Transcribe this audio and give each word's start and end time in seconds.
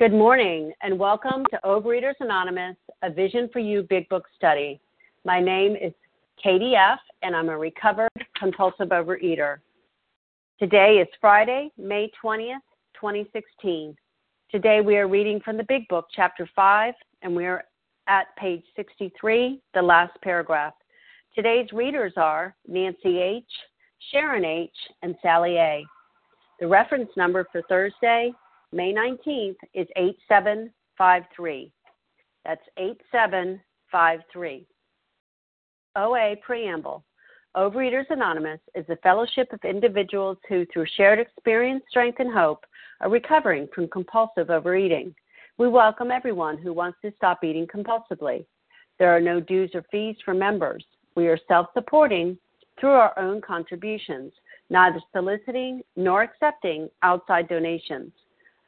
Good 0.00 0.14
morning 0.14 0.72
and 0.82 0.98
welcome 0.98 1.44
to 1.50 1.60
Overeaters 1.62 2.14
Anonymous, 2.20 2.74
a 3.02 3.10
Vision 3.10 3.50
for 3.52 3.58
You 3.58 3.82
Big 3.82 4.08
Book 4.08 4.24
study. 4.34 4.80
My 5.26 5.42
name 5.42 5.76
is 5.76 5.92
Katie 6.42 6.74
F., 6.74 6.98
and 7.22 7.36
I'm 7.36 7.50
a 7.50 7.58
recovered 7.58 8.08
compulsive 8.34 8.88
overeater. 8.88 9.58
Today 10.58 11.02
is 11.02 11.08
Friday, 11.20 11.70
May 11.76 12.10
20th, 12.24 12.62
2016. 12.94 13.94
Today 14.50 14.80
we 14.80 14.96
are 14.96 15.06
reading 15.06 15.38
from 15.38 15.58
the 15.58 15.64
Big 15.64 15.86
Book, 15.88 16.06
Chapter 16.16 16.48
5, 16.56 16.94
and 17.20 17.36
we 17.36 17.44
are 17.44 17.64
at 18.08 18.34
page 18.38 18.62
63, 18.76 19.60
the 19.74 19.82
last 19.82 20.18
paragraph. 20.22 20.72
Today's 21.34 21.70
readers 21.74 22.14
are 22.16 22.56
Nancy 22.66 23.18
H., 23.18 23.44
Sharon 24.10 24.46
H., 24.46 24.70
and 25.02 25.14
Sally 25.20 25.58
A. 25.58 25.84
The 26.58 26.66
reference 26.66 27.10
number 27.18 27.46
for 27.52 27.60
Thursday, 27.68 28.32
May 28.72 28.92
19th 28.92 29.56
is 29.74 29.88
8753. 29.96 31.72
That's 32.44 32.62
8753. 32.76 34.66
OA 35.96 36.36
Preamble 36.40 37.04
Overeaters 37.56 38.08
Anonymous 38.10 38.60
is 38.76 38.88
a 38.88 38.96
fellowship 38.98 39.52
of 39.52 39.58
individuals 39.64 40.38
who, 40.48 40.64
through 40.66 40.86
shared 40.96 41.18
experience, 41.18 41.82
strength, 41.90 42.20
and 42.20 42.32
hope, 42.32 42.64
are 43.00 43.10
recovering 43.10 43.66
from 43.74 43.88
compulsive 43.88 44.50
overeating. 44.50 45.12
We 45.58 45.66
welcome 45.66 46.12
everyone 46.12 46.56
who 46.56 46.72
wants 46.72 46.98
to 47.02 47.12
stop 47.16 47.42
eating 47.42 47.66
compulsively. 47.66 48.46
There 49.00 49.10
are 49.10 49.20
no 49.20 49.40
dues 49.40 49.72
or 49.74 49.84
fees 49.90 50.14
for 50.24 50.32
members. 50.32 50.84
We 51.16 51.26
are 51.26 51.38
self 51.48 51.66
supporting 51.74 52.38
through 52.78 52.90
our 52.90 53.18
own 53.18 53.40
contributions, 53.40 54.32
neither 54.70 55.00
soliciting 55.12 55.82
nor 55.96 56.22
accepting 56.22 56.88
outside 57.02 57.48
donations. 57.48 58.12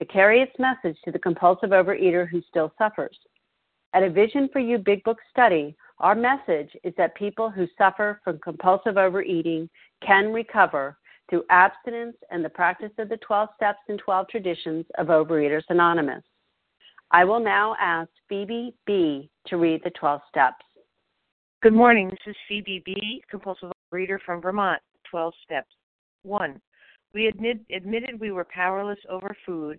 to 0.00 0.06
carry 0.06 0.40
its 0.40 0.52
message 0.58 0.98
to 1.04 1.12
the 1.12 1.18
compulsive 1.18 1.70
overeater 1.70 2.28
who 2.28 2.42
still 2.48 2.72
suffers. 2.78 3.16
At 3.92 4.02
a 4.02 4.10
Vision 4.10 4.48
for 4.52 4.58
You 4.58 4.78
Big 4.78 5.04
Book 5.04 5.18
study, 5.30 5.76
our 5.98 6.14
message 6.14 6.70
is 6.84 6.94
that 6.96 7.14
people 7.14 7.50
who 7.50 7.66
suffer 7.76 8.20
from 8.24 8.38
compulsive 8.38 8.96
overeating 8.96 9.68
can 10.04 10.32
recover 10.32 10.96
through 11.28 11.44
abstinence 11.50 12.16
and 12.30 12.42
the 12.42 12.48
practice 12.48 12.92
of 12.98 13.10
the 13.10 13.18
12 13.18 13.50
steps 13.56 13.80
and 13.88 13.98
12 13.98 14.28
traditions 14.28 14.86
of 14.96 15.08
Overeaters 15.08 15.64
Anonymous. 15.68 16.24
I 17.10 17.24
will 17.24 17.40
now 17.40 17.76
ask 17.78 18.08
Phoebe 18.28 18.74
B. 18.86 19.28
to 19.48 19.58
read 19.58 19.82
the 19.84 19.90
12 19.90 20.20
steps. 20.28 20.64
Good 21.62 21.74
morning. 21.74 22.08
This 22.08 22.18
is 22.28 22.36
Phoebe 22.48 22.82
B., 22.86 23.22
compulsive 23.28 23.70
overeater 23.92 24.18
from 24.24 24.40
Vermont. 24.40 24.80
12 25.10 25.34
steps. 25.44 25.68
1. 26.22 26.58
We 27.12 27.26
admit, 27.26 27.58
admitted 27.74 28.18
we 28.18 28.30
were 28.30 28.46
powerless 28.54 28.98
over 29.10 29.36
food 29.44 29.78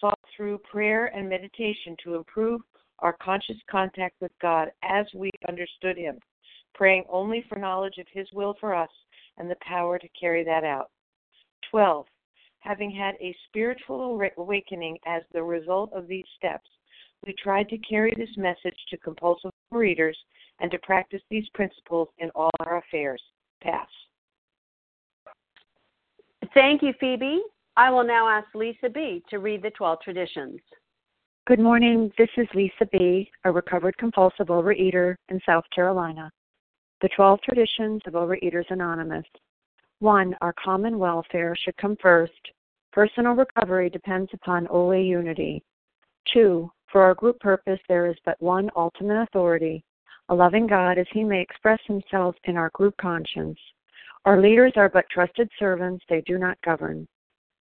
sought 0.00 0.18
through 0.36 0.58
prayer 0.58 1.06
and 1.06 1.28
meditation 1.28 1.96
to 2.04 2.14
improve 2.14 2.60
our 3.00 3.16
conscious 3.22 3.56
contact 3.70 4.16
with 4.20 4.32
God 4.40 4.70
as 4.82 5.06
we 5.14 5.30
understood 5.48 5.96
Him, 5.96 6.18
praying 6.74 7.04
only 7.08 7.44
for 7.48 7.58
knowledge 7.58 7.98
of 7.98 8.06
His 8.12 8.26
will 8.32 8.54
for 8.60 8.74
us 8.74 8.90
and 9.38 9.50
the 9.50 9.56
power 9.60 9.98
to 9.98 10.08
carry 10.20 10.44
that 10.44 10.64
out. 10.64 10.90
12. 11.70 12.06
Having 12.60 12.90
had 12.90 13.14
a 13.20 13.36
spiritual 13.48 14.20
awakening 14.36 14.98
as 15.06 15.22
the 15.32 15.42
result 15.42 15.92
of 15.92 16.08
these 16.08 16.24
steps, 16.36 16.68
we 17.26 17.34
tried 17.34 17.68
to 17.68 17.78
carry 17.78 18.12
this 18.16 18.36
message 18.36 18.76
to 18.88 18.96
compulsive 18.98 19.50
readers 19.70 20.16
and 20.60 20.70
to 20.70 20.78
practice 20.78 21.22
these 21.30 21.48
principles 21.54 22.08
in 22.18 22.30
all 22.34 22.50
our 22.60 22.78
affairs. 22.78 23.22
Pass. 23.62 23.88
Thank 26.54 26.82
you, 26.82 26.92
Phoebe. 26.98 27.42
I 27.78 27.90
will 27.90 28.02
now 28.02 28.26
ask 28.28 28.52
Lisa 28.56 28.88
B. 28.92 29.22
to 29.30 29.38
read 29.38 29.62
the 29.62 29.70
12 29.70 30.00
traditions. 30.00 30.58
Good 31.46 31.60
morning. 31.60 32.10
This 32.18 32.28
is 32.36 32.48
Lisa 32.52 32.86
B., 32.90 33.30
a 33.44 33.52
recovered 33.52 33.96
compulsive 33.98 34.48
overeater 34.48 35.14
in 35.28 35.40
South 35.46 35.62
Carolina. 35.72 36.28
The 37.02 37.08
12 37.14 37.40
traditions 37.42 38.02
of 38.04 38.14
Overeaters 38.14 38.68
Anonymous. 38.70 39.24
1. 40.00 40.34
Our 40.40 40.52
common 40.54 40.98
welfare 40.98 41.54
should 41.54 41.76
come 41.76 41.96
first. 42.02 42.32
Personal 42.92 43.34
recovery 43.34 43.90
depends 43.90 44.30
upon 44.34 44.66
OA 44.72 44.98
unity. 44.98 45.62
2. 46.34 46.68
For 46.90 47.02
our 47.02 47.14
group 47.14 47.38
purpose, 47.38 47.78
there 47.88 48.08
is 48.08 48.16
but 48.24 48.42
one 48.42 48.70
ultimate 48.74 49.22
authority, 49.22 49.84
a 50.30 50.34
loving 50.34 50.66
God 50.66 50.98
as 50.98 51.06
he 51.12 51.22
may 51.22 51.40
express 51.40 51.78
himself 51.86 52.34
in 52.42 52.56
our 52.56 52.70
group 52.70 52.96
conscience. 53.00 53.58
Our 54.24 54.40
leaders 54.40 54.72
are 54.74 54.88
but 54.88 55.08
trusted 55.10 55.48
servants, 55.60 56.04
they 56.08 56.22
do 56.22 56.38
not 56.38 56.60
govern. 56.62 57.06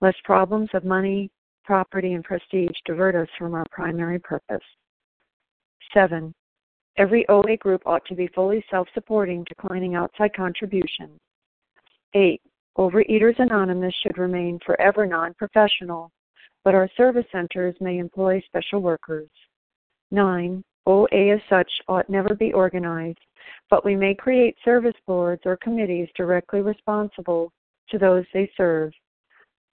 lest 0.00 0.22
problems 0.24 0.68
of 0.74 0.84
money, 0.84 1.30
property, 1.64 2.14
and 2.14 2.24
prestige 2.24 2.76
divert 2.84 3.14
us 3.14 3.28
from 3.38 3.54
our 3.54 3.64
primary 3.70 4.18
purpose. 4.18 4.62
7. 5.92 6.32
Every 6.98 7.28
OA 7.28 7.56
group 7.58 7.82
ought 7.86 8.04
to 8.06 8.14
be 8.14 8.28
fully 8.28 8.64
self 8.70 8.88
supporting, 8.94 9.44
declining 9.44 9.94
outside 9.94 10.34
contributions. 10.34 11.18
8. 12.14 12.40
Overeaters 12.78 13.38
Anonymous 13.38 13.94
should 14.02 14.18
remain 14.18 14.58
forever 14.64 15.06
non 15.06 15.34
professional, 15.34 16.10
but 16.64 16.74
our 16.74 16.88
service 16.96 17.26
centers 17.32 17.74
may 17.80 17.98
employ 17.98 18.42
special 18.46 18.80
workers. 18.80 19.28
9. 20.10 20.62
OA 20.86 21.34
as 21.34 21.40
such 21.50 21.70
ought 21.88 22.08
never 22.08 22.34
be 22.34 22.52
organized, 22.52 23.18
but 23.70 23.84
we 23.84 23.96
may 23.96 24.14
create 24.14 24.56
service 24.64 24.94
boards 25.06 25.42
or 25.44 25.56
committees 25.56 26.08
directly 26.16 26.60
responsible 26.60 27.52
to 27.90 27.98
those 27.98 28.24
they 28.32 28.50
serve 28.56 28.92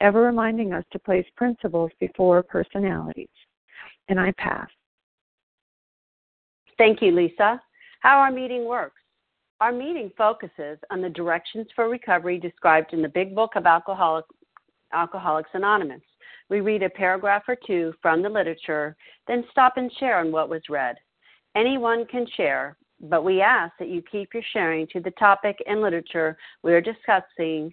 ever 0.00 0.22
reminding 0.22 0.72
us 0.72 0.84
to 0.92 0.98
place 0.98 1.26
principles 1.36 1.90
before 2.00 2.42
personalities. 2.42 3.28
And 4.08 4.18
I 4.18 4.32
pass. 4.38 4.68
Thank 6.78 7.02
you, 7.02 7.12
Lisa. 7.12 7.60
How 8.00 8.18
our 8.18 8.30
meeting 8.30 8.64
works. 8.64 9.02
Our 9.60 9.72
meeting 9.72 10.12
focuses 10.16 10.78
on 10.90 11.02
the 11.02 11.08
directions 11.08 11.66
for 11.74 11.88
recovery 11.88 12.38
described 12.38 12.92
in 12.92 13.02
the 13.02 13.08
Big 13.08 13.34
Book 13.34 13.56
of 13.56 13.66
Alcoholic, 13.66 14.24
Alcoholics 14.92 15.50
Anonymous. 15.52 16.00
We 16.48 16.60
read 16.60 16.84
a 16.84 16.90
paragraph 16.90 17.42
or 17.48 17.56
two 17.66 17.92
from 18.00 18.22
the 18.22 18.28
literature, 18.28 18.96
then 19.26 19.44
stop 19.50 19.76
and 19.76 19.92
share 19.98 20.20
on 20.20 20.30
what 20.30 20.48
was 20.48 20.62
read. 20.70 20.96
Anyone 21.56 22.06
can 22.06 22.24
share, 22.36 22.76
but 23.00 23.24
we 23.24 23.40
ask 23.40 23.72
that 23.78 23.88
you 23.88 24.00
keep 24.02 24.32
your 24.32 24.44
sharing 24.52 24.86
to 24.92 25.00
the 25.00 25.10
topic 25.12 25.56
and 25.66 25.80
literature 25.80 26.36
we 26.62 26.72
are 26.72 26.80
discussing 26.80 27.72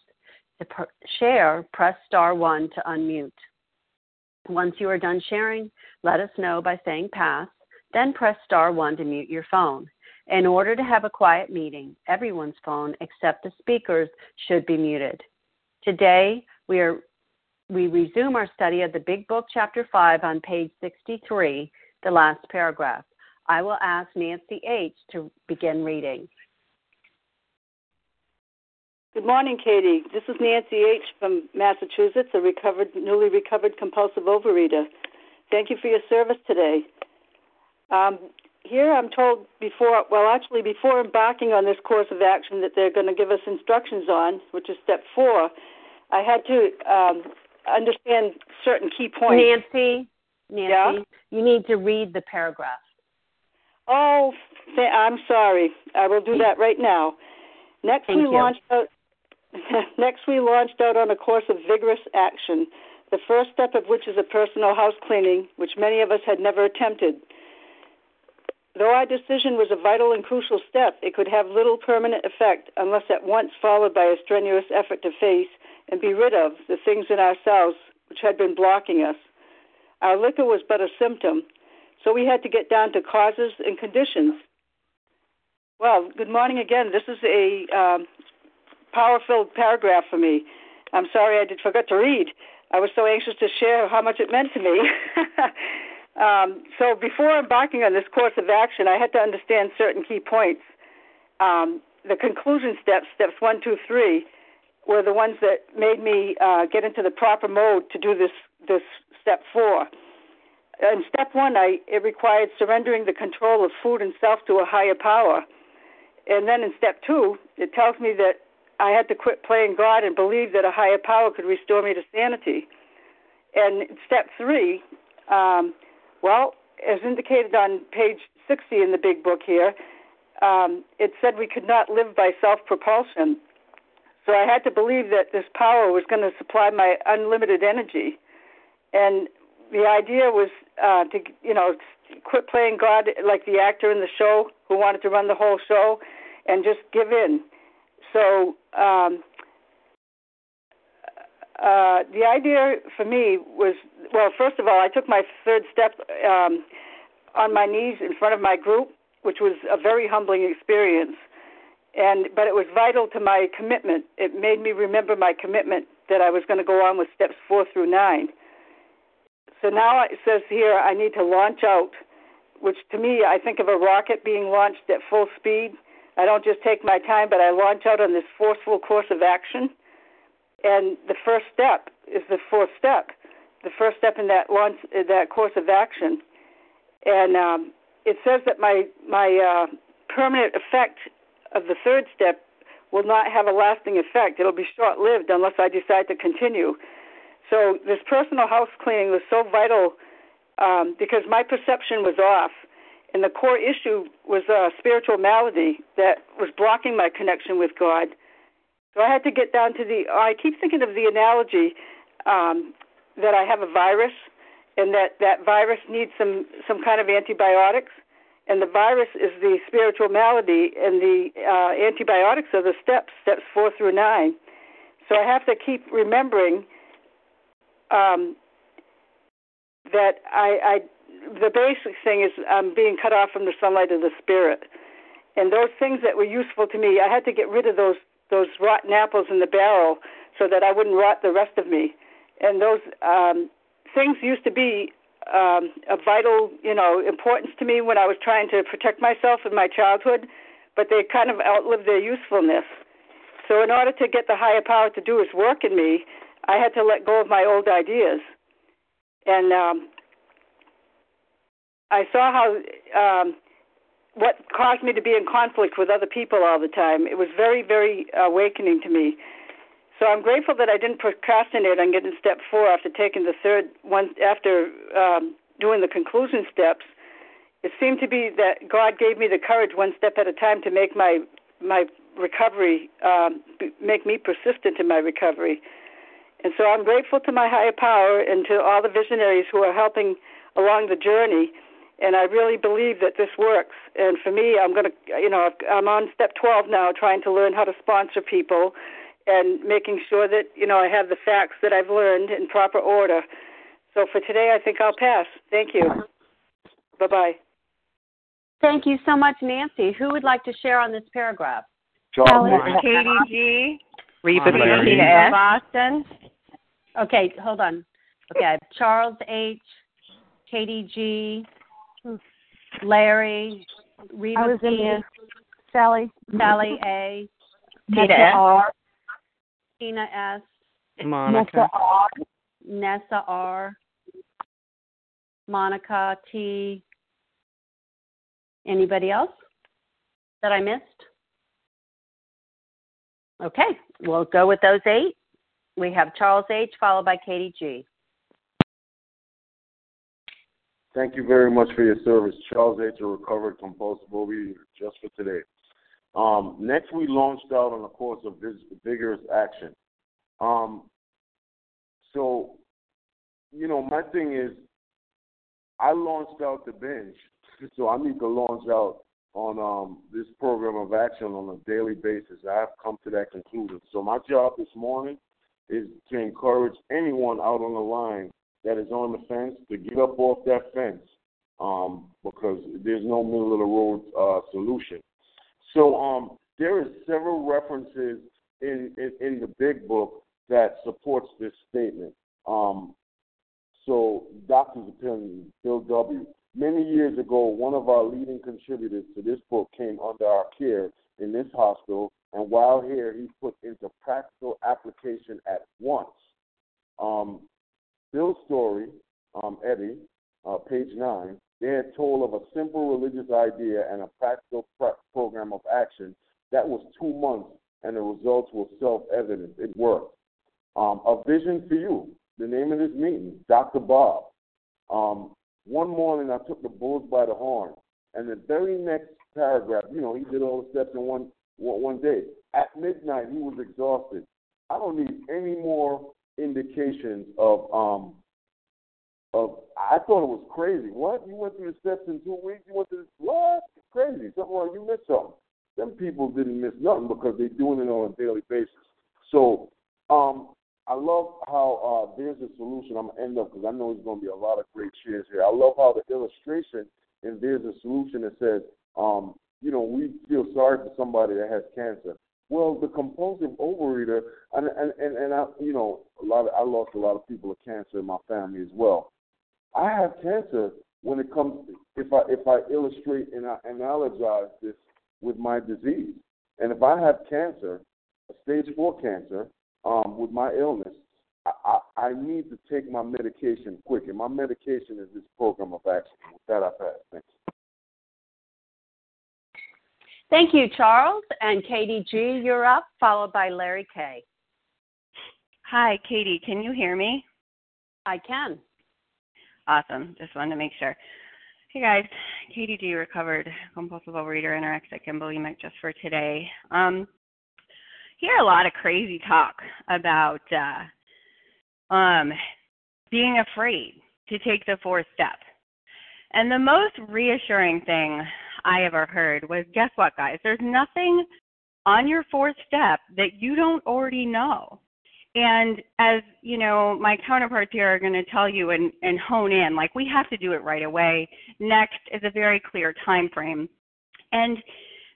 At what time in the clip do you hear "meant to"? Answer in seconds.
94.31-94.59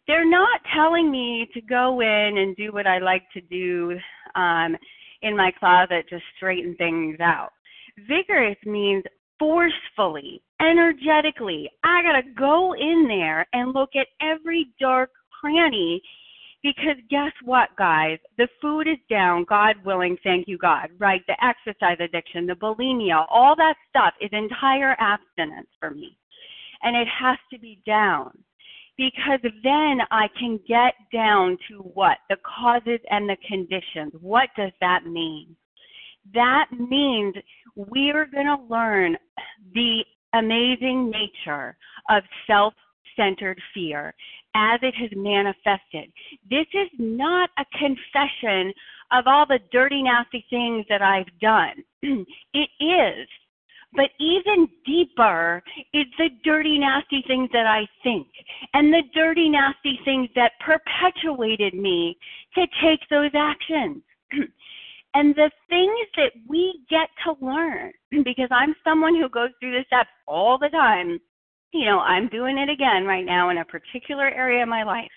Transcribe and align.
they're 0.08 0.30
not 0.30 0.62
telling 0.74 1.12
me 1.12 1.48
to 1.54 1.62
go 1.62 2.00
in 2.02 2.38
and 2.38 2.56
do 2.56 2.72
what 2.72 2.88
I 2.88 3.00
like 3.00 3.24
to 3.34 3.42
do 3.42 3.98
um, 4.36 4.78
in 5.22 5.36
my 5.36 5.52
closet, 5.60 6.06
just 6.10 6.24
straighten 6.38 6.76
things 6.76 7.18
out. 7.20 7.50
Vigorous 8.08 8.58
means 8.66 9.04
forcefully, 9.40 10.42
energetically. 10.62 11.70
I 11.84 12.02
got 12.02 12.22
to 12.22 12.34
go 12.38 12.74
in 12.74 13.06
there 13.08 13.48
and 13.54 13.74
look 13.74 13.90
at 13.96 14.08
every 14.22 14.68
dark 14.80 15.12
cranny 15.42 16.02
because 16.64 16.98
guess 17.12 17.32
what, 17.44 17.70
guys? 17.78 18.18
The 18.40 18.48
food 18.60 18.88
is 18.88 18.98
down, 19.08 19.46
God 19.48 19.76
willing, 19.86 20.18
thank 20.24 20.48
you, 20.48 20.58
God, 20.58 20.90
right? 20.98 21.22
The 21.28 21.36
exercise 21.44 21.98
addiction, 22.00 22.48
the 22.48 22.54
bulimia, 22.54 23.26
all 23.30 23.56
that 23.56 23.76
stuff 23.90 24.14
is 24.20 24.32
entire 24.32 24.96
abstinence 25.00 25.68
for 25.80 25.92
me. 25.92 26.18
And 26.82 26.96
it 26.96 27.08
has 27.22 27.38
to 27.54 27.60
be 27.60 27.82
down 27.86 28.32
because 28.98 29.40
then 29.64 30.00
I 30.10 30.28
can 30.40 30.60
get 30.68 30.94
down 31.14 31.58
to 31.70 31.80
what? 31.80 32.18
The 32.30 32.38
causes 32.38 33.00
and 33.10 33.30
the 33.30 33.38
conditions. 33.48 34.14
What 34.20 34.50
does 34.58 34.72
that 34.82 35.06
mean? 35.06 35.56
That 36.34 36.68
means 36.72 37.36
we're 37.76 38.26
going 38.26 38.48
to 38.48 38.64
learn 38.70 39.18
the 39.74 40.04
amazing 40.40 41.12
nature 41.12 41.78
of 42.10 42.24
self 42.48 42.74
centered 43.16 43.60
fear 43.74 44.14
as 44.56 44.80
it 44.82 44.94
has 44.96 45.10
manifested. 45.16 46.12
This 46.50 46.68
is 46.74 46.90
not 46.98 47.50
a 47.58 47.66
confession 47.78 48.74
of 49.12 49.26
all 49.28 49.46
the 49.46 49.60
dirty, 49.72 50.04
nasty 50.04 50.46
things 50.50 50.86
that 50.90 51.02
I've 51.02 51.40
done. 51.40 51.84
it 52.54 52.70
is 52.80 53.28
but 53.96 54.10
even 54.20 54.68
deeper 54.86 55.64
is 55.94 56.06
the 56.18 56.30
dirty, 56.44 56.78
nasty 56.78 57.24
things 57.28 57.50
that 57.54 57.66
I 57.66 57.88
think 58.04 58.28
and 58.74 58.94
the 58.94 59.04
dirty, 59.14 59.50
nasty 59.50 60.00
things 60.04 60.30
that 60.36 60.52
perpetuated 60.60 61.74
me 61.74 62.18
to 62.56 62.68
take 62.84 63.00
those 63.10 63.32
actions. 63.34 64.04
and 65.16 65.34
the 65.34 65.50
things 65.70 66.08
that 66.18 66.32
we 66.48 66.82
get 66.90 67.08
to 67.24 67.44
learn, 67.44 67.92
because 68.24 68.50
I'm 68.52 68.76
someone 68.84 69.16
who 69.16 69.30
goes 69.30 69.50
through 69.60 69.72
the 69.72 69.86
steps 69.88 70.10
all 70.28 70.58
the 70.60 70.70
time, 70.70 71.20
you 71.74 71.86
know, 71.86 72.00
I'm 72.00 72.28
doing 72.28 72.58
it 72.58 72.70
again 72.70 73.06
right 73.06 73.26
now 73.26 73.50
in 73.50 73.58
a 73.58 73.66
particular 73.66 74.30
area 74.30 74.64
of 74.64 74.70
my 74.70 74.84
life. 74.84 75.12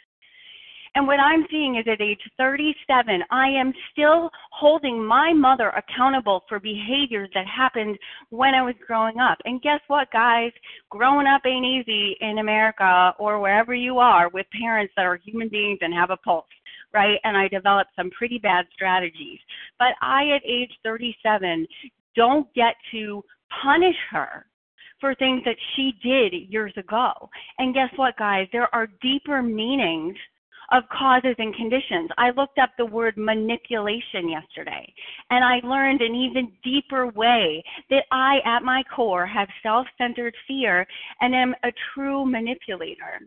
And 0.95 1.07
what 1.07 1.21
I'm 1.21 1.47
seeing 1.51 1.77
is 1.77 1.85
at 1.87 2.01
age 2.01 2.21
37, 2.39 3.23
I 3.31 3.49
am 3.49 3.73
still 3.93 4.31
holding 4.53 5.05
my 5.05 5.33
mother 5.33 5.69
accountable 5.71 6.43
for 6.49 6.59
behaviors 6.59 7.29
that 7.35 7.45
happened 7.47 7.99
when 8.31 8.55
I 8.55 8.63
was 8.63 8.75
growing 8.87 9.21
up. 9.21 9.39
And 9.45 9.63
guess 9.63 9.81
what, 9.89 10.11
guys? 10.11 10.51
Growing 10.91 11.27
up 11.27 11.43
ain't 11.47 11.67
easy 11.67 12.17
in 12.21 12.39
America 12.39 13.13
or 13.19 13.39
wherever 13.39 13.75
you 13.75 13.99
are 13.99 14.29
with 14.31 14.47
parents 14.61 14.93
that 14.97 15.07
are 15.07 15.21
human 15.25 15.49
beings 15.49 15.79
and 15.83 15.95
have 15.95 16.11
a 16.11 16.17
pulse, 16.17 16.47
right? 16.93 17.19
And 17.25 17.37
I 17.37 17.49
developed 17.49 17.91
some 17.97 18.11
pretty 18.11 18.39
bad 18.39 18.67
strategies. 18.75 19.39
But 19.79 19.95
I, 20.01 20.31
at 20.37 20.43
age 20.47 20.73
37, 20.85 21.67
don't 22.17 22.53
get 22.55 22.75
to 22.93 23.23
punish 23.63 23.97
her 24.11 24.47
for 25.01 25.15
things 25.15 25.43
that 25.45 25.57
she 25.75 25.93
did 26.03 26.35
years 26.51 26.73
ago. 26.77 27.13
And 27.59 27.75
guess 27.75 27.91
what, 27.97 28.17
guys? 28.17 28.49
There 28.53 28.73
are 28.75 28.89
deeper 29.01 29.43
meanings 29.43 30.17
of 30.71 30.83
causes 30.91 31.35
and 31.39 31.55
conditions. 31.55 32.11
I 32.19 32.31
looked 32.31 32.59
up 32.59 32.71
the 32.77 32.85
word 32.85 33.15
manipulation 33.17 34.29
yesterday, 34.29 34.93
and 35.31 35.45
I 35.45 35.67
learned 35.67 36.03
an 36.03 36.15
even 36.15 36.53
deeper 36.63 37.09
way 37.09 37.63
that 37.91 38.05
I, 38.13 38.39
at 38.45 38.63
my 38.63 38.83
core, 38.95 39.27
have 39.27 39.49
self 39.63 39.87
centered 39.97 40.35
fear 40.47 40.87
and 41.21 41.35
am 41.35 41.55
a 41.65 41.73
true 41.95 42.27
manipulator. 42.27 43.21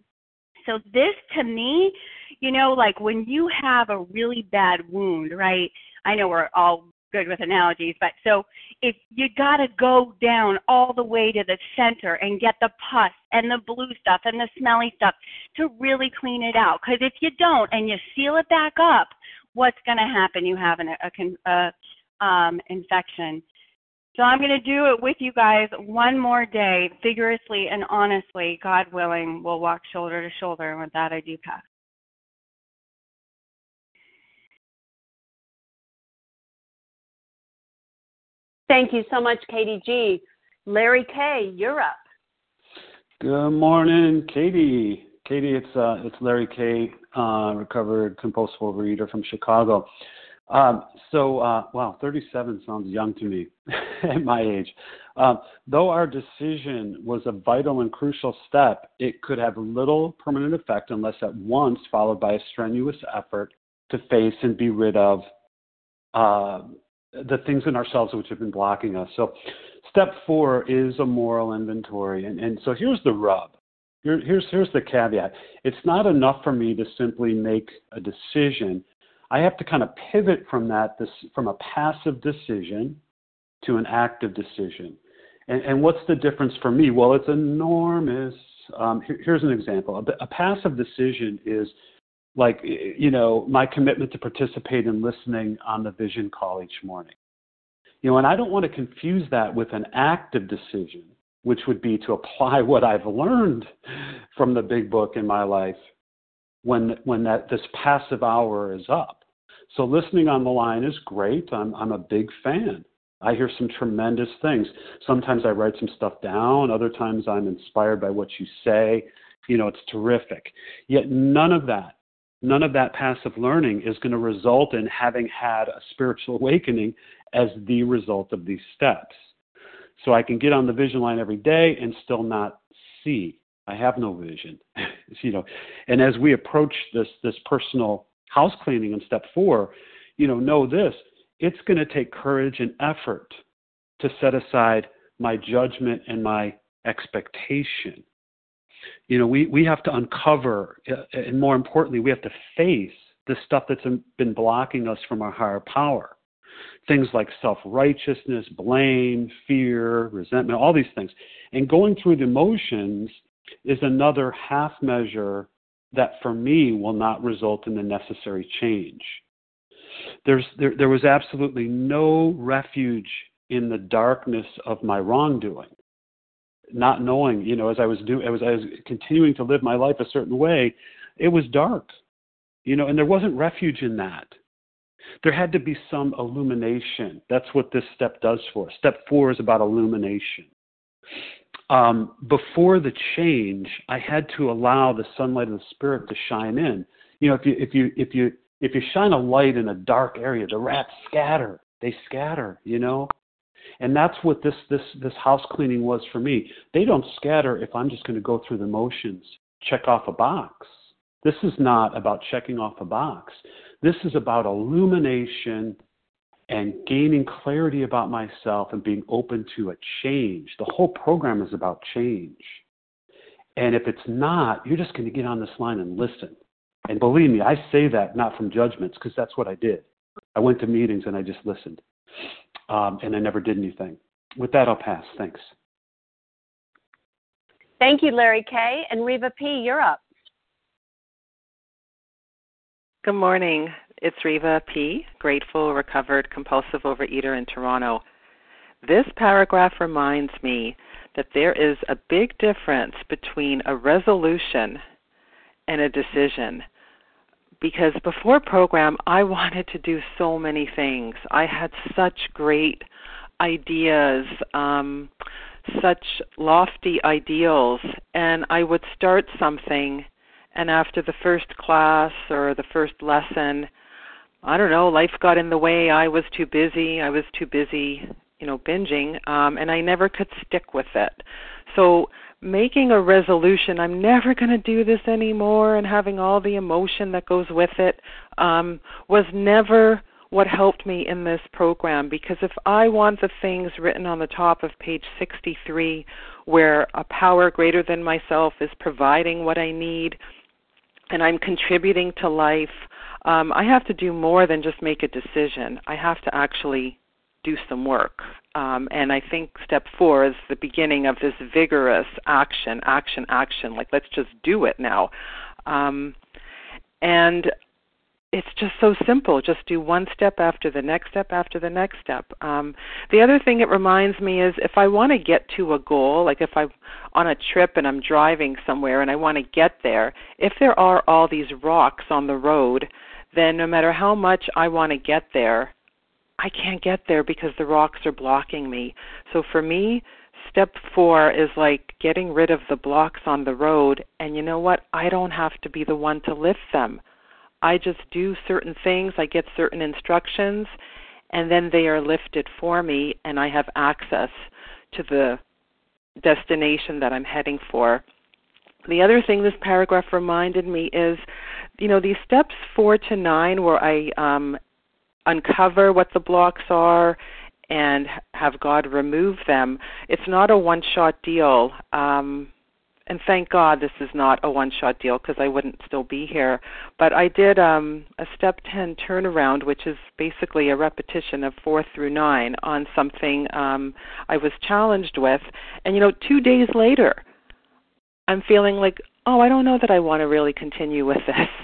So, 0.65 0.80
this 0.93 1.15
to 1.36 1.43
me, 1.43 1.91
you 2.39 2.52
know, 2.52 2.74
like 2.74 3.00
when 3.00 3.26
you 3.26 3.50
have 3.62 3.89
a 3.89 4.00
really 4.00 4.47
bad 4.52 4.82
wound, 4.89 5.32
right? 5.36 5.71
I 6.06 6.15
know 6.15 6.28
we're 6.28 6.50
all 6.56 6.86
good 7.12 7.28
with 7.28 7.41
analogies, 7.41 7.95
but 8.00 8.12
so 8.24 8.43
if 8.82 8.95
you 9.13 9.28
got 9.38 9.58
to 9.58 9.67
go 9.80 10.15
down 10.21 10.58
all 10.67 10.93
the 10.93 11.04
way 11.04 11.32
to 11.32 11.43
the 11.45 11.58
center 11.76 12.15
and 12.15 12.39
get 12.39 12.56
the 12.62 12.69
pus 12.89 13.12
and 13.32 13.52
the 13.52 13.60
blue 13.67 13.89
stuff 14.00 14.21
and 14.26 14.39
the 14.39 14.47
smelly 14.58 14.93
stuff 14.95 15.13
to 15.58 15.69
really 15.80 16.12
clean 16.19 16.41
it 16.41 16.56
out. 16.56 16.80
Because 16.82 17.00
if 17.02 17.13
you 17.21 17.30
don't 17.38 17.69
and 17.71 17.89
you 17.89 17.95
seal 18.15 18.38
it 18.38 18.50
back 18.50 18.74
up, 18.82 19.10
what's 19.54 19.78
going 19.86 19.97
to 19.97 20.04
happen? 20.04 20.45
You 20.45 20.56
have 20.56 20.80
an 20.80 20.89
a, 20.89 21.50
a 21.50 22.26
um, 22.26 22.62
infection. 22.69 23.43
So 24.17 24.24
I'm 24.24 24.39
going 24.39 24.50
to 24.50 24.60
do 24.60 24.88
it 24.88 25.02
with 25.02 25.15
you 25.19 25.32
guys 25.32 25.69
one 25.80 26.19
more 26.19 26.45
day, 26.45 26.89
vigorously 27.02 27.67
and 27.71 27.86
honestly. 27.89 28.60
God 28.62 28.88
willing, 28.91 29.41
we'll 29.41 29.62
walk 29.62 29.82
shoulder 29.93 30.21
to 30.21 30.36
shoulder. 30.39 30.71
And 30.71 30.82
with 30.82 30.91
that, 30.93 31.13
I 31.13 31.21
do 31.21 31.38
pass. 31.38 31.62
Thank 38.67 38.93
you 38.93 39.04
so 39.12 39.19
much, 39.19 39.39
Katie 39.50 39.82
G. 39.86 40.21
Larry 40.65 41.06
K., 41.13 41.52
you're 41.56 41.82
up. 41.82 41.97
Good 43.19 43.52
morning, 43.52 44.26
Katie. 44.34 45.08
Katie, 45.28 45.56
it's 45.56 45.76
uh, 45.76 45.97
it's 46.04 46.15
Larry 46.21 46.47
K., 46.47 46.91
uh, 47.17 47.54
recovered 47.56 48.17
compulsive 48.17 48.60
overeater 48.60 49.10
from 49.10 49.24
Chicago. 49.30 49.86
Um, 50.52 50.84
so, 51.12 51.40
uh, 51.40 51.64
wow, 51.74 51.98
37 52.02 52.64
sounds 52.66 52.88
young 52.88 53.14
to 53.16 53.26
me 53.26 53.48
at 54.04 54.24
my 54.24 54.42
age. 54.42 54.68
Um, 55.16 55.40
though 55.66 55.90
our 55.90 56.06
decision 56.06 57.02
was 57.04 57.22
a 57.26 57.32
vital 57.32 57.82
and 57.82 57.92
crucial 57.92 58.36
step, 58.48 58.92
it 59.00 59.22
could 59.22 59.38
have 59.38 59.58
little 59.58 60.12
permanent 60.24 60.54
effect 60.54 60.92
unless 60.92 61.16
at 61.22 61.34
once 61.36 61.80
followed 61.90 62.20
by 62.20 62.34
a 62.34 62.40
strenuous 62.52 62.98
effort 63.16 63.54
to 63.92 63.98
face 64.10 64.34
and 64.44 64.58
be 64.58 64.70
rid 64.70 64.98
of 64.98 65.22
uh, 66.14 66.62
the 67.14 67.38
things 67.46 67.64
in 67.66 67.78
ourselves 67.78 68.14
which 68.14 68.28
have 68.28 68.40
been 68.40 68.52
blocking 68.52 68.98
us. 68.98 69.10
So, 69.16 69.34
step 69.90 70.14
four 70.28 70.70
is 70.70 71.00
a 71.00 71.06
moral 71.06 71.54
inventory. 71.54 72.26
And, 72.26 72.40
and 72.42 72.60
so, 72.66 72.74
here's 72.74 73.02
the 73.06 73.14
rub. 73.14 73.52
Here, 74.04 74.20
here's, 74.20 74.46
here's 74.52 74.72
the 74.74 74.82
caveat 74.82 75.34
it's 75.64 75.78
not 75.86 76.06
enough 76.08 76.44
for 76.44 76.52
me 76.52 76.76
to 76.76 76.84
simply 76.98 77.34
make 77.34 77.70
a 77.94 78.02
decision. 78.02 78.84
I 79.32 79.39
have 79.39 79.58
to 79.58 79.63
kind 79.63 79.82
of 79.82 79.89
pivot 80.12 80.46
from 80.50 80.67
that, 80.67 81.00
this, 81.00 81.10
from 81.34 81.48
a 81.48 81.56
passive 81.74 82.22
decision 82.22 83.00
to 83.65 83.78
an 83.78 83.86
active 83.88 84.34
decision. 84.36 84.98
And, 85.48 85.62
and 85.63 85.82
what's 85.82 86.06
the 86.08 86.15
difference 86.15 86.54
for 86.62 86.70
me? 86.70 86.91
Well, 86.91 87.13
it's 87.13 87.28
enormous. 87.30 88.36
Um, 88.78 89.02
here, 89.02 89.20
here's 89.24 89.44
an 89.44 89.52
example. 89.52 90.04
A, 90.06 90.24
a 90.24 90.28
passive 90.28 90.78
decision 90.78 91.39
is 91.46 91.67
like 92.36 92.60
you 92.63 93.12
know 93.12 93.46
my 93.50 93.65
commitment 93.65 94.12
to 94.12 94.17
participate 94.17 94.88
in 94.88 95.02
listening 95.02 95.58
on 95.65 95.84
the 95.84 95.91
vision 95.91 96.30
call 96.30 96.63
each 96.63 96.84
morning 96.84 97.13
you 98.02 98.10
know 98.10 98.17
and 98.17 98.26
i 98.26 98.36
don't 98.36 98.52
want 98.52 98.63
to 98.63 98.70
confuse 98.70 99.30
that 99.32 99.54
with 99.54 99.67
an 99.74 99.86
active 99.94 100.48
decision 100.48 101.04
which 101.44 101.60
would 101.67 101.82
be 101.82 101.98
to 101.98 102.13
apply 102.13 102.62
what 102.62 102.84
i've 102.84 103.06
learned 103.06 103.65
from 104.38 104.54
the 104.54 104.62
big 104.62 104.89
book 104.89 105.13
in 105.15 105.28
my 105.28 105.44
life 105.44 105.76
when 106.63 106.96
when 107.04 107.24
that 107.24 107.50
this 107.50 107.62
passive 107.84 108.24
hour 108.24 108.74
is 108.74 108.86
up 108.88 109.20
so 109.75 109.86
listening 109.86 110.27
on 110.27 110.43
the 110.43 110.49
line 110.49 110.84
is 110.84 110.97
great 111.05 111.47
i'm 111.51 111.73
i'm 111.75 111.91
a 111.91 111.97
big 111.97 112.27
fan 112.43 112.84
i 113.21 113.34
hear 113.34 113.49
some 113.57 113.69
tremendous 113.77 114.29
things 114.41 114.67
sometimes 115.05 115.43
i 115.45 115.49
write 115.49 115.73
some 115.79 115.89
stuff 115.95 116.13
down 116.21 116.71
other 116.71 116.89
times 116.89 117.25
i'm 117.27 117.47
inspired 117.47 117.99
by 117.99 118.10
what 118.10 118.27
you 118.39 118.45
say 118.63 119.03
you 119.47 119.57
know 119.57 119.67
it's 119.67 119.79
terrific 119.91 120.51
yet 120.88 121.10
none 121.10 121.51
of 121.51 121.65
that 121.65 121.95
none 122.41 122.63
of 122.63 122.73
that 122.73 122.93
passive 122.93 123.38
learning 123.38 123.81
is 123.86 123.97
going 123.99 124.12
to 124.12 124.17
result 124.17 124.73
in 124.73 124.86
having 124.88 125.27
had 125.27 125.67
a 125.67 125.81
spiritual 125.91 126.36
awakening 126.36 126.93
as 127.34 127.49
the 127.67 127.84
result 127.84 128.34
of 128.34 128.45
these 128.45 128.60
steps. 128.75 129.15
So 130.03 130.13
I 130.13 130.23
can 130.23 130.39
get 130.39 130.53
on 130.53 130.65
the 130.65 130.73
vision 130.73 130.99
line 130.99 131.19
every 131.19 131.38
day 131.38 131.77
and 131.79 131.95
still 132.03 132.23
not 132.23 132.60
see. 133.03 133.39
I 133.67 133.75
have 133.75 133.97
no 133.97 134.13
vision. 134.13 134.60
you 135.21 135.31
know, 135.31 135.45
and 135.88 136.01
as 136.01 136.17
we 136.17 136.34
approach 136.34 136.73
this 136.93 137.07
this 137.23 137.36
personal 137.45 138.07
house 138.34 138.54
cleaning 138.63 138.94
in 138.94 139.02
step 139.06 139.24
four, 139.34 139.72
you 140.17 140.28
know, 140.28 140.39
know 140.39 140.67
this: 140.67 140.94
it's 141.39 141.58
going 141.67 141.78
to 141.78 141.86
take 141.86 142.12
courage 142.12 142.60
and 142.60 142.74
effort 142.80 143.34
to 144.00 144.10
set 144.20 144.34
aside 144.34 144.88
my 145.20 145.38
judgment 145.38 146.02
and 146.08 146.24
my 146.24 146.54
expectation 146.86 148.04
you 149.08 149.17
know, 149.17 149.28
we, 149.28 149.48
we 149.48 149.65
have 149.65 149.84
to 149.84 149.94
uncover, 149.94 150.78
uh, 150.89 151.04
and 151.13 151.39
more 151.39 151.56
importantly, 151.56 152.00
we 152.00 152.10
have 152.10 152.22
to 152.22 152.32
face 152.58 152.91
the 153.28 153.36
stuff 153.46 153.63
that's 153.70 153.86
been 154.17 154.34
blocking 154.34 154.88
us 154.88 154.98
from 155.08 155.22
our 155.22 155.32
higher 155.32 155.62
power. 155.62 156.17
Things 156.88 157.08
like 157.13 157.30
self 157.41 157.58
righteousness, 157.65 158.46
blame, 158.58 159.30
fear, 159.48 160.08
resentment, 160.08 160.60
all 160.60 160.74
these 160.74 160.86
things. 160.96 161.12
And 161.54 161.70
going 161.70 161.96
through 162.02 162.17
the 162.17 162.24
emotions 162.24 163.10
is 163.65 163.78
another 163.82 164.32
half 164.32 164.74
measure 164.82 165.50
that 165.93 166.13
for 166.21 166.34
me 166.34 166.71
will 166.71 166.93
not 166.93 167.23
result 167.23 167.67
in 167.67 167.75
the 167.75 167.84
necessary 167.84 168.49
change. 168.62 169.01
There's, 170.25 170.45
there, 170.58 170.73
there 170.77 170.89
was 170.89 171.04
absolutely 171.04 171.65
no 171.65 172.34
refuge 172.38 173.10
in 173.49 173.69
the 173.69 173.77
darkness 173.77 174.45
of 174.65 174.82
my 174.84 174.99
wrongdoing. 174.99 175.69
Not 176.73 177.04
knowing, 177.04 177.41
you 177.41 177.58
know, 177.58 177.67
as 177.67 177.77
I 177.80 177.86
was 177.86 177.99
doing, 178.08 178.25
as 178.25 178.41
I 178.41 178.51
was 178.51 178.62
continuing 178.86 179.36
to 179.36 179.43
live 179.43 179.62
my 179.62 179.75
life 179.75 179.97
a 179.99 180.10
certain 180.12 180.38
way, 180.38 180.73
it 181.17 181.27
was 181.27 181.43
dark, 181.51 181.89
you 182.63 182.77
know, 182.77 182.88
and 182.88 182.97
there 182.97 183.06
wasn't 183.06 183.36
refuge 183.36 183.82
in 183.82 183.97
that. 183.97 184.27
There 185.23 185.34
had 185.34 185.51
to 185.51 185.60
be 185.60 185.75
some 185.89 186.15
illumination. 186.17 187.21
That's 187.30 187.54
what 187.54 187.71
this 187.73 187.84
step 187.95 188.21
does 188.21 188.39
for 188.54 188.69
us. 188.69 188.73
Step 188.77 188.99
four 189.10 189.32
is 189.32 189.39
about 189.39 189.60
illumination. 189.60 190.45
Um, 191.71 192.12
before 192.27 192.81
the 192.81 192.91
change, 193.15 193.67
I 193.88 193.97
had 193.97 194.27
to 194.36 194.51
allow 194.51 194.91
the 194.91 195.05
sunlight 195.17 195.47
of 195.47 195.53
the 195.53 195.65
spirit 195.69 196.07
to 196.10 196.15
shine 196.27 196.57
in. 196.57 196.86
You 197.21 197.29
know, 197.29 197.36
if 197.36 197.45
you 197.45 197.55
if 197.57 197.73
you 197.73 197.91
if 197.95 198.13
you 198.13 198.34
if 198.60 198.75
you 198.75 198.81
shine 198.93 199.13
a 199.13 199.17
light 199.17 199.55
in 199.55 199.69
a 199.69 199.75
dark 199.75 200.17
area, 200.19 200.45
the 200.47 200.57
rats 200.57 200.91
scatter. 201.07 201.62
They 201.81 201.95
scatter, 202.07 202.60
you 202.65 202.77
know? 202.77 203.07
And 203.79 203.95
that's 203.95 204.17
what 204.21 204.43
this 204.43 204.53
this 204.69 204.81
this 205.01 205.13
house 205.13 205.41
cleaning 205.49 205.84
was 205.84 206.01
for 206.12 206.19
me. 206.19 206.51
They 206.73 206.84
don't 206.84 207.05
scatter 207.15 207.57
if 207.63 207.73
I'm 207.73 207.89
just 207.89 208.03
going 208.03 208.15
to 208.15 208.21
go 208.21 208.43
through 208.45 208.57
the 208.57 208.67
motions, 208.67 209.23
check 209.69 209.88
off 209.88 210.10
a 210.10 210.12
box. 210.12 210.67
This 211.23 211.36
is 211.41 211.53
not 211.57 211.95
about 211.95 212.21
checking 212.31 212.60
off 212.60 212.81
a 212.81 212.86
box. 212.86 213.31
This 213.81 213.95
is 214.03 214.13
about 214.13 214.45
illumination 214.45 215.77
and 216.52 216.74
gaining 216.86 217.26
clarity 217.26 217.84
about 217.84 218.12
myself 218.12 218.74
and 218.74 218.84
being 218.84 219.04
open 219.08 219.46
to 219.56 219.72
a 219.72 219.76
change. 220.04 220.50
The 220.60 220.66
whole 220.66 220.90
program 220.90 221.42
is 221.42 221.54
about 221.54 221.82
change. 221.94 222.44
And 223.56 223.74
if 223.74 223.88
it's 223.88 224.02
not, 224.06 224.66
you're 224.66 224.78
just 224.78 224.94
going 224.94 225.06
to 225.06 225.12
get 225.12 225.26
on 225.26 225.40
this 225.40 225.50
line 225.60 225.80
and 225.80 225.98
listen. 225.98 226.36
And 226.90 227.00
believe 227.00 227.30
me, 227.30 227.42
I 227.42 227.56
say 227.72 227.88
that 227.88 228.18
not 228.18 228.36
from 228.36 228.52
judgments 228.52 228.98
because 228.98 229.14
that's 229.16 229.38
what 229.38 229.48
I 229.48 229.56
did. 229.56 229.84
I 230.36 230.42
went 230.42 230.60
to 230.60 230.68
meetings 230.68 231.04
and 231.08 231.16
I 231.16 231.22
just 231.22 231.40
listened. 231.46 231.82
Um, 232.68 233.00
and 233.02 233.16
I 233.16 233.20
never 233.20 233.40
did 233.40 233.58
anything. 233.58 233.96
With 234.36 234.52
that, 234.52 234.68
I'll 234.68 234.76
pass. 234.76 235.04
Thanks. 235.18 235.40
Thank 237.80 238.04
you, 238.04 238.12
Larry 238.12 238.46
K. 238.50 238.84
And 238.90 239.06
Reva 239.06 239.32
P., 239.38 239.62
you're 239.64 239.82
up. 239.82 240.02
Good 243.06 243.14
morning. 243.14 243.70
It's 244.02 244.26
Reva 244.26 244.60
P., 244.66 245.06
grateful, 245.20 245.76
recovered, 245.76 246.28
compulsive 246.32 246.82
overeater 246.82 247.38
in 247.38 247.46
Toronto. 247.46 248.02
This 248.88 249.06
paragraph 249.16 249.74
reminds 249.80 250.34
me 250.42 250.76
that 251.16 251.28
there 251.36 251.54
is 251.54 251.78
a 251.88 251.96
big 252.10 252.36
difference 252.40 252.96
between 253.10 253.62
a 253.68 253.76
resolution 253.76 254.80
and 255.68 255.82
a 255.82 255.90
decision 255.90 256.64
because 257.62 257.94
before 258.04 258.40
program 258.40 258.98
I 259.06 259.22
wanted 259.38 259.68
to 259.68 259.78
do 259.78 260.00
so 260.18 260.40
many 260.40 260.68
things. 260.76 261.14
I 261.30 261.46
had 261.46 261.72
such 261.96 262.18
great 262.34 262.82
ideas, 263.40 264.26
um, 264.56 265.10
such 265.80 266.04
lofty 266.40 267.00
ideals, 267.04 267.82
and 268.16 268.46
I 268.50 268.64
would 268.64 268.84
start 268.96 269.26
something 269.38 270.04
and 270.56 270.72
after 270.72 271.04
the 271.04 271.14
first 271.22 271.56
class 271.58 272.12
or 272.32 272.56
the 272.56 272.64
first 272.74 272.94
lesson, 273.02 273.68
I 274.43 274.58
don't 274.58 274.71
know, 274.71 274.89
life 274.89 275.12
got 275.19 275.38
in 275.38 275.49
the 275.49 275.58
way. 275.58 275.89
I 275.89 276.08
was 276.08 276.23
too 276.36 276.45
busy. 276.45 276.99
I 277.01 277.10
was 277.10 277.23
too 277.38 277.45
busy, 277.45 278.08
you 278.39 278.47
know, 278.47 278.58
binging, 278.58 279.15
um, 279.27 279.58
and 279.58 279.69
I 279.69 279.82
never 279.82 280.10
could 280.10 280.27
stick 280.45 280.73
with 280.73 280.88
it. 280.95 281.13
So 281.75 282.10
making 282.41 282.89
a 282.89 282.99
resolution 282.99 283.80
i'm 283.80 284.01
never 284.01 284.34
going 284.34 284.49
to 284.49 284.58
do 284.58 284.84
this 284.84 284.99
anymore 285.08 285.75
and 285.75 285.86
having 285.86 286.17
all 286.17 286.41
the 286.41 286.56
emotion 286.56 287.12
that 287.12 287.25
goes 287.27 287.45
with 287.51 287.69
it 287.77 288.01
um, 288.39 288.80
was 289.08 289.25
never 289.32 290.01
what 290.32 290.47
helped 290.47 290.86
me 290.86 291.08
in 291.08 291.23
this 291.23 291.41
program 291.54 292.10
because 292.10 292.38
if 292.41 292.51
i 292.65 292.88
want 292.88 293.21
the 293.21 293.30
things 293.43 293.71
written 293.77 294.08
on 294.08 294.17
the 294.17 294.27
top 294.27 294.63
of 294.63 294.71
page 294.80 295.04
63 295.19 296.04
where 296.45 296.88
a 296.95 297.04
power 297.06 297.51
greater 297.51 297.84
than 297.84 298.04
myself 298.04 298.54
is 298.60 298.69
providing 298.80 299.45
what 299.45 299.60
i 299.60 299.71
need 299.71 300.17
and 301.12 301.24
i'm 301.24 301.38
contributing 301.38 302.12
to 302.17 302.30
life 302.30 302.69
um, 303.26 303.52
i 303.54 303.63
have 303.63 303.86
to 303.86 303.93
do 303.93 304.12
more 304.13 304.47
than 304.47 304.62
just 304.63 304.82
make 304.82 305.04
a 305.04 305.08
decision 305.08 305.80
i 305.88 305.95
have 305.95 306.21
to 306.21 306.34
actually 306.36 306.97
do 307.43 307.58
some 307.67 307.86
work. 307.86 308.21
Um, 308.56 308.88
and 308.91 309.12
I 309.12 309.21
think 309.32 309.52
step 309.63 309.86
four 309.97 310.26
is 310.26 310.36
the 310.50 310.56
beginning 310.56 311.08
of 311.08 311.15
this 311.21 311.34
vigorous 311.54 312.08
action, 312.28 312.82
action, 312.84 313.26
action. 313.30 313.76
Like, 313.76 313.88
let's 313.91 314.10
just 314.13 314.30
do 314.43 314.65
it 314.65 314.80
now. 314.80 315.10
Um, 315.65 316.15
and 317.02 317.52
it's 318.32 318.48
just 318.58 318.74
so 318.80 318.96
simple. 319.06 319.41
Just 319.41 319.65
do 319.65 319.82
one 319.82 320.06
step 320.13 320.36
after 320.39 320.72
the 320.72 320.82
next 320.82 321.10
step 321.10 321.28
after 321.32 321.60
the 321.60 321.70
next 321.70 321.98
step. 322.02 322.26
Um, 322.41 322.74
the 323.12 323.22
other 323.22 323.39
thing 323.44 323.60
it 323.60 323.67
reminds 323.67 324.20
me 324.22 324.41
is 324.41 324.54
if 324.58 324.72
I 324.78 324.88
want 324.88 325.12
to 325.12 325.17
get 325.17 325.46
to 325.58 325.74
a 325.74 325.80
goal, 325.80 326.24
like 326.24 326.39
if 326.39 326.52
I'm 326.56 326.70
on 327.13 327.28
a 327.28 327.36
trip 327.54 327.74
and 327.76 327.86
I'm 327.86 328.00
driving 328.00 328.56
somewhere 328.65 329.02
and 329.02 329.12
I 329.12 329.17
want 329.17 329.38
to 329.38 329.44
get 329.44 329.78
there, 329.84 330.13
if 330.38 330.54
there 330.60 330.80
are 330.80 331.04
all 331.08 331.28
these 331.28 331.48
rocks 331.62 332.06
on 332.10 332.26
the 332.26 332.38
road, 332.38 332.88
then 333.36 333.58
no 333.58 333.67
matter 333.67 333.91
how 333.91 334.15
much 334.15 334.46
I 334.56 334.70
want 334.70 334.91
to 334.94 334.98
get 334.98 335.24
there, 335.34 335.74
I 336.39 336.50
can't 336.50 336.82
get 336.82 337.02
there 337.08 337.24
because 337.26 337.52
the 337.58 337.65
rocks 337.65 338.00
are 338.06 338.13
blocking 338.13 338.70
me. 338.70 338.96
So 339.34 339.44
for 339.52 339.62
me, 339.62 340.04
step 340.50 340.74
four 340.96 341.32
is 341.32 341.50
like 341.58 341.94
getting 342.00 342.34
rid 342.34 342.50
of 342.50 342.62
the 342.70 342.78
blocks 342.78 343.22
on 343.26 343.44
the 343.44 343.56
road. 343.56 344.06
And 344.22 344.38
you 344.38 344.41
know 344.41 344.60
what? 344.60 344.86
I 344.94 345.10
don't 345.10 345.32
have 345.32 345.54
to 345.63 345.70
be 345.70 345.84
the 345.84 345.96
one 345.96 346.22
to 346.22 346.34
lift 346.34 346.60
them. 346.72 347.02
I 347.62 347.78
just 347.78 348.00
do 348.12 348.36
certain 348.47 348.76
things, 348.84 349.13
I 349.17 349.26
get 349.26 349.45
certain 349.56 349.82
instructions, 349.82 350.67
and 351.32 351.50
then 351.50 351.69
they 351.71 351.88
are 351.88 352.02
lifted 352.02 352.47
for 352.60 352.84
me, 352.84 353.15
and 353.26 353.39
I 353.39 353.50
have 353.50 353.69
access 353.76 354.30
to 354.93 355.04
the 355.04 355.39
destination 356.24 357.00
that 357.00 357.13
I'm 357.13 357.24
heading 357.24 357.60
for. 357.69 358.04
The 358.89 359.02
other 359.02 359.21
thing 359.21 359.43
this 359.43 359.54
paragraph 359.62 360.06
reminded 360.12 360.67
me 360.67 360.89
is, 360.91 361.17
you 361.80 361.88
know, 361.88 362.00
these 362.00 362.17
steps 362.26 362.56
four 362.76 362.97
to 362.97 363.15
nine, 363.15 363.62
where 363.62 363.82
I 363.82 364.10
um, 364.17 364.58
uncover 365.26 365.93
what 365.93 366.10
the 366.13 366.19
blocks 366.19 366.63
are 366.69 367.17
and 367.69 368.08
have 368.34 368.60
God 368.60 368.88
remove 368.88 369.38
them. 369.47 369.80
It's 370.10 370.28
not 370.28 370.52
a 370.52 370.58
one 370.58 370.82
shot 370.93 371.15
deal. 371.24 371.71
Um, 371.93 372.50
and 373.12 373.19
thank 373.28 373.50
God 373.50 373.82
this 373.82 373.91
is 374.00 374.08
not 374.13 374.39
a 374.41 374.50
one 374.50 374.71
shot 374.80 374.97
deal 375.00 375.17
because 375.17 375.36
I 375.38 375.50
wouldn't 375.50 375.82
still 375.86 376.04
be 376.04 376.26
here. 376.26 376.62
But 376.97 377.12
I 377.12 377.28
did 377.28 377.60
um, 377.60 378.06
a 378.19 378.26
step 378.38 378.62
10 378.71 378.95
turnaround, 379.06 379.65
which 379.65 379.86
is 379.86 379.97
basically 380.17 380.69
a 380.69 380.78
repetition 380.78 381.43
of 381.43 381.54
4 381.62 381.84
through 381.93 382.12
9 382.12 382.56
on 382.63 382.88
something 382.95 383.47
um, 383.52 383.93
I 384.30 384.38
was 384.38 384.54
challenged 384.65 385.17
with. 385.17 385.41
And, 385.84 385.93
you 385.93 386.00
know, 386.00 386.13
two 386.26 386.39
days 386.39 386.69
later, 386.74 387.13
I'm 388.30 388.41
feeling 388.47 388.78
like, 388.78 389.00
oh, 389.26 389.41
I 389.41 389.50
don't 389.50 389.65
know 389.65 389.78
that 389.82 389.91
I 389.91 390.00
want 390.00 390.21
to 390.21 390.28
really 390.28 390.54
continue 390.54 391.06
with 391.06 391.19
this. 391.28 391.36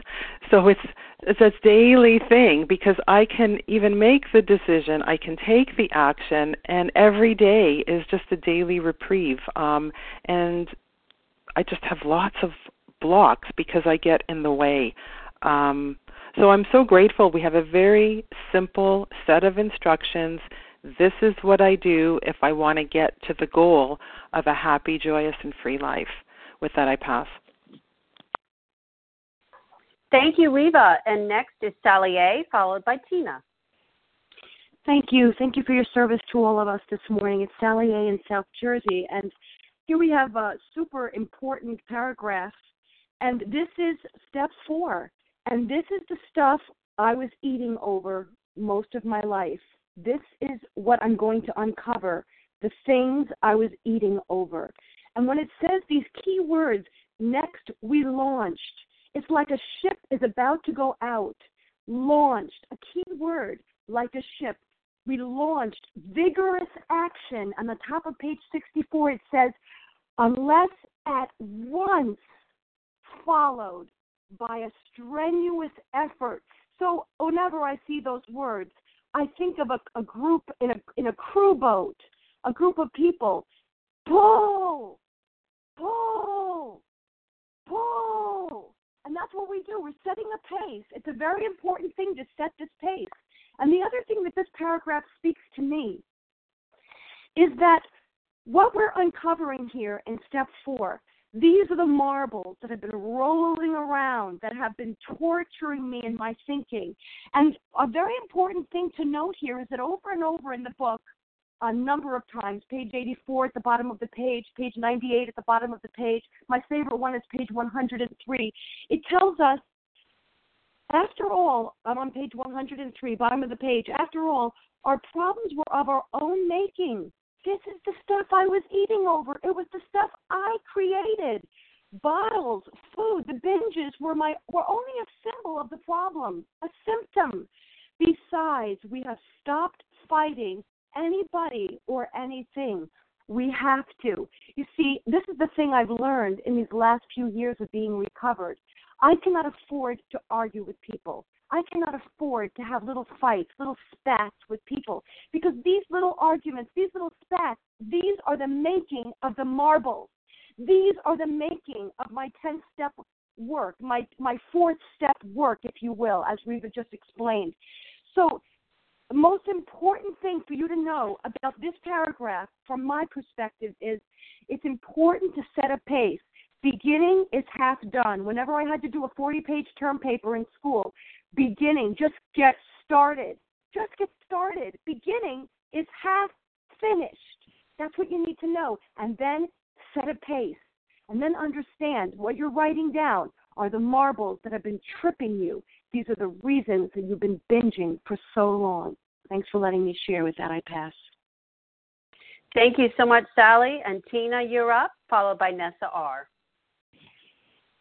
So 0.49 0.69
it's 0.69 0.79
it's 1.23 1.41
a 1.41 1.51
daily 1.61 2.21
thing 2.29 2.65
because 2.69 2.95
I 3.09 3.25
can 3.25 3.59
even 3.67 3.99
make 3.99 4.23
the 4.31 4.41
decision, 4.41 5.01
I 5.01 5.17
can 5.17 5.35
take 5.45 5.75
the 5.75 5.89
action, 5.91 6.55
and 6.65 6.89
every 6.95 7.35
day 7.35 7.83
is 7.85 8.05
just 8.09 8.23
a 8.31 8.37
daily 8.37 8.79
reprieve. 8.79 9.39
Um, 9.57 9.91
and 10.25 10.69
I 11.55 11.63
just 11.63 11.83
have 11.83 11.99
lots 12.05 12.35
of 12.41 12.51
blocks 13.01 13.47
because 13.55 13.83
I 13.85 13.97
get 13.97 14.23
in 14.29 14.43
the 14.43 14.51
way. 14.51 14.93
Um, 15.41 15.97
so 16.35 16.51
I'm 16.51 16.65
so 16.71 16.83
grateful. 16.83 17.31
We 17.31 17.41
have 17.41 17.55
a 17.55 17.63
very 17.63 18.25
simple 18.51 19.07
set 19.25 19.43
of 19.43 19.57
instructions. 19.57 20.39
This 20.99 21.13
is 21.21 21.33
what 21.41 21.61
I 21.61 21.75
do 21.75 22.19
if 22.23 22.35
I 22.41 22.51
want 22.51 22.77
to 22.77 22.83
get 22.83 23.19
to 23.23 23.35
the 23.39 23.47
goal 23.47 23.99
of 24.33 24.45
a 24.47 24.53
happy, 24.53 24.99
joyous, 24.99 25.35
and 25.43 25.53
free 25.63 25.77
life. 25.77 26.07
With 26.61 26.71
that, 26.75 26.87
I 26.87 26.95
pass. 26.95 27.27
Thank 30.11 30.37
you, 30.37 30.51
Reva. 30.51 30.97
And 31.05 31.27
next 31.27 31.55
is 31.61 31.73
Sally 31.83 32.17
A, 32.17 32.43
followed 32.51 32.85
by 32.85 32.97
Tina. 33.09 33.41
Thank 34.85 35.05
you. 35.11 35.33
Thank 35.37 35.57
you 35.57 35.63
for 35.63 35.73
your 35.73 35.85
service 35.93 36.21
to 36.31 36.43
all 36.43 36.59
of 36.59 36.67
us 36.67 36.79
this 36.89 36.99
morning. 37.09 37.41
It's 37.41 37.51
Sally 37.59 37.91
A 37.91 38.07
in 38.07 38.19
South 38.29 38.45
Jersey. 38.61 39.05
And 39.11 39.31
here 39.87 39.97
we 39.97 40.09
have 40.09 40.35
a 40.35 40.55
super 40.75 41.11
important 41.13 41.79
paragraph. 41.87 42.53
And 43.21 43.41
this 43.47 43.69
is 43.77 43.95
step 44.29 44.49
four. 44.67 45.11
And 45.49 45.67
this 45.67 45.85
is 45.95 46.01
the 46.09 46.17
stuff 46.29 46.59
I 46.97 47.15
was 47.15 47.29
eating 47.41 47.77
over 47.81 48.29
most 48.57 48.93
of 48.95 49.05
my 49.05 49.21
life. 49.21 49.61
This 49.95 50.19
is 50.41 50.59
what 50.75 51.01
I'm 51.01 51.15
going 51.15 51.41
to 51.43 51.61
uncover 51.61 52.25
the 52.61 52.69
things 52.85 53.27
I 53.41 53.55
was 53.55 53.69
eating 53.85 54.19
over. 54.29 54.71
And 55.15 55.25
when 55.25 55.39
it 55.39 55.47
says 55.61 55.81
these 55.89 56.03
key 56.23 56.41
words, 56.41 56.85
next 57.19 57.71
we 57.81 58.03
launched, 58.03 58.61
it's 59.15 59.29
like 59.29 59.51
a 59.51 59.59
ship 59.81 59.97
is 60.11 60.19
about 60.21 60.63
to 60.65 60.73
go 60.73 60.97
out, 61.01 61.37
launched, 61.87 62.67
a 62.71 62.77
key 62.93 63.15
word, 63.15 63.59
like 63.87 64.13
a 64.15 64.23
ship, 64.39 64.57
we 65.07 65.17
launched 65.17 65.87
vigorous 66.13 66.67
action. 66.91 67.53
On 67.57 67.65
the 67.65 67.77
top 67.87 68.05
of 68.05 68.19
page 68.19 68.37
64, 68.51 69.11
it 69.11 69.21
says, 69.31 69.51
unless 70.17 70.69
at 71.05 71.29
once 71.39 72.17
followed 73.25 73.87
by 74.37 74.57
a 74.59 74.69
strenuous 74.91 75.71
effort. 75.93 76.43
So 76.79 77.05
whenever 77.19 77.61
I 77.61 77.79
see 77.87 78.01
those 78.03 78.21
words, 78.31 78.71
I 79.13 79.25
think 79.37 79.57
of 79.59 79.69
a, 79.71 79.99
a 79.99 80.03
group 80.03 80.43
in 80.61 80.71
a 80.71 80.75
in 80.97 81.07
a 81.07 81.13
crew 81.13 81.55
boat, 81.55 81.95
a 82.45 82.53
group 82.53 82.77
of 82.77 82.91
people. 82.93 83.47
Pull, 84.05 84.99
pull, 85.77 86.81
pull. 87.67 88.73
And 89.05 89.15
that's 89.15 89.33
what 89.33 89.49
we 89.49 89.63
do. 89.63 89.81
We're 89.81 89.93
setting 90.03 90.29
a 90.33 90.37
pace. 90.47 90.85
It's 90.91 91.07
a 91.07 91.17
very 91.17 91.45
important 91.45 91.95
thing 91.95 92.13
to 92.15 92.23
set 92.37 92.51
this 92.59 92.69
pace. 92.81 93.07
And 93.59 93.71
the 93.71 93.81
other 93.81 94.03
thing 94.07 94.23
that 94.23 94.35
this 94.35 94.47
paragraph 94.55 95.03
speaks 95.17 95.41
to 95.55 95.61
me 95.61 95.99
is 97.35 97.49
that 97.59 97.81
what 98.49 98.73
we're 98.73 98.93
uncovering 98.95 99.69
here 99.73 100.01
in 100.07 100.17
step 100.27 100.47
four, 100.63 101.01
these 101.33 101.69
are 101.69 101.75
the 101.75 101.85
marbles 101.85 102.55
that 102.61 102.71
have 102.71 102.81
been 102.81 102.95
rolling 102.95 103.71
around, 103.71 104.39
that 104.41 104.55
have 104.55 104.75
been 104.77 104.95
torturing 105.17 105.89
me 105.89 106.01
in 106.05 106.15
my 106.15 106.33
thinking. 106.47 106.95
And 107.33 107.57
a 107.77 107.85
very 107.85 108.13
important 108.21 108.69
thing 108.71 108.89
to 108.95 109.05
note 109.05 109.35
here 109.37 109.59
is 109.59 109.67
that 109.69 109.81
over 109.81 110.11
and 110.13 110.23
over 110.23 110.53
in 110.53 110.63
the 110.63 110.73
book, 110.79 111.01
a 111.61 111.73
number 111.73 112.15
of 112.15 112.23
times, 112.41 112.63
page 112.69 112.91
84 112.93 113.47
at 113.47 113.53
the 113.53 113.59
bottom 113.59 113.91
of 113.91 113.99
the 113.99 114.07
page, 114.07 114.45
page 114.55 114.73
98 114.77 115.27
at 115.27 115.35
the 115.35 115.41
bottom 115.41 115.73
of 115.73 115.81
the 115.81 115.89
page, 115.89 116.23
my 116.47 116.63
favorite 116.69 116.97
one 116.97 117.15
is 117.15 117.21
page 117.35 117.49
103, 117.51 118.53
it 118.89 119.01
tells 119.09 119.39
us 119.39 119.59
after 120.93 121.29
all, 121.29 121.75
I'm 121.83 121.97
on 121.97 122.11
page 122.11 122.31
103, 122.33 123.15
bottom 123.15 123.43
of 123.43 123.49
the 123.49 123.57
page. 123.57 123.87
After 123.99 124.27
all, 124.27 124.53
our 124.85 125.01
problems 125.11 125.51
were 125.53 125.77
of 125.77 125.89
our 125.89 126.03
own 126.13 126.47
making. 126.47 127.11
This 127.47 127.73
is 127.73 127.79
the 127.85 127.93
stuff 128.03 128.27
I 128.33 128.45
was 128.45 128.61
eating 128.75 129.07
over. 129.07 129.39
It 129.41 129.55
was 129.55 129.67
the 129.71 129.79
stuff 129.87 130.09
I 130.29 130.57
created. 130.69 131.47
Bottles, 132.03 132.63
food, 132.93 133.23
the 133.25 133.35
binges 133.35 133.91
were 134.01 134.13
my 134.13 134.33
were 134.51 134.65
only 134.67 134.91
a 135.01 135.07
symbol 135.23 135.57
of 135.57 135.69
the 135.69 135.77
problem, 135.77 136.43
a 136.61 136.67
symptom. 136.83 137.47
Besides, 137.99 138.81
we 138.91 139.01
have 139.03 139.17
stopped 139.39 139.81
fighting 140.09 140.61
anybody 140.97 141.79
or 141.87 142.09
anything. 142.13 142.89
We 143.29 143.49
have 143.57 143.85
to. 144.01 144.27
You 144.57 144.65
see, 144.75 144.99
this 145.05 145.23
is 145.31 145.37
the 145.37 145.47
thing 145.55 145.71
I've 145.71 145.89
learned 145.89 146.41
in 146.45 146.57
these 146.57 146.73
last 146.73 147.05
few 147.15 147.29
years 147.29 147.55
of 147.61 147.71
being 147.71 147.97
recovered. 147.97 148.57
I 149.01 149.15
cannot 149.23 149.45
afford 149.45 150.01
to 150.11 150.19
argue 150.29 150.63
with 150.63 150.75
people. 150.81 151.25
I 151.51 151.61
cannot 151.71 151.95
afford 151.95 152.53
to 152.55 152.61
have 152.63 152.83
little 152.83 153.07
fights, 153.21 153.49
little 153.57 153.77
spats 153.93 154.35
with 154.49 154.63
people 154.65 155.03
because 155.31 155.53
these 155.63 155.83
little 155.89 156.15
arguments, 156.19 156.71
these 156.75 156.89
little 156.93 157.13
spats, 157.23 157.59
these 157.79 158.17
are 158.25 158.37
the 158.37 158.47
making 158.47 159.11
of 159.23 159.35
the 159.37 159.45
marbles. 159.45 160.09
These 160.57 160.95
are 161.05 161.17
the 161.17 161.27
making 161.27 161.91
of 162.03 162.11
my 162.11 162.29
10 162.41 162.61
step 162.73 162.91
work, 163.37 163.75
my, 163.79 164.05
my 164.19 164.37
fourth 164.51 164.77
step 164.95 165.15
work, 165.33 165.59
if 165.63 165.75
you 165.81 165.93
will, 165.93 166.25
as 166.29 166.39
we've 166.45 166.63
just 166.73 166.91
explained. 166.91 167.53
So, 168.15 168.41
the 169.09 169.15
most 169.15 169.47
important 169.47 170.19
thing 170.21 170.41
for 170.45 170.53
you 170.53 170.67
to 170.67 170.75
know 170.75 171.17
about 171.23 171.53
this 171.61 171.73
paragraph, 171.83 172.49
from 172.65 172.83
my 172.83 173.05
perspective, 173.09 173.73
is 173.79 174.01
it's 174.49 174.65
important 174.65 175.33
to 175.35 175.41
set 175.55 175.71
a 175.71 175.77
pace. 175.87 176.19
Beginning 176.63 177.25
is 177.31 177.43
half 177.49 177.77
done. 177.91 178.25
Whenever 178.25 178.53
I 178.53 178.63
had 178.63 178.81
to 178.81 178.87
do 178.87 179.05
a 179.05 179.09
40 179.15 179.41
page 179.41 179.67
term 179.79 179.99
paper 179.99 180.35
in 180.35 180.45
school, 180.57 180.93
beginning, 181.35 181.95
just 181.97 182.15
get 182.35 182.55
started. 182.83 183.37
Just 183.73 183.95
get 183.97 184.09
started. 184.25 184.75
Beginning 184.85 185.47
is 185.73 185.85
half 186.01 186.31
finished. 186.79 187.17
That's 187.77 187.95
what 187.97 188.11
you 188.11 188.25
need 188.25 188.39
to 188.39 188.51
know. 188.51 188.77
And 188.97 189.17
then 189.17 189.47
set 189.93 190.09
a 190.09 190.15
pace. 190.15 190.55
And 191.09 191.21
then 191.21 191.35
understand 191.35 192.11
what 192.15 192.35
you're 192.35 192.49
writing 192.49 192.91
down 192.91 193.31
are 193.55 193.69
the 193.69 193.79
marbles 193.79 194.39
that 194.43 194.53
have 194.53 194.63
been 194.63 194.79
tripping 194.99 195.37
you. 195.37 195.63
These 195.93 196.05
are 196.09 196.15
the 196.15 196.35
reasons 196.43 196.89
that 196.95 197.03
you've 197.03 197.19
been 197.19 197.39
binging 197.49 197.99
for 198.05 198.17
so 198.33 198.51
long. 198.51 198.97
Thanks 199.29 199.47
for 199.51 199.59
letting 199.59 199.85
me 199.85 199.97
share 200.05 200.23
with 200.23 200.35
that. 200.37 200.51
I 200.51 200.61
pass. 200.65 200.93
Thank 202.53 202.77
you 202.77 202.89
so 202.97 203.05
much, 203.05 203.25
Sally. 203.35 203.81
And 203.85 204.03
Tina, 204.09 204.41
you're 204.41 204.71
up, 204.71 204.91
followed 205.09 205.37
by 205.37 205.51
Nessa 205.51 205.89
R. 205.93 206.27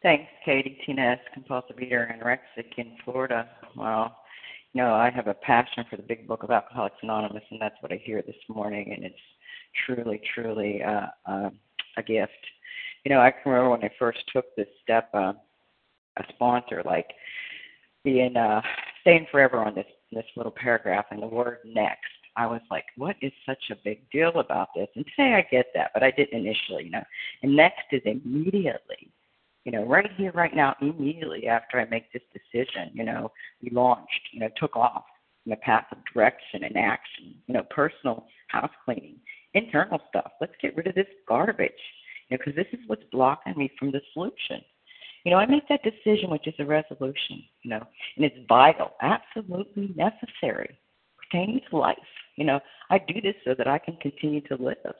Thanks, 0.07 0.31
Katie. 0.45 0.79
Tina 0.87 1.03
S., 1.03 1.19
compulsive 1.35 1.81
eater, 1.81 2.09
anorexic 2.15 2.67
in 2.77 2.93
Florida. 3.05 3.49
Well, 3.77 4.17
you 4.73 4.81
know, 4.81 4.95
I 4.95 5.11
have 5.11 5.27
a 5.27 5.35
passion 5.35 5.85
for 5.91 5.97
the 5.97 6.05
big 6.05 6.29
book 6.29 6.45
of 6.45 6.53
Alcoholics 6.53 6.95
Anonymous, 7.03 7.43
and 7.51 7.61
that's 7.61 7.75
what 7.81 7.91
I 7.91 8.01
hear 8.05 8.23
this 8.23 8.37
morning, 8.49 8.93
and 8.95 9.05
it's 9.05 9.17
truly, 9.85 10.21
truly 10.33 10.81
uh, 10.81 11.07
uh, 11.27 11.51
a 11.97 12.03
gift. 12.05 12.31
You 13.05 13.11
know, 13.11 13.21
I 13.21 13.33
can 13.33 13.51
remember 13.51 13.71
when 13.71 13.83
I 13.83 13.91
first 13.99 14.21
took 14.33 14.45
this 14.55 14.69
step, 14.81 15.11
uh, 15.13 15.33
a 16.19 16.23
sponsor, 16.29 16.85
like 16.87 17.09
being 18.05 18.37
uh, 18.37 18.63
staying 19.01 19.27
forever 19.33 19.59
on 19.59 19.75
this 19.75 19.87
this 20.13 20.25
little 20.37 20.53
paragraph 20.53 21.07
and 21.11 21.21
the 21.21 21.27
word 21.27 21.59
next. 21.65 22.13
I 22.37 22.47
was 22.47 22.61
like, 22.71 22.85
what 22.97 23.17
is 23.23 23.33
such 23.45 23.73
a 23.73 23.77
big 23.83 24.09
deal 24.13 24.39
about 24.39 24.69
this? 24.77 24.87
And 24.95 25.05
today 25.05 25.35
I 25.35 25.49
get 25.51 25.67
that, 25.75 25.91
but 25.95 26.05
I 26.05 26.13
didn't 26.13 26.47
initially, 26.47 26.85
you 26.85 26.91
know. 26.91 27.03
And 27.43 27.57
next 27.57 27.87
is 27.91 28.03
immediately 28.05 29.11
you 29.67 29.73
know, 29.73 29.85
right 29.85 30.09
here, 30.17 30.31
right 30.31 30.55
now, 30.55 30.77
immediately 30.81 31.49
after 31.49 31.81
I 31.81 31.87
make 31.87 32.13
this 32.13 32.23
decision, 32.33 32.93
you 32.95 33.03
know, 33.03 33.33
we 33.61 33.69
launched, 33.71 34.29
you 34.33 34.39
know, 34.39 34.49
took 34.57 34.77
off 34.77 35.03
in 35.45 35.51
a 35.53 35.57
path 35.57 35.87
of 35.91 35.99
direction 36.15 36.63
and 36.63 36.77
action, 36.77 37.35
you 37.49 37.55
know, 37.55 37.65
personal 37.69 38.27
house 38.47 38.71
cleaning, 38.85 39.17
internal 39.55 40.01
stuff. 40.09 40.31
Let's 40.41 40.53
get 40.63 40.77
rid 40.77 40.87
of 40.87 40.95
this 40.95 41.09
garbage, 41.29 41.73
you 42.29 42.37
know, 42.37 42.45
because 42.45 42.55
this 42.55 42.73
is 42.73 42.87
what's 42.87 43.03
blocking 43.11 43.55
me 43.57 43.73
from 43.77 43.91
the 43.91 44.01
solution. 44.15 44.63
You 45.25 45.33
know, 45.33 45.39
I 45.39 45.47
make 45.47 45.69
that 45.69 45.83
decision, 45.83 46.31
which 46.31 46.47
is 46.47 46.55
a 46.61 46.65
resolution, 46.65 47.43
you 47.63 47.71
know, 47.71 47.83
and 48.15 48.25
it's 48.25 48.37
vital, 48.49 48.93
absolutely 49.03 49.93
necessary, 49.97 50.79
pertaining 51.19 51.61
to 51.71 51.77
life. 51.77 51.97
You 52.37 52.45
know, 52.45 52.61
I 52.89 52.99
do 52.99 53.21
this 53.21 53.35
so 53.45 53.53
that 53.59 53.67
I 53.67 53.79
can 53.79 53.97
continue 53.97 54.43
to 54.43 54.55
live 54.63 54.95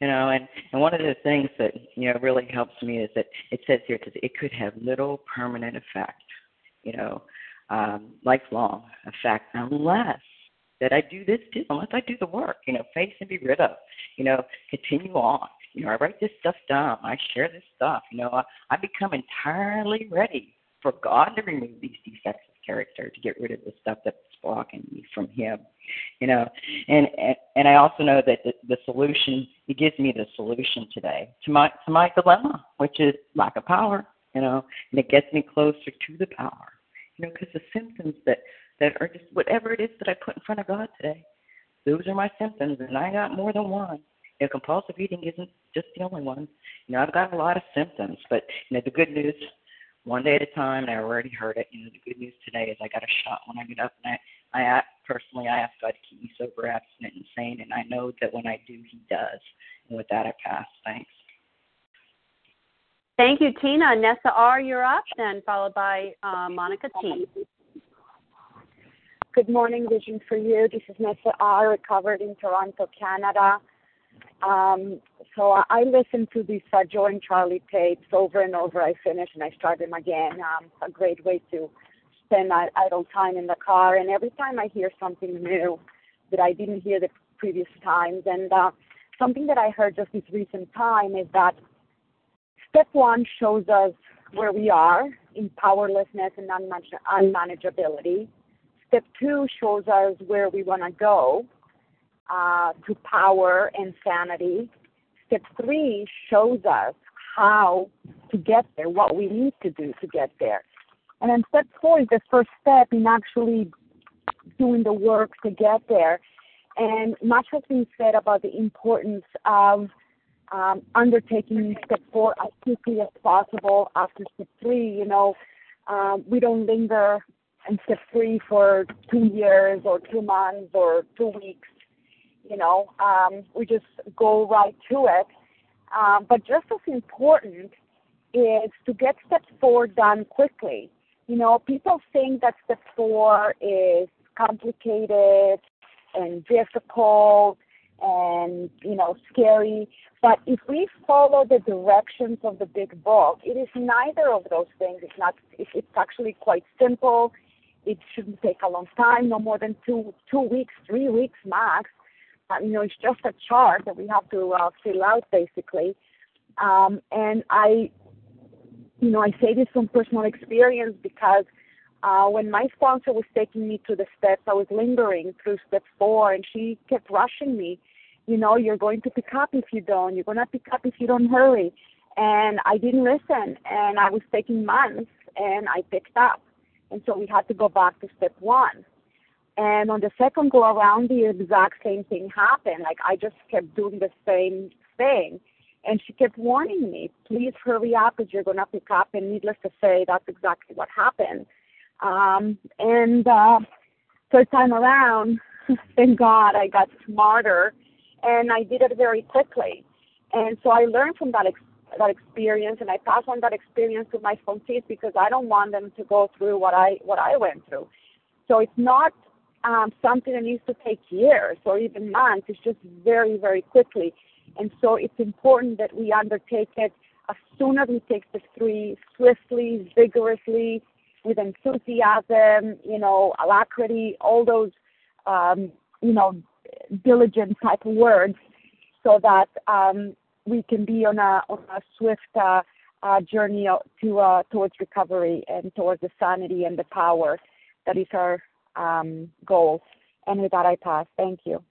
you 0.00 0.08
know 0.08 0.30
and 0.30 0.48
and 0.72 0.80
one 0.80 0.94
of 0.94 1.00
the 1.00 1.14
things 1.22 1.48
that 1.58 1.72
you 1.96 2.12
know 2.12 2.18
really 2.20 2.48
helps 2.52 2.74
me 2.82 2.98
is 2.98 3.10
that 3.14 3.26
it 3.50 3.60
says 3.66 3.80
here 3.86 3.98
that 4.04 4.14
it 4.14 4.32
could 4.38 4.52
have 4.52 4.72
little 4.80 5.20
permanent 5.34 5.76
effect 5.76 6.22
you 6.82 6.92
know 6.92 7.22
um 7.70 8.12
lifelong 8.24 8.84
effect 9.06 9.44
unless 9.54 10.20
that 10.80 10.92
I 10.92 11.00
do 11.00 11.24
this 11.24 11.40
too, 11.52 11.64
unless 11.70 11.88
I 11.92 12.00
do 12.06 12.14
the 12.20 12.26
work, 12.26 12.58
you 12.66 12.74
know, 12.74 12.84
face 12.94 13.12
and 13.20 13.28
be 13.28 13.38
rid 13.38 13.60
of, 13.60 13.70
you 14.16 14.24
know, 14.24 14.42
continue 14.70 15.14
on. 15.14 15.48
You 15.74 15.84
know, 15.84 15.90
I 15.90 15.96
write 15.96 16.20
this 16.20 16.30
stuff 16.40 16.54
down, 16.68 16.98
I 17.02 17.16
share 17.34 17.48
this 17.48 17.62
stuff, 17.76 18.02
you 18.10 18.18
know, 18.18 18.30
I, 18.30 18.42
I 18.70 18.76
become 18.76 19.12
entirely 19.12 20.08
ready 20.10 20.54
for 20.82 20.92
God 21.02 21.30
to 21.36 21.42
remove 21.42 21.80
these 21.80 21.96
defects 22.04 22.46
of 22.48 22.54
character, 22.64 23.10
to 23.12 23.20
get 23.20 23.40
rid 23.40 23.50
of 23.50 23.60
the 23.64 23.72
stuff 23.80 23.98
that's 24.04 24.16
blocking 24.42 24.86
me 24.90 25.04
from 25.14 25.28
Him 25.28 25.58
you 26.20 26.26
know? 26.26 26.48
And 26.88 27.06
and, 27.18 27.36
and 27.56 27.68
i 27.68 27.74
also 27.74 28.02
know 28.02 28.22
that 28.26 28.40
the, 28.44 28.52
the 28.68 28.76
solution 28.84 29.46
he 29.66 29.74
gives 29.74 29.98
me 29.98 30.12
the 30.14 30.26
solution 30.36 30.86
today 30.92 31.30
to 31.44 31.50
my 31.50 31.68
to 31.86 31.92
my 31.92 32.10
dilemma 32.14 32.64
which 32.78 33.00
is 33.00 33.14
lack 33.34 33.56
of 33.56 33.66
power 33.66 34.06
you 34.34 34.40
know? 34.40 34.64
And 34.90 35.00
it 35.00 35.08
gets 35.08 35.26
me 35.32 35.44
closer 35.54 35.90
to 35.90 36.16
the 36.18 36.26
power 36.26 36.72
you 37.16 37.26
know 37.26 37.32
because 37.32 37.52
the 37.54 37.60
symptoms 37.72 38.14
that 38.26 38.38
that 38.80 38.92
are 39.00 39.08
just 39.08 39.24
whatever 39.32 39.72
it 39.72 39.80
is 39.80 39.90
that 39.98 40.08
i 40.08 40.14
put 40.24 40.36
in 40.36 40.42
front 40.44 40.60
of 40.60 40.66
god 40.66 40.88
today 41.00 41.24
those 41.86 42.06
are 42.06 42.14
my 42.14 42.30
symptoms 42.38 42.78
and 42.80 42.96
i 42.96 43.12
got 43.12 43.34
more 43.36 43.52
than 43.52 43.68
one. 43.68 44.00
You 44.40 44.46
know 44.46 44.50
compulsive 44.50 44.98
eating 44.98 45.24
isn't 45.24 45.50
just 45.74 45.88
the 45.96 46.04
only 46.04 46.22
one. 46.22 46.46
You 46.86 46.94
know 46.94 47.02
i've 47.02 47.12
got 47.12 47.32
a 47.32 47.36
lot 47.36 47.56
of 47.56 47.62
symptoms 47.74 48.18
but 48.30 48.44
you 48.68 48.76
know 48.76 48.82
the 48.84 48.90
good 48.90 49.10
news 49.10 49.34
one 50.08 50.24
day 50.24 50.36
at 50.36 50.42
a 50.42 50.46
time 50.54 50.84
and 50.84 50.90
i 50.90 50.96
already 50.96 51.30
heard 51.30 51.56
it 51.56 51.68
you 51.70 51.84
know 51.84 51.90
the 51.92 52.10
good 52.10 52.18
news 52.18 52.32
today 52.44 52.64
is 52.70 52.76
i 52.82 52.88
got 52.88 53.02
a 53.02 53.12
shot 53.24 53.40
when 53.46 53.58
i 53.58 53.66
get 53.66 53.78
up 53.78 53.92
and 54.04 54.14
i 54.14 54.18
I 54.54 54.82
personally, 55.06 55.48
I 55.48 55.58
ask 55.58 55.72
God 55.80 55.88
to 55.88 56.08
keep 56.08 56.22
me 56.22 56.30
sober, 56.38 56.66
abstinent, 56.66 57.14
and 57.14 57.24
sane, 57.36 57.60
and 57.60 57.72
I 57.72 57.82
know 57.88 58.12
that 58.20 58.32
when 58.32 58.46
I 58.46 58.60
do, 58.66 58.82
He 58.90 59.00
does. 59.10 59.40
And 59.88 59.96
with 59.96 60.06
that, 60.10 60.26
I 60.26 60.32
pass. 60.44 60.66
Thanks. 60.84 61.10
Thank 63.16 63.40
you, 63.40 63.52
Tina. 63.60 63.96
Nessa 63.96 64.32
R., 64.32 64.60
you're 64.60 64.84
up, 64.84 65.04
then 65.16 65.42
followed 65.44 65.74
by 65.74 66.14
uh, 66.22 66.48
Monica 66.50 66.88
T. 67.00 67.26
Good 69.34 69.48
morning, 69.48 69.86
Vision 69.88 70.20
for 70.28 70.36
You. 70.36 70.68
This 70.70 70.82
is 70.88 70.96
Nessa 70.98 71.32
R., 71.40 71.70
recovered 71.70 72.20
in 72.20 72.34
Toronto, 72.36 72.88
Canada. 72.98 73.58
Um, 74.42 75.00
so 75.36 75.52
I, 75.52 75.62
I 75.70 75.82
listen 75.82 76.28
to 76.32 76.42
these 76.42 76.62
uh, 76.72 76.84
Joe 76.90 77.06
and 77.06 77.22
Charlie 77.22 77.62
tapes 77.70 78.06
over 78.12 78.40
and 78.40 78.54
over. 78.54 78.82
I 78.82 78.94
finish 79.04 79.30
and 79.34 79.42
I 79.42 79.50
start 79.50 79.78
them 79.78 79.92
again. 79.92 80.34
Um, 80.40 80.70
a 80.82 80.90
great 80.90 81.24
way 81.24 81.40
to 81.50 81.70
spend 82.24 82.48
my 82.48 82.68
idle 82.76 83.06
time 83.12 83.36
in 83.36 83.46
the 83.46 83.56
car, 83.64 83.96
and 83.96 84.10
every 84.10 84.30
time 84.30 84.58
I 84.58 84.68
hear 84.72 84.90
something 85.00 85.42
new 85.42 85.78
that 86.30 86.40
I 86.40 86.52
didn't 86.52 86.82
hear 86.82 87.00
the 87.00 87.08
previous 87.38 87.68
times, 87.82 88.22
and 88.26 88.52
uh, 88.52 88.70
something 89.18 89.46
that 89.46 89.58
I 89.58 89.70
heard 89.70 89.96
just 89.96 90.12
this 90.12 90.22
recent 90.32 90.72
time 90.74 91.16
is 91.16 91.26
that 91.32 91.54
step 92.68 92.88
one 92.92 93.24
shows 93.40 93.64
us 93.68 93.92
where 94.34 94.52
we 94.52 94.68
are 94.68 95.08
in 95.34 95.48
powerlessness 95.50 96.32
and 96.36 96.50
unmanage- 96.50 97.00
unmanageability. 97.10 98.28
Step 98.88 99.04
two 99.18 99.46
shows 99.58 99.84
us 99.88 100.14
where 100.26 100.48
we 100.50 100.62
want 100.62 100.82
to 100.82 100.90
go 100.90 101.46
to 102.28 102.94
power 103.04 103.70
and 103.74 103.94
sanity. 104.04 104.68
Step 105.26 105.42
three 105.60 106.06
shows 106.30 106.60
us 106.64 106.94
how 107.36 107.88
to 108.30 108.36
get 108.36 108.66
there, 108.76 108.88
what 108.88 109.16
we 109.16 109.26
need 109.26 109.52
to 109.62 109.70
do 109.70 109.92
to 110.00 110.06
get 110.06 110.30
there. 110.40 110.62
And 111.20 111.30
then 111.30 111.42
step 111.48 111.66
four 111.80 112.00
is 112.00 112.06
the 112.10 112.20
first 112.30 112.50
step 112.60 112.88
in 112.92 113.06
actually 113.06 113.70
doing 114.58 114.82
the 114.82 114.92
work 114.92 115.32
to 115.44 115.50
get 115.50 115.82
there. 115.88 116.20
And 116.76 117.16
much 117.22 117.46
has 117.52 117.62
been 117.68 117.86
said 117.96 118.14
about 118.14 118.42
the 118.42 118.56
importance 118.56 119.24
of 119.44 119.88
um, 120.52 120.82
undertaking 120.94 121.76
step 121.84 122.00
four 122.12 122.34
as 122.42 122.50
quickly 122.62 123.00
as 123.00 123.08
possible 123.22 123.90
after 123.96 124.24
step 124.34 124.48
three. 124.62 124.90
You 124.90 125.04
know, 125.04 125.34
um, 125.88 126.24
we 126.28 126.40
don't 126.40 126.66
linger 126.66 127.18
in 127.68 127.78
step 127.84 127.98
three 128.12 128.40
for 128.48 128.86
two 129.10 129.26
years 129.26 129.80
or 129.84 130.00
two 130.00 130.22
months 130.22 130.70
or 130.72 131.04
two 131.16 131.28
weeks. 131.28 131.68
You 132.48 132.56
know, 132.56 132.90
um, 132.98 133.44
we 133.54 133.66
just 133.66 133.84
go 134.16 134.48
right 134.48 134.74
to 134.90 135.06
it. 135.08 135.26
Um, 135.96 136.26
but 136.28 136.40
just 136.46 136.66
as 136.70 136.80
important 136.86 137.72
is 138.34 138.70
to 138.86 138.92
get 138.92 139.16
step 139.26 139.42
four 139.60 139.86
done 139.86 140.24
quickly. 140.26 140.90
You 141.26 141.36
know, 141.36 141.58
people 141.58 142.00
think 142.12 142.40
that 142.40 142.54
step 142.64 142.80
four 142.96 143.54
is 143.60 144.08
complicated 144.36 145.60
and 146.14 146.44
difficult 146.46 147.58
and 148.00 148.70
you 148.82 148.94
know 148.94 149.16
scary 149.30 149.88
but 150.22 150.38
if 150.46 150.60
we 150.68 150.86
follow 151.06 151.44
the 151.44 151.58
directions 151.58 152.38
of 152.44 152.58
the 152.58 152.66
big 152.66 153.02
book 153.02 153.40
it 153.44 153.58
is 153.58 153.68
neither 153.74 154.32
of 154.32 154.44
those 154.50 154.66
things 154.78 155.00
it's 155.02 155.18
not 155.18 155.34
it's 155.58 155.70
actually 155.96 156.36
quite 156.38 156.62
simple 156.80 157.32
it 157.86 157.98
shouldn't 158.14 158.40
take 158.40 158.58
a 158.62 158.68
long 158.68 158.86
time 158.96 159.28
no 159.28 159.38
more 159.38 159.58
than 159.58 159.74
two 159.84 160.14
two 160.30 160.40
weeks 160.40 160.72
three 160.86 161.08
weeks 161.08 161.38
max 161.44 161.90
you 162.62 162.68
know 162.68 162.82
it's 162.82 162.94
just 163.00 163.20
a 163.24 163.32
chart 163.48 163.82
that 163.84 163.96
we 163.96 164.06
have 164.06 164.28
to 164.30 164.52
uh, 164.52 164.70
fill 164.82 165.02
out 165.04 165.24
basically 165.30 165.94
um, 166.62 167.00
and 167.12 167.44
i 167.50 167.90
you 169.00 169.10
know 169.10 169.22
i 169.22 169.30
say 169.40 169.54
this 169.54 169.68
from 169.72 169.88
personal 169.88 170.24
experience 170.24 170.94
because 171.02 171.44
uh, 172.02 172.26
when 172.26 172.50
my 172.50 172.68
sponsor 172.76 173.12
was 173.12 173.24
taking 173.34 173.66
me 173.66 173.80
to 173.88 173.96
the 173.96 174.06
steps, 174.16 174.42
I 174.46 174.52
was 174.52 174.66
lingering 174.70 175.34
through 175.42 175.58
step 175.66 175.82
four, 175.98 176.32
and 176.32 176.44
she 176.52 176.78
kept 176.88 177.10
rushing 177.10 177.56
me. 177.56 177.78
You 178.26 178.36
know, 178.36 178.56
you're 178.56 178.76
going 178.76 179.00
to 179.02 179.10
pick 179.10 179.34
up 179.34 179.50
if 179.52 179.64
you 179.72 179.80
don't. 179.80 180.14
You're 180.14 180.24
going 180.24 180.38
to 180.38 180.46
pick 180.46 180.66
up 180.72 180.82
if 180.84 180.94
you 180.98 181.06
don't 181.06 181.28
hurry. 181.28 181.72
And 182.16 182.60
I 182.66 182.78
didn't 182.78 183.04
listen, 183.04 183.58
and 183.70 183.98
I 183.98 184.10
was 184.10 184.22
taking 184.30 184.64
months, 184.64 185.10
and 185.36 185.68
I 185.68 185.82
picked 185.90 186.16
up. 186.16 186.40
And 186.90 187.02
so 187.04 187.18
we 187.18 187.26
had 187.26 187.46
to 187.48 187.54
go 187.54 187.68
back 187.68 188.00
to 188.00 188.08
step 188.16 188.34
one. 188.40 188.84
And 189.58 189.90
on 189.90 190.00
the 190.00 190.10
second 190.16 190.52
go 190.52 190.72
around, 190.72 191.08
the 191.08 191.28
exact 191.28 191.82
same 191.82 192.04
thing 192.04 192.30
happened. 192.34 192.84
Like 192.84 192.98
I 193.04 193.16
just 193.16 193.34
kept 193.50 193.74
doing 193.74 193.98
the 193.98 194.08
same 194.24 194.70
thing. 194.96 195.40
And 195.84 196.00
she 196.06 196.12
kept 196.12 196.38
warning 196.38 196.92
me, 196.92 197.10
please 197.26 197.52
hurry 197.64 197.92
up 197.94 198.16
because 198.16 198.32
you're 198.32 198.44
going 198.44 198.58
to 198.58 198.66
pick 198.66 198.88
up. 198.90 199.08
And 199.14 199.32
needless 199.32 199.56
to 199.64 199.70
say, 199.80 200.04
that's 200.06 200.24
exactly 200.28 200.76
what 200.76 200.88
happened. 200.94 201.44
Um, 202.00 202.56
and 202.78 203.26
uh, 203.26 203.58
third 204.30 204.48
time 204.52 204.72
around, 204.72 205.40
thank 205.96 206.18
God, 206.18 206.54
I 206.54 206.68
got 206.68 206.88
smarter, 207.04 207.74
and 208.22 208.52
I 208.52 208.62
did 208.62 208.82
it 208.82 208.96
very 208.96 209.22
quickly. 209.22 209.84
And 210.32 210.56
so 210.62 210.70
I 210.70 210.84
learned 210.84 211.16
from 211.16 211.32
that 211.32 211.46
that 211.98 212.10
experience, 212.10 212.78
and 212.80 212.90
I 212.90 212.98
pass 212.98 213.22
on 213.26 213.40
that 213.40 213.54
experience 213.54 214.08
to 214.12 214.20
my 214.20 214.38
sponsees 214.46 214.82
because 214.86 215.14
I 215.18 215.30
don't 215.30 215.48
want 215.48 215.72
them 215.72 215.90
to 215.96 216.04
go 216.04 216.30
through 216.36 216.58
what 216.58 216.74
I 216.74 216.98
what 217.02 217.18
I 217.18 217.36
went 217.36 217.66
through. 217.68 217.88
So 218.46 218.58
it's 218.60 218.72
not 218.76 219.12
um, 219.64 219.92
something 220.02 220.32
that 220.32 220.42
needs 220.42 220.62
to 220.66 220.74
take 220.84 221.00
years 221.10 221.58
or 221.64 221.78
even 221.78 222.10
months. 222.10 222.46
It's 222.48 222.58
just 222.62 222.78
very 223.04 223.36
very 223.38 223.62
quickly. 223.62 224.14
And 224.56 224.70
so 224.80 224.96
it's 224.96 225.14
important 225.18 225.78
that 225.78 225.94
we 225.94 226.12
undertake 226.12 226.70
it 226.76 226.92
as 227.28 227.36
soon 227.58 227.78
as 227.78 227.88
we 227.88 228.00
take 228.10 228.24
the 228.32 228.40
three 228.56 228.96
swiftly, 229.16 229.92
vigorously, 229.94 230.82
with 231.24 231.38
enthusiasm, 231.38 232.78
you 232.84 232.98
know, 232.98 233.34
alacrity, 233.44 234.16
all 234.20 234.44
those, 234.44 234.70
um, 235.26 235.70
you 236.00 236.12
know, 236.12 236.40
diligent 237.04 237.56
type 237.62 237.84
of 237.84 237.94
words, 237.94 238.34
so 239.02 239.20
that 239.22 239.48
um, 239.66 240.16
we 240.46 240.62
can 240.68 240.84
be 240.84 241.04
on 241.04 241.18
a 241.18 241.42
on 241.48 241.62
a 241.76 241.80
swift 241.96 242.20
uh, 242.40 242.62
uh, 243.02 243.20
journey 243.20 243.68
to 244.00 244.18
uh, 244.18 244.42
towards 244.50 244.74
recovery 244.80 245.44
and 245.48 245.74
towards 245.74 246.00
the 246.00 246.10
sanity 246.18 246.64
and 246.64 246.78
the 246.78 246.84
power 246.84 247.38
that 247.86 247.96
is 247.96 248.06
our 248.12 248.42
um, 248.78 249.30
goal. 249.44 249.82
And 250.26 250.40
with 250.40 250.52
that, 250.52 250.66
I 250.66 250.76
pass. 250.76 251.06
Thank 251.16 251.40
you. 251.44 251.62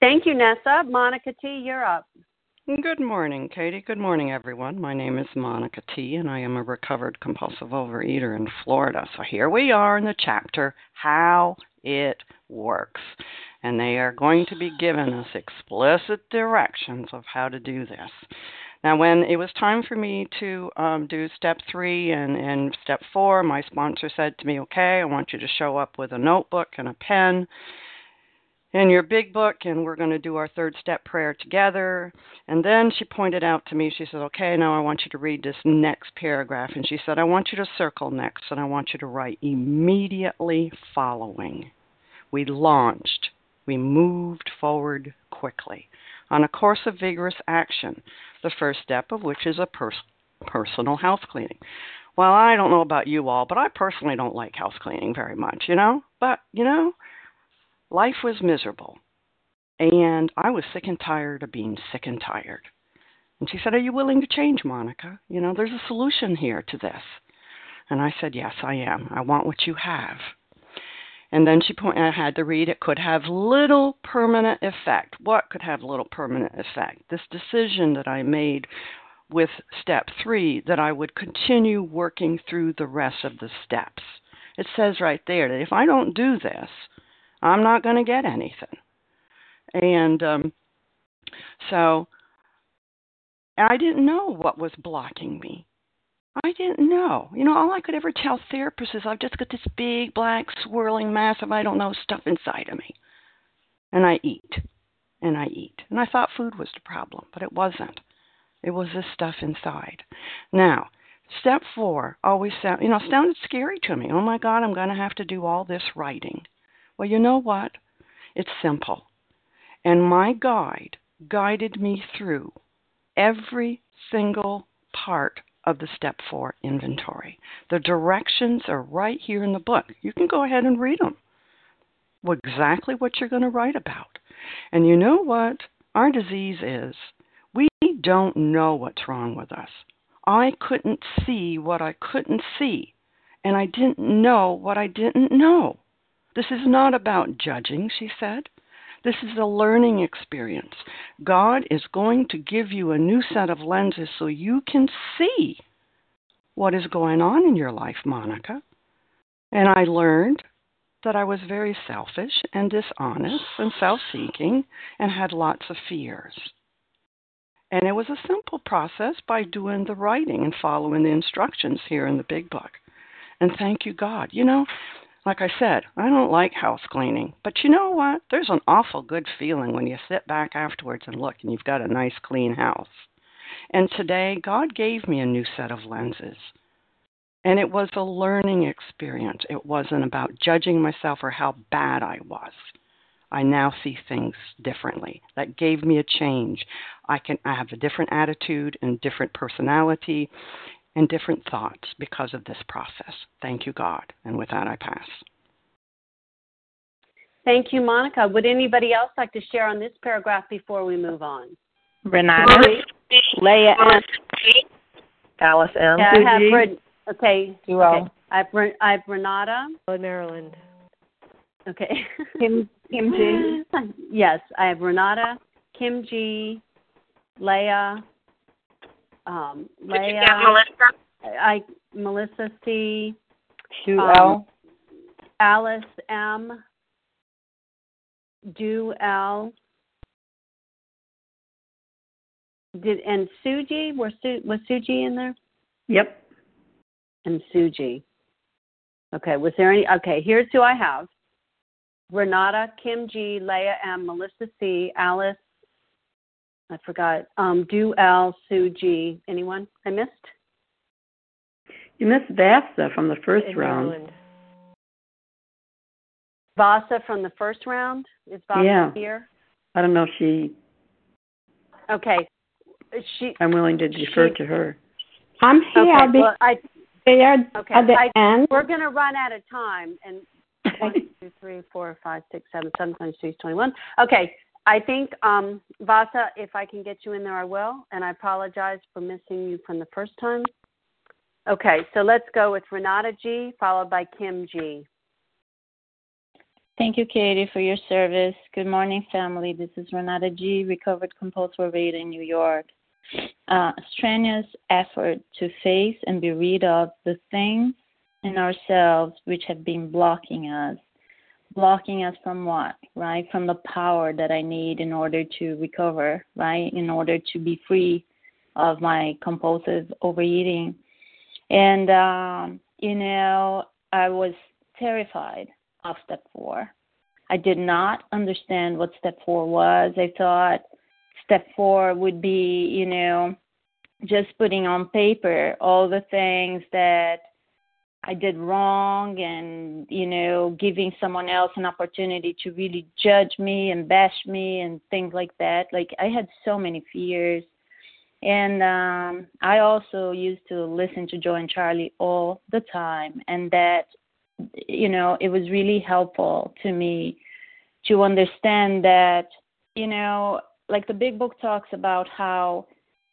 Thank 0.00 0.26
you, 0.26 0.34
Nessa. 0.34 0.82
Monica 0.86 1.32
T., 1.40 1.62
you're 1.64 1.84
up. 1.84 2.06
Good 2.66 2.98
morning, 2.98 3.50
Katie. 3.54 3.84
Good 3.86 3.98
morning, 3.98 4.32
everyone. 4.32 4.80
My 4.80 4.94
name 4.94 5.18
is 5.18 5.26
Monica 5.36 5.82
T., 5.94 6.16
and 6.16 6.30
I 6.30 6.38
am 6.38 6.56
a 6.56 6.62
recovered 6.62 7.20
compulsive 7.20 7.68
overeater 7.68 8.36
in 8.36 8.48
Florida. 8.64 9.06
So 9.16 9.22
here 9.22 9.50
we 9.50 9.70
are 9.70 9.98
in 9.98 10.04
the 10.04 10.14
chapter 10.18 10.74
How 10.94 11.56
It 11.82 12.16
Works. 12.48 13.02
And 13.64 13.80
they 13.80 13.96
are 13.98 14.12
going 14.12 14.46
to 14.50 14.56
be 14.56 14.70
giving 14.78 15.12
us 15.12 15.26
explicit 15.34 16.20
directions 16.30 17.08
of 17.12 17.24
how 17.32 17.48
to 17.48 17.58
do 17.58 17.86
this. 17.86 18.10
Now, 18.84 18.96
when 18.96 19.24
it 19.24 19.36
was 19.36 19.48
time 19.58 19.82
for 19.82 19.96
me 19.96 20.28
to 20.40 20.70
um, 20.76 21.06
do 21.06 21.28
step 21.34 21.56
three 21.72 22.12
and, 22.12 22.36
and 22.36 22.76
step 22.84 23.00
four, 23.12 23.42
my 23.42 23.62
sponsor 23.62 24.10
said 24.14 24.36
to 24.38 24.46
me, 24.46 24.60
Okay, 24.60 25.00
I 25.00 25.04
want 25.06 25.32
you 25.32 25.38
to 25.38 25.48
show 25.58 25.78
up 25.78 25.96
with 25.98 26.12
a 26.12 26.18
notebook 26.18 26.68
and 26.76 26.88
a 26.88 26.94
pen 26.94 27.48
in 28.74 28.90
your 28.90 29.04
big 29.04 29.32
book 29.32 29.56
and 29.62 29.84
we're 29.84 29.96
going 29.96 30.10
to 30.10 30.18
do 30.18 30.36
our 30.36 30.48
third 30.48 30.74
step 30.80 31.02
prayer 31.04 31.34
together. 31.40 32.12
And 32.48 32.62
then 32.62 32.90
she 32.98 33.04
pointed 33.06 33.42
out 33.42 33.64
to 33.66 33.74
me, 33.74 33.90
she 33.96 34.04
said, 34.10 34.18
Okay, 34.18 34.56
now 34.58 34.76
I 34.76 34.80
want 34.80 35.02
you 35.04 35.10
to 35.12 35.18
read 35.18 35.42
this 35.42 35.56
next 35.64 36.14
paragraph. 36.16 36.72
And 36.74 36.86
she 36.86 36.98
said, 37.06 37.18
I 37.18 37.24
want 37.24 37.48
you 37.52 37.56
to 37.56 37.70
circle 37.78 38.10
next 38.10 38.44
and 38.50 38.60
I 38.60 38.64
want 38.64 38.90
you 38.92 38.98
to 38.98 39.06
write 39.06 39.38
immediately 39.40 40.70
following. 40.94 41.70
We 42.30 42.44
launched, 42.44 43.30
we 43.66 43.76
moved 43.76 44.50
forward 44.60 45.14
quickly 45.30 45.88
on 46.30 46.44
a 46.44 46.48
course 46.48 46.80
of 46.86 46.98
vigorous 46.98 47.34
action, 47.48 48.02
the 48.42 48.52
first 48.58 48.80
step 48.82 49.12
of 49.12 49.22
which 49.22 49.46
is 49.46 49.58
a 49.58 49.66
pers- 49.66 49.94
personal 50.46 50.96
house 50.96 51.20
cleaning. 51.30 51.58
Well, 52.16 52.32
I 52.32 52.56
don't 52.56 52.70
know 52.70 52.80
about 52.80 53.06
you 53.06 53.28
all, 53.28 53.44
but 53.44 53.58
I 53.58 53.68
personally 53.68 54.16
don't 54.16 54.34
like 54.34 54.54
house 54.54 54.74
cleaning 54.80 55.14
very 55.14 55.34
much, 55.34 55.64
you 55.66 55.74
know? 55.74 56.02
But, 56.20 56.38
you 56.52 56.64
know, 56.64 56.92
Life 57.94 58.24
was 58.24 58.42
miserable, 58.42 58.98
and 59.78 60.32
I 60.36 60.50
was 60.50 60.64
sick 60.72 60.88
and 60.88 60.98
tired 60.98 61.44
of 61.44 61.52
being 61.52 61.78
sick 61.92 62.08
and 62.08 62.20
tired. 62.20 62.62
And 63.38 63.48
she 63.48 63.58
said, 63.62 63.72
Are 63.72 63.78
you 63.78 63.92
willing 63.92 64.20
to 64.20 64.26
change, 64.26 64.64
Monica? 64.64 65.20
You 65.28 65.40
know, 65.40 65.54
there's 65.54 65.70
a 65.70 65.86
solution 65.86 66.34
here 66.34 66.62
to 66.62 66.78
this. 66.78 67.02
And 67.90 68.00
I 68.00 68.12
said, 68.20 68.34
Yes, 68.34 68.54
I 68.64 68.74
am. 68.74 69.08
I 69.14 69.20
want 69.20 69.46
what 69.46 69.66
you 69.66 69.74
have. 69.74 70.16
And 71.34 71.44
then 71.44 71.60
she 71.60 71.72
pointed, 71.72 72.00
I 72.00 72.12
had 72.12 72.36
to 72.36 72.44
read, 72.44 72.68
it 72.68 72.78
could 72.78 73.00
have 73.00 73.24
little 73.24 73.98
permanent 74.04 74.60
effect. 74.62 75.16
What 75.18 75.50
could 75.50 75.62
have 75.62 75.82
little 75.82 76.06
permanent 76.08 76.52
effect? 76.54 77.02
This 77.10 77.22
decision 77.28 77.92
that 77.94 78.06
I 78.06 78.22
made 78.22 78.68
with 79.32 79.50
step 79.80 80.06
three 80.22 80.62
that 80.68 80.78
I 80.78 80.92
would 80.92 81.16
continue 81.16 81.82
working 81.82 82.38
through 82.48 82.74
the 82.74 82.86
rest 82.86 83.24
of 83.24 83.36
the 83.38 83.50
steps. 83.64 84.00
It 84.56 84.68
says 84.76 85.00
right 85.00 85.20
there 85.26 85.48
that 85.48 85.60
if 85.60 85.72
I 85.72 85.86
don't 85.86 86.14
do 86.14 86.38
this, 86.38 86.68
I'm 87.42 87.64
not 87.64 87.82
going 87.82 87.96
to 87.96 88.04
get 88.04 88.24
anything. 88.24 88.78
And 89.74 90.22
um, 90.22 90.52
so 91.68 92.06
I 93.58 93.76
didn't 93.76 94.06
know 94.06 94.28
what 94.28 94.56
was 94.56 94.70
blocking 94.78 95.40
me. 95.40 95.66
I 96.42 96.52
didn't 96.52 96.88
know. 96.88 97.30
You 97.34 97.44
know, 97.44 97.56
all 97.56 97.72
I 97.72 97.80
could 97.80 97.94
ever 97.94 98.10
tell 98.10 98.40
therapists 98.52 98.94
is 98.94 99.02
I've 99.06 99.20
just 99.20 99.36
got 99.36 99.48
this 99.50 99.64
big, 99.76 100.14
black, 100.14 100.46
swirling 100.64 101.12
mass 101.12 101.36
of 101.42 101.52
I 101.52 101.62
don't 101.62 101.78
know 101.78 101.92
stuff 102.02 102.22
inside 102.26 102.68
of 102.70 102.78
me. 102.78 102.94
And 103.92 104.04
I 104.04 104.18
eat. 104.24 104.50
And 105.22 105.36
I 105.36 105.46
eat. 105.46 105.82
And 105.90 106.00
I 106.00 106.06
thought 106.06 106.30
food 106.36 106.58
was 106.58 106.68
the 106.74 106.80
problem, 106.80 107.26
but 107.32 107.42
it 107.42 107.52
wasn't. 107.52 108.00
It 108.64 108.72
was 108.72 108.88
this 108.92 109.04
stuff 109.12 109.36
inside. 109.42 110.02
Now, 110.52 110.88
step 111.40 111.62
four 111.74 112.18
always 112.24 112.52
sound 112.60 112.82
you 112.82 112.88
know, 112.88 113.00
sounded 113.10 113.36
scary 113.44 113.78
to 113.84 113.96
me. 113.96 114.10
Oh 114.10 114.20
my 114.20 114.38
God, 114.38 114.64
I'm 114.64 114.74
gonna 114.74 114.96
have 114.96 115.14
to 115.16 115.24
do 115.24 115.44
all 115.44 115.64
this 115.64 115.82
writing. 115.94 116.42
Well, 116.98 117.08
you 117.08 117.18
know 117.18 117.38
what? 117.38 117.72
It's 118.34 118.50
simple. 118.60 119.06
And 119.84 120.02
my 120.02 120.32
guide 120.32 120.96
guided 121.28 121.80
me 121.80 122.02
through 122.16 122.52
every 123.16 123.82
single 124.10 124.66
part 124.92 125.40
of 125.66 125.78
the 125.78 125.88
step 125.96 126.16
four 126.30 126.54
inventory. 126.62 127.38
The 127.70 127.78
directions 127.78 128.62
are 128.68 128.82
right 128.82 129.18
here 129.20 129.44
in 129.44 129.52
the 129.52 129.58
book. 129.58 129.86
You 130.02 130.12
can 130.12 130.26
go 130.26 130.44
ahead 130.44 130.64
and 130.64 130.80
read 130.80 130.98
them. 131.00 131.16
Exactly 132.26 132.94
what 132.94 133.20
you're 133.20 133.28
going 133.28 133.42
to 133.42 133.48
write 133.48 133.76
about. 133.76 134.18
And 134.72 134.86
you 134.86 134.96
know 134.96 135.22
what? 135.22 135.58
Our 135.94 136.10
disease 136.10 136.58
is 136.62 136.94
we 137.54 137.68
don't 138.00 138.36
know 138.36 138.74
what's 138.74 139.08
wrong 139.08 139.34
with 139.34 139.52
us. 139.52 139.68
I 140.26 140.52
couldn't 140.60 141.00
see 141.26 141.58
what 141.58 141.82
I 141.82 141.94
couldn't 142.00 142.42
see 142.58 142.94
and 143.44 143.56
I 143.56 143.66
didn't 143.66 143.98
know 143.98 144.52
what 144.52 144.78
I 144.78 144.86
didn't 144.86 145.30
know. 145.30 145.76
This 146.34 146.46
is 146.50 146.66
not 146.66 146.94
about 146.94 147.38
judging, 147.38 147.90
she 147.96 148.10
said. 148.18 148.48
This 149.04 149.16
is 149.22 149.36
a 149.38 149.44
learning 149.44 150.00
experience. 150.00 150.74
God 151.22 151.64
is 151.70 151.82
going 151.92 152.26
to 152.30 152.38
give 152.38 152.72
you 152.72 152.92
a 152.92 152.98
new 152.98 153.22
set 153.32 153.50
of 153.50 153.60
lenses 153.60 154.08
so 154.18 154.26
you 154.26 154.62
can 154.66 154.88
see 155.18 155.58
what 156.54 156.74
is 156.74 156.86
going 156.86 157.20
on 157.20 157.46
in 157.46 157.54
your 157.54 157.72
life, 157.72 157.96
Monica. 158.06 158.62
And 159.52 159.68
I 159.68 159.84
learned 159.84 160.42
that 161.04 161.16
I 161.16 161.24
was 161.24 161.38
very 161.46 161.76
selfish 161.86 162.32
and 162.54 162.70
dishonest 162.70 163.44
and 163.58 163.72
self 163.78 164.00
seeking 164.10 164.64
and 164.98 165.10
had 165.10 165.32
lots 165.32 165.66
of 165.68 165.76
fears. 165.88 166.34
And 167.70 167.82
it 167.86 167.92
was 167.92 168.08
a 168.08 168.26
simple 168.26 168.60
process 168.60 169.16
by 169.28 169.42
doing 169.42 169.84
the 169.84 169.94
writing 169.94 170.44
and 170.44 170.54
following 170.62 171.02
the 171.02 171.10
instructions 171.10 171.80
here 171.88 172.06
in 172.06 172.16
the 172.16 172.24
big 172.28 172.48
book. 172.48 172.70
And 173.40 173.50
thank 173.58 173.84
you, 173.84 173.92
God. 173.92 174.30
You 174.32 174.44
know, 174.44 174.64
like 175.26 175.40
I 175.40 175.50
said, 175.58 175.84
I 175.96 176.08
don't 176.08 176.30
like 176.30 176.52
house 176.52 176.82
cleaning, 176.90 177.34
but 177.42 177.54
you 177.62 177.70
know 177.70 177.90
what? 177.90 178.22
There's 178.30 178.50
an 178.50 178.60
awful 178.66 179.02
good 179.02 179.26
feeling 179.38 179.72
when 179.72 179.86
you 179.86 179.96
sit 180.08 180.26
back 180.26 180.50
afterwards 180.54 181.04
and 181.06 181.20
look 181.20 181.36
and 181.42 181.50
you've 181.50 181.64
got 181.64 181.80
a 181.80 181.88
nice 181.88 182.14
clean 182.22 182.54
house. 182.54 182.88
And 183.72 183.88
today, 183.96 184.38
God 184.42 184.74
gave 184.74 185.08
me 185.08 185.20
a 185.20 185.26
new 185.26 185.44
set 185.56 185.70
of 185.70 185.84
lenses. 185.84 186.36
And 187.44 187.58
it 187.58 187.70
was 187.70 187.88
a 187.94 188.02
learning 188.02 188.64
experience. 188.64 189.42
It 189.48 189.64
wasn't 189.64 190.04
about 190.04 190.38
judging 190.42 190.80
myself 190.80 191.20
or 191.22 191.30
how 191.30 191.56
bad 191.70 192.02
I 192.02 192.18
was. 192.26 192.52
I 193.30 193.42
now 193.42 193.72
see 193.82 193.98
things 194.08 194.34
differently. 194.62 195.20
That 195.36 195.56
gave 195.56 195.84
me 195.84 195.98
a 195.98 196.04
change. 196.04 196.64
I 197.08 197.18
can 197.18 197.38
I 197.44 197.54
have 197.54 197.66
a 197.72 197.76
different 197.76 198.12
attitude 198.12 198.78
and 198.80 199.00
different 199.00 199.32
personality 199.34 200.30
and 200.96 201.08
different 201.08 201.42
thoughts 201.50 201.88
because 201.98 202.32
of 202.34 202.44
this 202.44 202.56
process. 202.68 203.14
Thank 203.42 203.66
you, 203.66 203.72
God. 203.72 204.04
And 204.24 204.36
with 204.36 204.48
that, 204.50 204.66
I 204.66 204.76
pass. 204.76 205.06
Thank 207.44 207.72
you, 207.72 207.80
Monica. 207.80 208.26
Would 208.26 208.46
anybody 208.46 208.94
else 208.94 209.10
like 209.18 209.32
to 209.32 209.40
share 209.52 209.66
on 209.66 209.78
this 209.78 209.92
paragraph 210.02 210.44
before 210.48 210.84
we 210.84 210.96
move 210.96 211.22
on? 211.22 211.48
Renata, 212.04 212.82
Leah 213.40 213.74
M. 213.78 214.00
Alice 215.40 215.70
M. 215.78 215.98
Yeah, 215.98 216.12
I 216.14 216.20
have 216.20 216.40
Ren- 216.52 216.78
okay. 217.10 217.58
You 217.66 217.82
all. 217.82 218.02
Okay. 218.02 218.10
I've, 218.30 218.46
Ren- 218.52 218.74
I've 218.80 219.00
Renata. 219.06 219.68
Maryland. 219.88 220.56
Okay. 221.68 222.06
Kim, 222.38 222.68
Kim 222.90 223.12
G. 223.12 223.62
yes, 224.10 224.40
I 224.58 224.66
have 224.66 224.80
Renata, 224.80 225.38
Kim 225.78 226.04
G, 226.08 226.62
Leah, 227.38 228.02
um, 229.26 229.68
Leah. 229.84 230.26
Melissa? 230.42 231.38
I 231.40 231.62
Melissa 231.94 232.50
C. 232.64 233.14
Sue 233.84 233.98
um, 233.98 234.10
L. 234.16 234.46
Alice 235.40 235.84
M. 236.08 236.62
Do 238.56 238.94
L. 239.00 239.52
Did 242.80 243.00
and 243.00 243.28
Sue 243.42 243.64
G 243.64 243.92
were 243.96 244.10
Su, 244.20 244.40
was 244.44 244.58
Sue 244.66 244.80
G 244.80 245.04
in 245.04 245.14
there? 245.14 245.34
Yep. 245.88 246.22
And 247.24 247.40
Sue 247.52 247.70
G. 247.70 248.02
Okay. 249.14 249.36
Was 249.36 249.52
there 249.56 249.72
any? 249.72 249.88
Okay. 249.88 250.20
Here's 250.20 250.48
who 250.52 250.60
I 250.60 250.74
have: 250.74 251.06
Renata, 252.12 252.72
Kim 252.82 253.08
G, 253.08 253.38
Leah 253.40 253.76
M, 253.84 254.04
Melissa 254.04 254.50
C, 254.60 254.92
Alice. 254.96 255.36
I 256.74 256.78
forgot. 256.84 257.26
Um, 257.38 257.66
Do 257.70 257.94
Al 257.98 258.36
Sue 258.48 258.68
G. 258.70 259.20
Anyone 259.28 259.68
I 259.86 259.90
missed? 259.90 260.10
You 261.98 262.06
missed 262.08 262.30
Vasa 262.30 262.88
from 262.94 263.08
the 263.08 263.14
first 263.24 263.46
In 263.46 263.56
round. 263.56 263.88
Maryland. 263.90 264.12
Vasa 266.56 267.00
from 267.06 267.22
the 267.22 267.30
first 267.38 267.60
round. 267.66 268.06
Is 268.30 268.40
Vasa 268.48 268.64
Yeah. 268.64 268.92
here? 268.92 269.28
I 269.76 269.82
don't 269.82 269.94
know 269.94 270.02
if 270.04 270.10
she. 270.18 270.52
Okay. 271.90 272.28
She. 273.18 273.34
I'm 273.40 273.52
willing 273.52 273.78
to 273.78 273.88
defer 273.88 274.28
She- 274.28 274.34
to 274.34 274.46
her. 274.46 274.76
I'm 275.40 275.62
here. 275.62 275.82
Okay. 275.82 275.92
I'll 275.92 276.12
be 276.12 276.18
Well, 276.20 276.36
I. 276.40 276.58
there 277.06 277.50
Okay. 277.54 277.74
at 277.74 277.86
the 277.86 277.94
I, 277.94 278.10
end. 278.16 278.48
We're 278.50 278.62
going 278.64 278.80
to 278.80 278.88
run 278.88 279.14
out 279.14 279.30
of 279.32 279.46
time. 279.48 279.96
And 280.04 280.26
one, 280.80 280.92
two, 281.20 281.30
three, 281.38 281.62
four, 281.72 281.98
five, 282.02 282.22
six, 282.32 282.50
seven, 282.50 282.70
seven 282.78 282.94
times 282.94 283.16
two 283.20 283.28
is 283.28 283.36
21. 283.40 283.72
Okay. 284.00 284.34
I 284.66 284.80
think, 284.80 285.10
um, 285.22 285.60
Vasa, 285.80 286.30
if 286.36 286.56
I 286.56 286.64
can 286.64 286.82
get 286.82 286.98
you 287.04 287.12
in 287.12 287.22
there, 287.22 287.36
I 287.36 287.44
will. 287.44 287.86
And 287.92 288.04
I 288.04 288.10
apologize 288.10 288.78
for 288.92 289.00
missing 289.00 289.48
you 289.48 289.58
from 289.66 289.78
the 289.78 289.88
first 289.94 290.12
time. 290.20 290.42
Okay. 291.48 291.80
So 291.92 292.00
let's 292.00 292.24
go 292.34 292.52
with 292.52 292.64
Renata 292.72 293.12
G, 293.22 293.52
followed 293.60 293.90
by 293.90 294.06
Kim 294.18 294.46
G. 294.50 294.86
Thank 296.76 296.96
you, 296.96 297.06
Katie, 297.06 297.48
for 297.52 297.60
your 297.60 297.76
service. 297.88 298.34
Good 298.52 298.66
morning, 298.66 299.06
family. 299.12 299.52
This 299.52 299.70
is 299.76 299.86
Renata 299.92 300.30
G., 300.30 300.64
recovered 300.64 301.12
compulsive 301.16 301.72
reader 301.72 301.98
in 301.98 302.08
New 302.08 302.22
York. 302.22 302.66
Uh, 303.48 303.70
strenuous 303.92 304.46
effort 304.70 305.18
to 305.38 305.48
face 305.62 305.96
and 306.06 306.20
be 306.20 306.30
rid 306.30 306.64
of 306.64 306.88
the 307.04 307.16
things 307.30 307.74
in 308.24 308.38
ourselves 308.38 309.12
which 309.24 309.44
have 309.46 309.62
been 309.62 309.90
blocking 309.90 310.46
us. 310.46 310.78
Blocking 311.54 312.04
us 312.04 312.16
from 312.22 312.44
what, 312.44 312.74
right? 312.94 313.26
From 313.30 313.46
the 313.46 313.54
power 313.66 314.12
that 314.12 314.30
I 314.30 314.42
need 314.42 314.80
in 314.80 314.92
order 314.92 315.22
to 315.38 315.54
recover, 315.56 316.24
right? 316.34 316.72
In 316.72 316.90
order 316.90 317.18
to 317.32 317.38
be 317.38 317.60
free 317.66 318.04
of 318.56 318.80
my 318.80 319.16
compulsive 319.22 319.92
overeating. 320.02 320.74
And, 321.50 321.90
um, 321.90 322.60
you 322.78 322.94
know, 322.94 323.64
I 323.92 324.08
was 324.08 324.34
terrified 324.78 325.48
of 325.84 325.96
step 326.04 326.22
four. 326.32 326.72
I 327.30 327.36
did 327.36 327.58
not 327.58 328.04
understand 328.12 328.76
what 328.76 328.92
step 328.98 329.18
four 329.24 329.46
was. 329.46 329.94
I 329.96 330.12
thought 330.18 330.62
step 331.24 331.46
four 331.56 331.94
would 331.94 332.20
be, 332.20 332.66
you 332.66 332.86
know, 332.86 333.34
just 334.04 334.36
putting 334.38 334.66
on 334.66 334.88
paper 334.88 335.56
all 335.60 335.88
the 335.88 336.04
things 336.10 336.62
that 336.72 337.20
I 338.06 338.14
did 338.14 338.36
wrong 338.36 339.18
and, 339.18 339.86
you 339.88 340.06
know, 340.06 340.56
giving 340.60 340.92
someone 341.00 341.28
else 341.28 341.52
an 341.56 341.64
opportunity 341.64 342.36
to 342.42 342.52
really 342.52 342.86
judge 343.02 343.38
me 343.38 343.70
and 343.70 343.88
bash 343.88 344.14
me 344.26 344.60
and 344.60 344.80
things 344.90 345.14
like 345.14 345.30
that. 345.38 345.66
Like 345.72 345.90
I 345.98 346.08
had 346.08 346.28
so 346.44 346.58
many 346.58 346.84
fears. 346.92 347.44
And 348.22 348.62
um 348.62 349.26
I 349.42 349.58
also 349.58 350.12
used 350.12 350.42
to 350.48 350.64
listen 350.64 351.06
to 351.08 351.18
Joe 351.18 351.34
and 351.34 351.48
Charlie 351.48 351.92
all 351.98 352.42
the 352.50 352.60
time 352.72 353.20
and 353.28 353.50
that 353.50 353.86
you 354.68 354.88
know, 354.88 355.16
it 355.20 355.28
was 355.28 355.48
really 355.50 355.78
helpful 355.78 356.54
to 356.62 356.72
me 356.72 357.18
to 357.86 358.02
understand 358.02 358.84
that, 358.84 359.28
you 359.76 359.86
know, 359.86 360.40
like 360.68 360.86
the 360.86 360.94
big 360.94 361.18
book 361.18 361.40
talks 361.40 361.68
about 361.72 362.08
how 362.08 362.66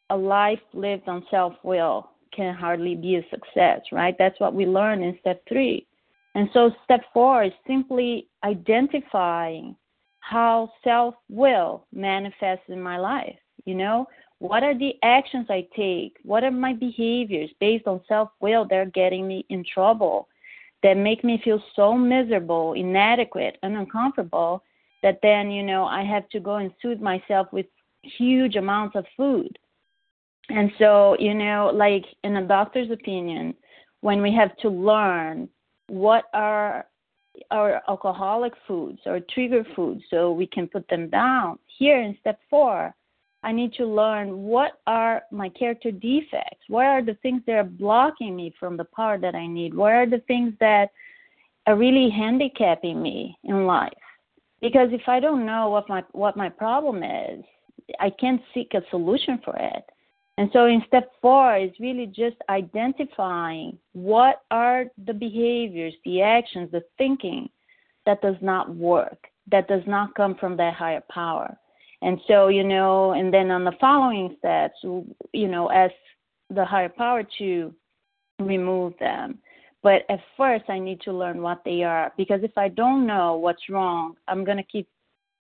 a 0.10 0.18
life 0.18 0.60
lived 0.74 1.08
on 1.08 1.26
self 1.30 1.54
will 1.64 2.10
can 2.36 2.54
hardly 2.54 2.96
be 2.96 3.16
a 3.16 3.30
success, 3.30 3.82
right? 3.92 4.16
That's 4.18 4.40
what 4.40 4.54
we 4.54 4.66
learn 4.66 5.04
in 5.04 5.18
step 5.20 5.42
three. 5.48 5.88
And 6.36 6.50
so 6.54 6.72
step 6.84 7.02
four 7.14 7.44
is 7.44 7.52
simply 7.68 8.28
identifying 8.44 9.76
how 10.20 10.72
self 10.84 11.16
will 11.30 11.86
manifests 11.94 12.70
in 12.70 12.82
my 12.82 12.98
life. 12.98 13.36
You 13.66 13.76
know, 13.76 14.08
what 14.40 14.64
are 14.64 14.78
the 14.78 14.96
actions 15.04 15.48
I 15.50 15.68
take? 15.76 16.18
What 16.24 16.44
are 16.44 16.52
my 16.52 16.74
behaviors 16.74 17.50
based 17.60 17.86
on 17.86 18.02
self 18.08 18.30
will 18.40 18.66
that 18.70 18.76
are 18.76 18.86
getting 18.86 19.28
me 19.28 19.46
in 19.50 19.64
trouble? 19.64 20.28
that 20.84 20.98
make 20.98 21.24
me 21.24 21.40
feel 21.44 21.62
so 21.76 21.96
miserable, 21.96 22.74
inadequate, 22.74 23.58
and 23.64 23.78
uncomfortable 23.78 24.64
that 25.04 25.20
then, 25.22 25.52
you 25.52 25.64
know, 25.64 25.86
I 25.86 26.04
have 26.04 26.28
to 26.30 26.40
go 26.40 26.56
and 26.56 26.72
soothe 26.82 27.00
myself 27.00 27.48
with 27.52 27.66
huge 28.04 28.56
amounts 28.56 28.96
of 28.96 29.06
food. 29.16 29.58
And 30.50 30.72
so, 30.80 31.16
you 31.20 31.34
know, 31.34 31.72
like 31.74 32.06
in 32.24 32.36
a 32.36 32.46
doctor's 32.46 32.92
opinion, 32.92 33.54
when 34.02 34.22
we 34.22 34.34
have 34.34 34.56
to 34.58 34.70
learn 34.70 35.48
what 35.88 36.26
are 36.34 36.86
our 37.50 37.82
alcoholic 37.88 38.54
foods 38.68 39.00
or 39.06 39.20
trigger 39.34 39.66
foods 39.76 40.04
so 40.10 40.32
we 40.32 40.46
can 40.46 40.68
put 40.68 40.88
them 40.90 41.10
down, 41.10 41.58
here 41.78 42.02
in 42.02 42.18
step 42.20 42.40
four, 42.50 42.94
I 43.44 43.52
need 43.52 43.74
to 43.74 43.86
learn 43.86 44.44
what 44.44 44.82
are 44.86 45.24
my 45.32 45.50
character 45.50 45.92
defects? 45.92 46.64
What 46.68 46.86
are 46.86 47.02
the 47.04 47.16
things 47.16 47.42
that 47.48 47.54
are 47.54 47.64
blocking 47.64 48.36
me 48.36 48.54
from 48.60 48.78
the 48.78 48.86
power 48.86 49.18
that 49.18 49.34
I 49.34 49.48
need? 49.48 49.74
What 49.74 49.94
are 49.94 50.06
the 50.06 50.22
things 50.28 50.54
that 50.60 50.92
are 51.66 51.76
really 51.76 52.10
handicapping 52.10 53.02
me 53.02 53.38
in 53.44 53.66
life? 53.66 53.94
Because 54.62 54.90
if 54.92 55.02
I 55.08 55.20
don't 55.20 55.46
know 55.46 55.70
what 55.70 55.90
my 55.90 56.04
what 56.12 56.38
my 56.38 56.50
problem 56.50 57.04
is, 57.04 57.44
I 58.00 58.12
can't 58.12 58.42
seek 58.54 58.74
a 58.76 58.84
solution 58.92 59.40
for 59.44 59.56
it. 59.58 59.84
And 60.38 60.50
so 60.54 60.66
in 60.66 60.82
step 60.88 61.12
four 61.22 61.58
is 61.58 61.72
really 61.80 62.08
just 62.08 62.38
identifying 62.50 63.78
what 63.94 64.42
are 64.50 64.86
the 65.06 65.14
behaviors, 65.14 65.94
the 66.06 66.22
actions, 66.22 66.72
the 66.72 66.84
thinking 66.98 67.50
that 68.06 68.22
does 68.22 68.38
not 68.42 68.74
work, 68.76 69.28
that 69.52 69.68
does 69.68 69.84
not 69.86 70.16
come 70.16 70.36
from 70.36 70.58
that 70.58 70.74
higher 70.74 71.04
power. 71.12 71.56
And 72.02 72.20
so, 72.28 72.48
you 72.48 72.64
know, 72.64 73.12
and 73.12 73.32
then 73.34 73.52
on 73.52 73.64
the 73.64 73.74
following 73.80 74.36
steps, 74.40 74.76
you 74.84 75.48
know, 75.48 75.70
ask 75.70 75.94
the 76.50 76.66
higher 76.66 76.90
power 76.90 77.24
to 77.38 77.74
remove 78.40 78.94
them. 79.00 79.38
But 79.84 80.04
at 80.10 80.20
first, 80.38 80.66
I 80.70 80.80
need 80.80 81.02
to 81.02 81.14
learn 81.14 81.42
what 81.42 81.62
they 81.66 81.84
are 81.84 82.14
because 82.18 82.42
if 82.44 82.58
I 82.58 82.70
don't 82.70 83.06
know 83.06 83.36
what's 83.36 83.70
wrong, 83.70 84.16
I'm 84.28 84.44
going 84.44 84.58
to 84.58 84.64
keep 84.64 84.88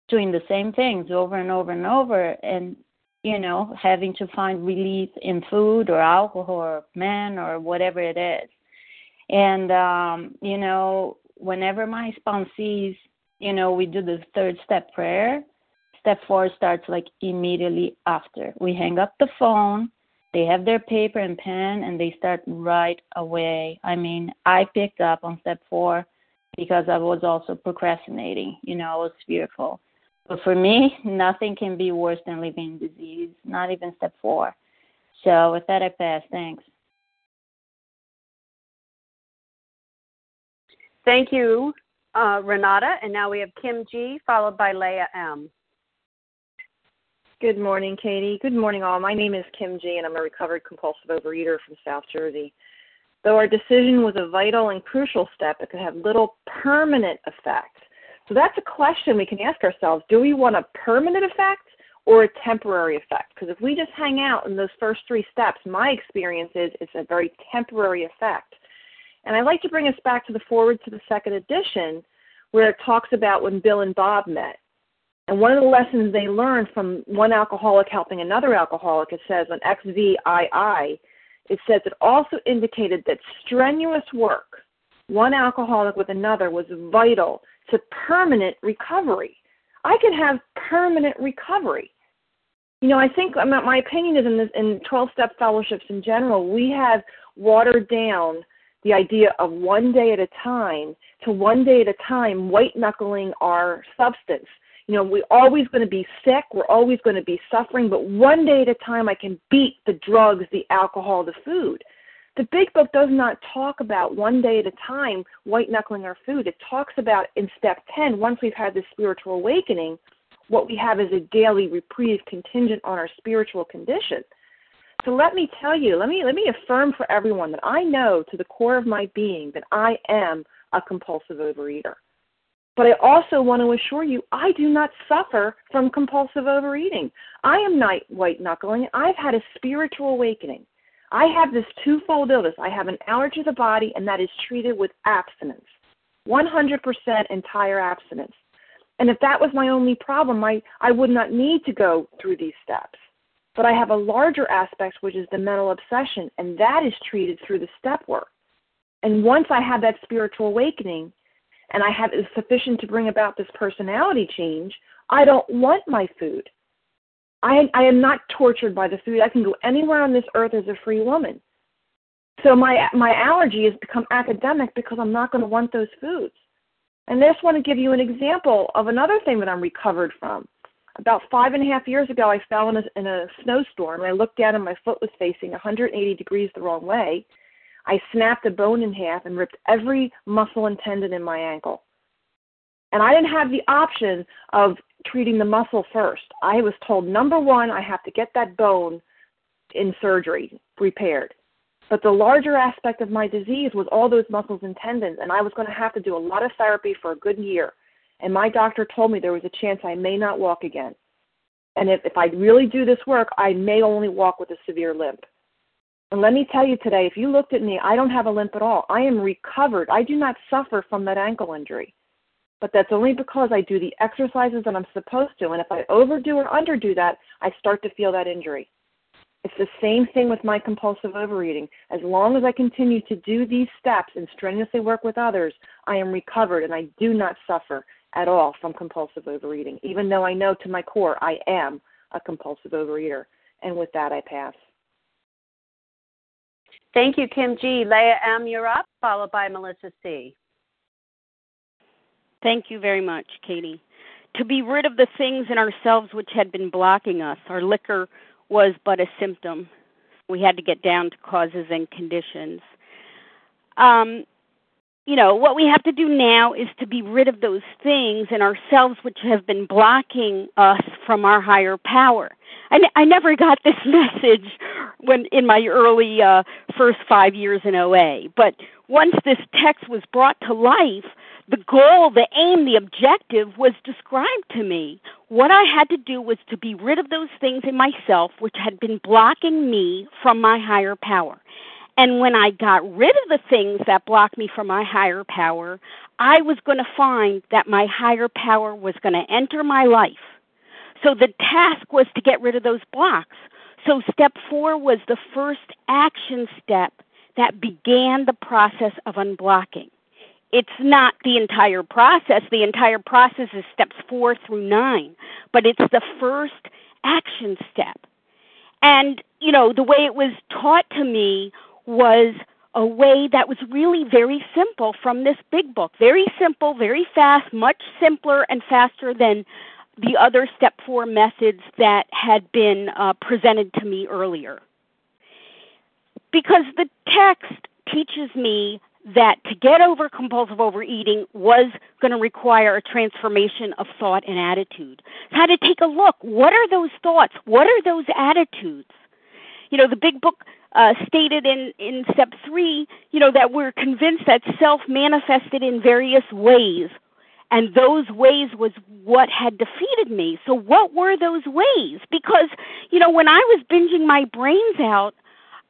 doing 0.08 0.32
the 0.32 0.42
same 0.48 0.72
things 0.72 1.10
over 1.10 1.36
and 1.36 1.50
over 1.50 1.72
and 1.72 1.86
over 1.86 2.30
and 2.42 2.76
you 3.22 3.38
know 3.38 3.74
having 3.80 4.14
to 4.14 4.26
find 4.28 4.64
relief 4.66 5.10
in 5.22 5.42
food 5.50 5.90
or 5.90 6.00
alcohol 6.00 6.54
or 6.54 6.84
men 6.94 7.38
or 7.38 7.58
whatever 7.60 8.00
it 8.00 8.16
is. 8.16 8.48
And 9.28 9.70
um 9.70 10.34
you 10.40 10.58
know 10.58 11.18
whenever 11.36 11.86
my 11.86 12.12
sponsees 12.20 12.96
you 13.38 13.52
know 13.52 13.72
we 13.72 13.86
do 13.86 14.02
the 14.02 14.22
third 14.34 14.56
step 14.64 14.92
prayer 14.92 15.42
step 15.98 16.18
four 16.26 16.48
starts 16.56 16.84
like 16.88 17.06
immediately 17.20 17.96
after. 18.06 18.54
We 18.58 18.74
hang 18.74 18.98
up 18.98 19.14
the 19.20 19.28
phone 19.38 19.90
they 20.32 20.44
have 20.44 20.64
their 20.64 20.78
paper 20.78 21.18
and 21.18 21.36
pen 21.38 21.82
and 21.82 21.98
they 21.98 22.14
start 22.16 22.40
right 22.46 23.00
away. 23.16 23.80
I 23.84 23.96
mean 23.96 24.32
i 24.46 24.66
picked 24.74 25.00
up 25.00 25.20
on 25.22 25.38
step 25.40 25.60
four 25.68 26.06
because 26.56 26.86
i 26.88 26.96
was 26.98 27.20
also 27.22 27.54
procrastinating 27.54 28.58
you 28.62 28.74
know 28.74 28.86
i 28.92 28.96
was 28.96 29.12
fearful 29.26 29.80
but 30.30 30.38
for 30.44 30.54
me, 30.54 30.96
nothing 31.04 31.56
can 31.56 31.76
be 31.76 31.90
worse 31.90 32.20
than 32.24 32.40
living 32.40 32.78
in 32.80 32.88
disease, 32.88 33.30
not 33.44 33.72
even 33.72 33.92
step 33.96 34.14
four. 34.22 34.54
So 35.24 35.52
with 35.52 35.66
that, 35.66 35.82
I 35.82 35.88
pass. 35.88 36.22
Thanks. 36.30 36.62
Thank 41.04 41.32
you, 41.32 41.74
uh, 42.14 42.40
Renata. 42.44 42.94
And 43.02 43.12
now 43.12 43.28
we 43.28 43.40
have 43.40 43.50
Kim 43.60 43.84
G, 43.90 44.20
followed 44.24 44.56
by 44.56 44.72
Leah 44.72 45.08
M. 45.16 45.50
Good 47.40 47.58
morning, 47.58 47.96
Katie. 48.00 48.38
Good 48.40 48.52
morning, 48.52 48.84
all. 48.84 49.00
My 49.00 49.14
name 49.14 49.34
is 49.34 49.44
Kim 49.58 49.80
G, 49.80 49.96
and 49.96 50.06
I'm 50.06 50.14
a 50.14 50.22
recovered 50.22 50.62
compulsive 50.62 51.08
overeater 51.10 51.56
from 51.66 51.74
South 51.84 52.04
Jersey. 52.12 52.52
Though 53.24 53.36
our 53.36 53.48
decision 53.48 54.04
was 54.04 54.14
a 54.16 54.28
vital 54.28 54.68
and 54.68 54.84
crucial 54.84 55.28
step, 55.34 55.56
it 55.60 55.70
could 55.70 55.80
have 55.80 55.96
little 55.96 56.36
permanent 56.62 57.18
effect 57.26 57.76
so 58.30 58.34
that's 58.34 58.56
a 58.58 58.62
question 58.62 59.16
we 59.16 59.26
can 59.26 59.40
ask 59.40 59.62
ourselves. 59.64 60.04
Do 60.08 60.20
we 60.20 60.34
want 60.34 60.54
a 60.54 60.64
permanent 60.72 61.24
effect 61.24 61.66
or 62.06 62.22
a 62.22 62.28
temporary 62.44 62.94
effect? 62.96 63.34
Because 63.34 63.48
if 63.48 63.60
we 63.60 63.74
just 63.74 63.90
hang 63.96 64.20
out 64.20 64.46
in 64.46 64.54
those 64.54 64.68
first 64.78 65.00
three 65.08 65.26
steps, 65.32 65.58
my 65.66 65.88
experience 65.88 66.52
is 66.54 66.70
it's 66.80 66.92
a 66.94 67.02
very 67.08 67.32
temporary 67.50 68.04
effect. 68.04 68.54
And 69.24 69.34
I 69.34 69.40
like 69.40 69.60
to 69.62 69.68
bring 69.68 69.88
us 69.88 69.98
back 70.04 70.28
to 70.28 70.32
the 70.32 70.40
foreword 70.48 70.78
to 70.84 70.92
the 70.92 71.00
second 71.08 71.32
edition 71.32 72.04
where 72.52 72.70
it 72.70 72.76
talks 72.86 73.08
about 73.12 73.42
when 73.42 73.58
Bill 73.58 73.80
and 73.80 73.96
Bob 73.96 74.28
met. 74.28 74.58
And 75.26 75.40
one 75.40 75.50
of 75.50 75.60
the 75.60 75.68
lessons 75.68 76.12
they 76.12 76.28
learned 76.28 76.68
from 76.72 77.02
one 77.06 77.32
alcoholic 77.32 77.88
helping 77.90 78.20
another 78.20 78.54
alcoholic, 78.54 79.12
it 79.12 79.20
says 79.26 79.48
on 79.50 79.58
XVII, 79.68 81.00
it 81.48 81.58
says 81.68 81.80
it 81.84 81.94
also 82.00 82.36
indicated 82.46 83.02
that 83.08 83.18
strenuous 83.44 84.04
work, 84.14 84.62
one 85.10 85.34
alcoholic 85.34 85.96
with 85.96 86.08
another, 86.08 86.50
was 86.50 86.66
vital 86.90 87.42
to 87.70 87.78
permanent 88.06 88.56
recovery. 88.62 89.36
I 89.84 89.96
could 90.00 90.14
have 90.14 90.38
permanent 90.68 91.16
recovery. 91.18 91.90
You 92.80 92.88
know, 92.88 92.98
I 92.98 93.08
think 93.08 93.34
my 93.36 93.76
opinion 93.76 94.16
is 94.16 94.26
in 94.26 94.38
this 94.38 94.48
in 94.54 94.80
12 94.88 95.08
step 95.12 95.38
fellowships 95.38 95.84
in 95.88 96.02
general, 96.02 96.50
we 96.50 96.70
have 96.70 97.02
watered 97.36 97.88
down 97.88 98.42
the 98.84 98.92
idea 98.92 99.34
of 99.38 99.52
one 99.52 99.92
day 99.92 100.12
at 100.12 100.18
a 100.18 100.28
time 100.42 100.96
to 101.24 101.32
one 101.32 101.64
day 101.64 101.82
at 101.82 101.88
a 101.88 101.94
time 102.08 102.48
white 102.48 102.74
knuckling 102.76 103.32
our 103.40 103.84
substance. 103.96 104.46
You 104.86 104.96
know, 104.96 105.04
we're 105.04 105.22
always 105.30 105.68
going 105.68 105.84
to 105.84 105.90
be 105.90 106.06
sick, 106.24 106.44
we're 106.52 106.66
always 106.66 106.98
going 107.04 107.16
to 107.16 107.22
be 107.22 107.40
suffering, 107.50 107.88
but 107.88 108.04
one 108.04 108.46
day 108.46 108.62
at 108.62 108.68
a 108.68 108.74
time 108.74 109.08
I 109.08 109.14
can 109.14 109.38
beat 109.50 109.76
the 109.86 110.00
drugs, 110.04 110.44
the 110.50 110.64
alcohol, 110.70 111.22
the 111.22 111.34
food. 111.44 111.84
The 112.36 112.48
big 112.52 112.72
book 112.72 112.92
does 112.92 113.08
not 113.10 113.38
talk 113.52 113.80
about 113.80 114.16
one 114.16 114.40
day 114.40 114.60
at 114.60 114.66
a 114.66 114.72
time 114.86 115.24
white 115.44 115.70
knuckling 115.70 116.04
our 116.04 116.16
food. 116.24 116.46
It 116.46 116.56
talks 116.68 116.94
about 116.96 117.26
in 117.36 117.48
step 117.58 117.78
10, 117.94 118.18
once 118.18 118.38
we've 118.40 118.54
had 118.54 118.72
this 118.72 118.84
spiritual 118.92 119.34
awakening, 119.34 119.98
what 120.48 120.66
we 120.66 120.76
have 120.76 121.00
is 121.00 121.12
a 121.12 121.20
daily 121.32 121.68
reprieve 121.68 122.20
contingent 122.26 122.80
on 122.84 122.98
our 122.98 123.08
spiritual 123.18 123.64
condition. 123.64 124.22
So 125.04 125.12
let 125.12 125.34
me 125.34 125.48
tell 125.60 125.78
you, 125.78 125.96
let 125.96 126.08
me 126.08 126.22
let 126.24 126.34
me 126.34 126.50
affirm 126.50 126.92
for 126.96 127.10
everyone 127.10 127.52
that 127.52 127.60
I 127.62 127.82
know 127.82 128.22
to 128.30 128.36
the 128.36 128.44
core 128.44 128.76
of 128.76 128.86
my 128.86 129.08
being 129.14 129.50
that 129.54 129.64
I 129.72 129.96
am 130.08 130.44
a 130.72 130.82
compulsive 130.82 131.38
overeater. 131.38 131.94
But 132.76 132.86
I 132.86 132.92
also 133.02 133.42
want 133.42 133.60
to 133.60 133.72
assure 133.72 134.04
you, 134.04 134.22
I 134.32 134.52
do 134.52 134.68
not 134.68 134.90
suffer 135.08 135.56
from 135.70 135.90
compulsive 135.90 136.46
overeating. 136.46 137.10
I 137.44 137.56
am 137.56 137.78
not 137.78 138.02
white 138.08 138.40
knuckling. 138.40 138.88
I've 138.94 139.16
had 139.16 139.34
a 139.34 139.42
spiritual 139.56 140.10
awakening. 140.10 140.66
I 141.12 141.26
have 141.26 141.52
this 141.52 141.64
twofold 141.84 142.30
illness. 142.30 142.54
I 142.58 142.68
have 142.68 142.88
an 142.88 142.98
allergy 143.06 143.42
to 143.42 143.50
the 143.50 143.52
body, 143.52 143.92
and 143.96 144.06
that 144.06 144.20
is 144.20 144.28
treated 144.46 144.78
with 144.78 144.90
abstinence 145.06 145.64
100% 146.28 146.78
entire 147.30 147.80
abstinence. 147.80 148.34
And 148.98 149.08
if 149.08 149.18
that 149.20 149.40
was 149.40 149.50
my 149.54 149.68
only 149.68 149.96
problem, 149.96 150.44
I, 150.44 150.62
I 150.80 150.90
would 150.90 151.10
not 151.10 151.32
need 151.32 151.64
to 151.64 151.72
go 151.72 152.08
through 152.20 152.36
these 152.36 152.52
steps. 152.62 152.98
But 153.56 153.64
I 153.64 153.72
have 153.72 153.90
a 153.90 153.96
larger 153.96 154.48
aspect, 154.50 154.98
which 155.00 155.16
is 155.16 155.26
the 155.32 155.38
mental 155.38 155.72
obsession, 155.72 156.30
and 156.38 156.56
that 156.58 156.82
is 156.86 156.92
treated 157.08 157.38
through 157.44 157.60
the 157.60 157.68
step 157.78 158.02
work. 158.06 158.28
And 159.02 159.24
once 159.24 159.46
I 159.50 159.60
have 159.60 159.80
that 159.80 159.96
spiritual 160.02 160.48
awakening, 160.48 161.12
and 161.72 161.82
I 161.82 161.90
have 161.90 162.12
it 162.12 162.26
sufficient 162.34 162.80
to 162.80 162.86
bring 162.86 163.08
about 163.08 163.36
this 163.36 163.46
personality 163.54 164.28
change, 164.36 164.74
I 165.08 165.24
don't 165.24 165.48
want 165.48 165.82
my 165.88 166.06
food. 166.18 166.48
I 167.42 167.68
I 167.74 167.84
am 167.84 168.00
not 168.00 168.20
tortured 168.36 168.74
by 168.74 168.88
the 168.88 168.98
food. 169.04 169.20
I 169.20 169.28
can 169.28 169.42
go 169.42 169.54
anywhere 169.64 170.02
on 170.02 170.12
this 170.12 170.24
earth 170.34 170.54
as 170.54 170.66
a 170.68 170.74
free 170.84 171.00
woman. 171.00 171.40
So 172.42 172.54
my 172.54 172.88
my 172.92 173.14
allergy 173.14 173.64
has 173.64 173.74
become 173.80 174.04
academic 174.10 174.74
because 174.74 174.98
I'm 175.00 175.12
not 175.12 175.32
going 175.32 175.42
to 175.42 175.48
want 175.48 175.72
those 175.72 175.88
foods. 176.00 176.34
And 177.08 177.22
I 177.22 177.32
just 177.32 177.42
want 177.42 177.56
to 177.56 177.62
give 177.62 177.78
you 177.78 177.92
an 177.92 178.00
example 178.00 178.70
of 178.74 178.86
another 178.86 179.18
thing 179.24 179.40
that 179.40 179.48
I'm 179.48 179.60
recovered 179.60 180.12
from. 180.20 180.46
About 180.96 181.22
five 181.30 181.54
and 181.54 181.62
a 181.62 181.72
half 181.72 181.88
years 181.88 182.08
ago, 182.10 182.30
I 182.30 182.40
fell 182.48 182.68
in 182.68 182.76
a, 182.76 182.82
in 182.94 183.06
a 183.06 183.26
snowstorm, 183.42 184.00
and 184.00 184.08
I 184.08 184.12
looked 184.12 184.36
down, 184.36 184.54
and 184.54 184.64
my 184.64 184.74
foot 184.84 184.98
was 185.00 185.10
facing 185.18 185.50
180 185.50 186.14
degrees 186.14 186.50
the 186.54 186.60
wrong 186.60 186.84
way. 186.84 187.26
I 187.86 188.00
snapped 188.12 188.46
a 188.46 188.50
bone 188.50 188.82
in 188.82 188.92
half 188.92 189.26
and 189.26 189.36
ripped 189.36 189.56
every 189.66 190.12
muscle 190.26 190.66
and 190.66 190.78
tendon 190.80 191.12
in 191.12 191.22
my 191.22 191.38
ankle. 191.38 191.82
And 192.92 193.02
I 193.02 193.14
didn't 193.14 193.32
have 193.32 193.50
the 193.50 193.62
option 193.68 194.24
of 194.52 194.76
treating 195.06 195.38
the 195.38 195.44
muscle 195.44 195.84
first. 195.92 196.22
I 196.42 196.60
was 196.60 196.74
told 196.86 197.06
number 197.06 197.38
one, 197.38 197.70
I 197.70 197.80
have 197.80 198.02
to 198.04 198.10
get 198.10 198.28
that 198.34 198.56
bone 198.56 199.00
in 199.74 199.94
surgery 200.00 200.60
repaired. 200.78 201.34
But 201.88 202.02
the 202.02 202.10
larger 202.10 202.56
aspect 202.56 203.00
of 203.00 203.10
my 203.10 203.26
disease 203.26 203.72
was 203.74 203.88
all 203.90 204.08
those 204.08 204.24
muscles 204.30 204.60
and 204.62 204.76
tendons, 204.76 205.18
and 205.20 205.32
I 205.32 205.42
was 205.42 205.52
going 205.56 205.66
to 205.66 205.74
have 205.74 205.92
to 205.94 206.00
do 206.00 206.16
a 206.16 206.18
lot 206.18 206.44
of 206.44 206.52
therapy 206.56 206.94
for 207.00 207.12
a 207.12 207.16
good 207.16 207.38
year. 207.38 207.72
And 208.20 208.32
my 208.32 208.48
doctor 208.48 208.86
told 208.94 209.10
me 209.10 209.18
there 209.18 209.32
was 209.32 209.44
a 209.44 209.60
chance 209.60 209.80
I 209.82 209.94
may 209.94 210.16
not 210.16 210.38
walk 210.38 210.62
again. 210.62 210.94
And 211.76 211.88
if, 211.88 212.00
if 212.04 212.16
I 212.16 212.26
really 212.26 212.66
do 212.66 212.84
this 212.84 212.98
work, 213.06 213.28
I 213.38 213.54
may 213.54 213.82
only 213.82 214.08
walk 214.08 214.38
with 214.38 214.50
a 214.50 214.56
severe 214.66 214.94
limp. 214.94 215.20
And 216.12 216.20
let 216.20 216.32
me 216.32 216.46
tell 216.50 216.66
you 216.66 216.76
today, 216.78 217.06
if 217.06 217.16
you 217.16 217.30
looked 217.30 217.52
at 217.52 217.62
me, 217.62 217.80
I 217.82 217.96
don't 217.96 218.10
have 218.10 218.26
a 218.26 218.30
limp 218.30 218.56
at 218.56 218.62
all. 218.62 218.84
I 218.88 219.00
am 219.00 219.20
recovered. 219.20 219.88
I 219.90 220.02
do 220.02 220.16
not 220.16 220.36
suffer 220.48 220.84
from 220.88 221.04
that 221.04 221.18
ankle 221.18 221.54
injury 221.54 221.94
but 222.60 222.70
that's 222.72 222.92
only 222.92 223.12
because 223.12 223.50
I 223.52 223.62
do 223.62 223.80
the 223.80 223.94
exercises 224.00 224.62
that 224.64 224.76
I'm 224.76 224.86
supposed 224.92 225.32
to. 225.38 225.50
And 225.50 225.60
if 225.60 225.66
I 225.70 225.84
overdo 225.88 226.36
or 226.36 226.44
underdo 226.46 226.94
that, 226.94 227.18
I 227.40 227.50
start 227.58 227.82
to 227.82 227.94
feel 227.94 228.12
that 228.12 228.26
injury. 228.26 228.68
It's 229.42 229.54
the 229.58 229.66
same 229.80 230.06
thing 230.12 230.28
with 230.28 230.44
my 230.44 230.58
compulsive 230.58 231.16
overeating. 231.16 231.66
As 231.90 232.00
long 232.02 232.36
as 232.36 232.44
I 232.44 232.52
continue 232.52 233.00
to 233.02 233.16
do 233.16 233.46
these 233.46 233.68
steps 233.78 234.12
and 234.14 234.28
strenuously 234.34 234.80
work 234.80 235.02
with 235.02 235.16
others, 235.16 235.54
I 235.86 235.96
am 235.96 236.12
recovered 236.12 236.62
and 236.62 236.74
I 236.74 236.88
do 236.98 237.14
not 237.14 237.36
suffer 237.46 237.86
at 238.14 238.28
all 238.28 238.54
from 238.60 238.74
compulsive 238.74 239.26
overeating, 239.26 239.78
even 239.82 240.08
though 240.08 240.24
I 240.24 240.34
know 240.34 240.54
to 240.54 240.68
my 240.68 240.82
core 240.82 241.22
I 241.24 241.38
am 241.46 241.80
a 242.12 242.20
compulsive 242.20 242.72
overeater. 242.72 243.24
And 243.62 243.76
with 243.76 243.90
that, 243.92 244.12
I 244.12 244.20
pass. 244.26 244.54
Thank 246.92 247.16
you, 247.16 247.28
Kim 247.28 247.56
G. 247.60 247.84
Leah 247.86 248.18
M., 248.26 248.46
you're 248.46 248.66
up, 248.66 248.84
followed 249.00 249.30
by 249.30 249.48
Melissa 249.48 249.92
C. 250.02 250.34
Thank 252.42 252.66
you 252.70 252.78
very 252.78 253.00
much, 253.00 253.26
Katie. 253.46 253.80
To 254.36 254.44
be 254.44 254.62
rid 254.62 254.86
of 254.86 254.96
the 254.96 255.06
things 255.18 255.48
in 255.50 255.58
ourselves 255.58 256.12
which 256.12 256.30
had 256.32 256.52
been 256.52 256.70
blocking 256.70 257.20
us. 257.20 257.38
Our 257.48 257.62
liquor 257.62 258.08
was 258.48 258.74
but 258.84 259.00
a 259.00 259.06
symptom. 259.18 259.68
We 260.28 260.40
had 260.40 260.56
to 260.56 260.62
get 260.62 260.82
down 260.82 261.10
to 261.10 261.16
causes 261.18 261.66
and 261.70 261.90
conditions. 261.90 262.60
Um, 263.76 264.24
you 265.06 265.16
know, 265.16 265.34
what 265.34 265.56
we 265.56 265.66
have 265.66 265.82
to 265.84 265.92
do 265.92 266.08
now 266.08 266.52
is 266.52 266.68
to 266.78 266.86
be 266.86 267.02
rid 267.02 267.26
of 267.26 267.40
those 267.40 267.62
things 267.82 268.28
in 268.30 268.42
ourselves 268.42 268.96
which 269.02 269.18
have 269.22 269.46
been 269.46 269.66
blocking 269.66 270.48
us 270.56 270.82
from 271.04 271.24
our 271.24 271.40
higher 271.40 271.76
power. 271.76 272.30
I, 272.70 272.76
n- 272.76 272.90
I 272.96 273.04
never 273.04 273.36
got 273.36 273.58
this 273.64 273.76
message 273.86 274.46
when 274.98 275.26
in 275.26 275.46
my 275.46 275.66
early 275.66 276.22
uh, 276.22 276.42
first 276.76 276.98
five 277.08 277.34
years 277.34 277.60
in 277.64 277.74
OA, 277.74 278.28
but 278.36 278.54
once 278.88 279.14
this 279.24 279.38
text 279.54 279.88
was 279.88 280.02
brought 280.12 280.40
to 280.42 280.52
life, 280.52 281.04
the 281.48 281.58
goal, 281.68 282.10
the 282.10 282.28
aim, 282.36 282.64
the 282.64 282.76
objective 282.76 283.56
was 283.58 283.72
described 283.84 284.44
to 284.52 284.62
me. 284.62 285.00
What 285.28 285.50
I 285.50 285.62
had 285.62 285.88
to 285.90 285.96
do 285.96 286.20
was 286.20 286.38
to 286.48 286.56
be 286.56 286.74
rid 286.74 286.98
of 286.98 287.10
those 287.10 287.28
things 287.40 287.62
in 287.64 287.76
myself 287.76 288.32
which 288.38 288.54
had 288.56 288.78
been 288.78 289.00
blocking 289.02 289.70
me 289.70 290.08
from 290.22 290.40
my 290.40 290.58
higher 290.58 290.96
power. 290.96 291.40
And 291.96 292.20
when 292.20 292.34
I 292.34 292.50
got 292.50 292.88
rid 292.96 293.10
of 293.10 293.28
the 293.28 293.40
things 293.48 293.80
that 293.86 294.06
blocked 294.06 294.38
me 294.38 294.48
from 294.54 294.68
my 294.68 294.84
higher 294.84 295.24
power, 295.24 295.80
I 296.18 296.40
was 296.40 296.56
going 296.64 296.78
to 296.78 296.86
find 296.96 297.42
that 297.50 297.66
my 297.68 297.86
higher 297.86 298.28
power 298.28 298.74
was 298.74 298.94
going 299.02 299.14
to 299.14 299.30
enter 299.30 299.64
my 299.64 299.84
life. 299.84 300.12
So 301.02 301.14
the 301.14 301.32
task 301.38 301.92
was 301.92 302.06
to 302.14 302.20
get 302.20 302.40
rid 302.40 302.56
of 302.56 302.62
those 302.62 302.80
blocks. 302.92 303.36
So 303.86 304.02
step 304.12 304.34
four 304.48 304.76
was 304.76 304.98
the 305.08 305.16
first 305.34 305.60
action 305.88 306.46
step 306.62 306.92
that 307.36 307.60
began 307.60 308.26
the 308.26 308.34
process 308.34 308.92
of 309.06 309.14
unblocking. 309.14 309.88
It's 310.52 310.68
not 310.80 311.14
the 311.24 311.36
entire 311.36 311.82
process. 311.82 312.42
The 312.50 312.62
entire 312.62 312.98
process 312.98 313.48
is 313.52 313.64
steps 313.72 313.96
four 314.08 314.34
through 314.34 314.68
nine, 314.68 315.14
but 315.52 315.64
it's 315.64 315.78
the 315.78 316.02
first 316.18 316.68
action 317.04 317.56
step. 317.72 317.98
And, 318.82 319.22
you 319.40 319.52
know, 319.52 319.72
the 319.72 319.82
way 319.82 320.04
it 320.04 320.14
was 320.14 320.32
taught 320.50 320.88
to 320.90 321.04
me 321.04 321.52
was 321.86 322.34
a 322.74 322.84
way 322.84 323.28
that 323.32 323.48
was 323.48 323.58
really 323.70 324.04
very 324.04 324.44
simple 324.54 324.94
from 325.02 325.24
this 325.24 325.36
big 325.50 325.74
book. 325.74 325.92
Very 325.98 326.26
simple, 326.38 326.74
very 326.74 327.06
fast, 327.14 327.52
much 327.52 327.82
simpler 328.00 328.46
and 328.48 328.62
faster 328.68 329.12
than 329.12 329.44
the 329.98 330.16
other 330.16 330.48
step 330.56 330.74
four 330.86 331.06
methods 331.06 331.60
that 331.78 332.06
had 332.10 332.50
been 332.52 332.88
uh, 332.90 333.12
presented 333.20 333.72
to 333.74 333.84
me 333.84 334.06
earlier. 334.06 334.60
Because 336.32 336.64
the 336.76 336.88
text 337.06 337.66
teaches 337.92 338.34
me 338.34 338.80
that 339.14 339.42
to 339.44 339.54
get 339.54 339.80
over 339.80 340.08
compulsive 340.08 340.60
overeating 340.60 341.26
was 341.32 341.72
going 342.00 342.12
to 342.12 342.18
require 342.18 342.76
a 342.76 342.82
transformation 342.82 343.72
of 343.78 343.86
thought 343.98 344.22
and 344.28 344.38
attitude. 344.38 345.02
So 345.30 345.36
I 345.36 345.40
had 345.40 345.46
to 345.46 345.56
take 345.56 345.80
a 345.80 345.86
look. 345.86 346.16
What 346.20 346.52
are 346.52 346.68
those 346.68 346.90
thoughts? 347.02 347.34
What 347.46 347.66
are 347.66 347.82
those 347.82 348.04
attitudes? 348.16 348.90
You 349.70 349.78
know, 349.78 349.88
the 349.88 349.96
big 349.96 350.20
book 350.20 350.44
uh, 350.74 350.94
stated 351.06 351.46
in, 351.46 351.72
in 351.78 352.04
step 352.12 352.32
three, 352.46 352.86
you 353.10 353.18
know, 353.18 353.32
that 353.32 353.52
we're 353.52 353.72
convinced 353.72 354.26
that 354.26 354.42
self 354.58 354.82
manifested 354.86 355.62
in 355.62 355.80
various 355.82 356.24
ways. 356.32 356.90
And 357.50 357.74
those 357.74 358.08
ways 358.10 358.50
was 358.56 358.72
what 359.04 359.28
had 359.28 359.58
defeated 359.58 360.10
me. 360.10 360.38
So, 360.46 360.54
what 360.54 360.94
were 360.94 361.16
those 361.16 361.44
ways? 361.46 362.00
Because, 362.10 362.48
you 362.90 362.98
know, 362.98 363.10
when 363.10 363.28
I 363.28 363.38
was 363.48 363.64
binging 363.70 364.06
my 364.06 364.24
brains 364.26 364.78
out, 364.78 365.14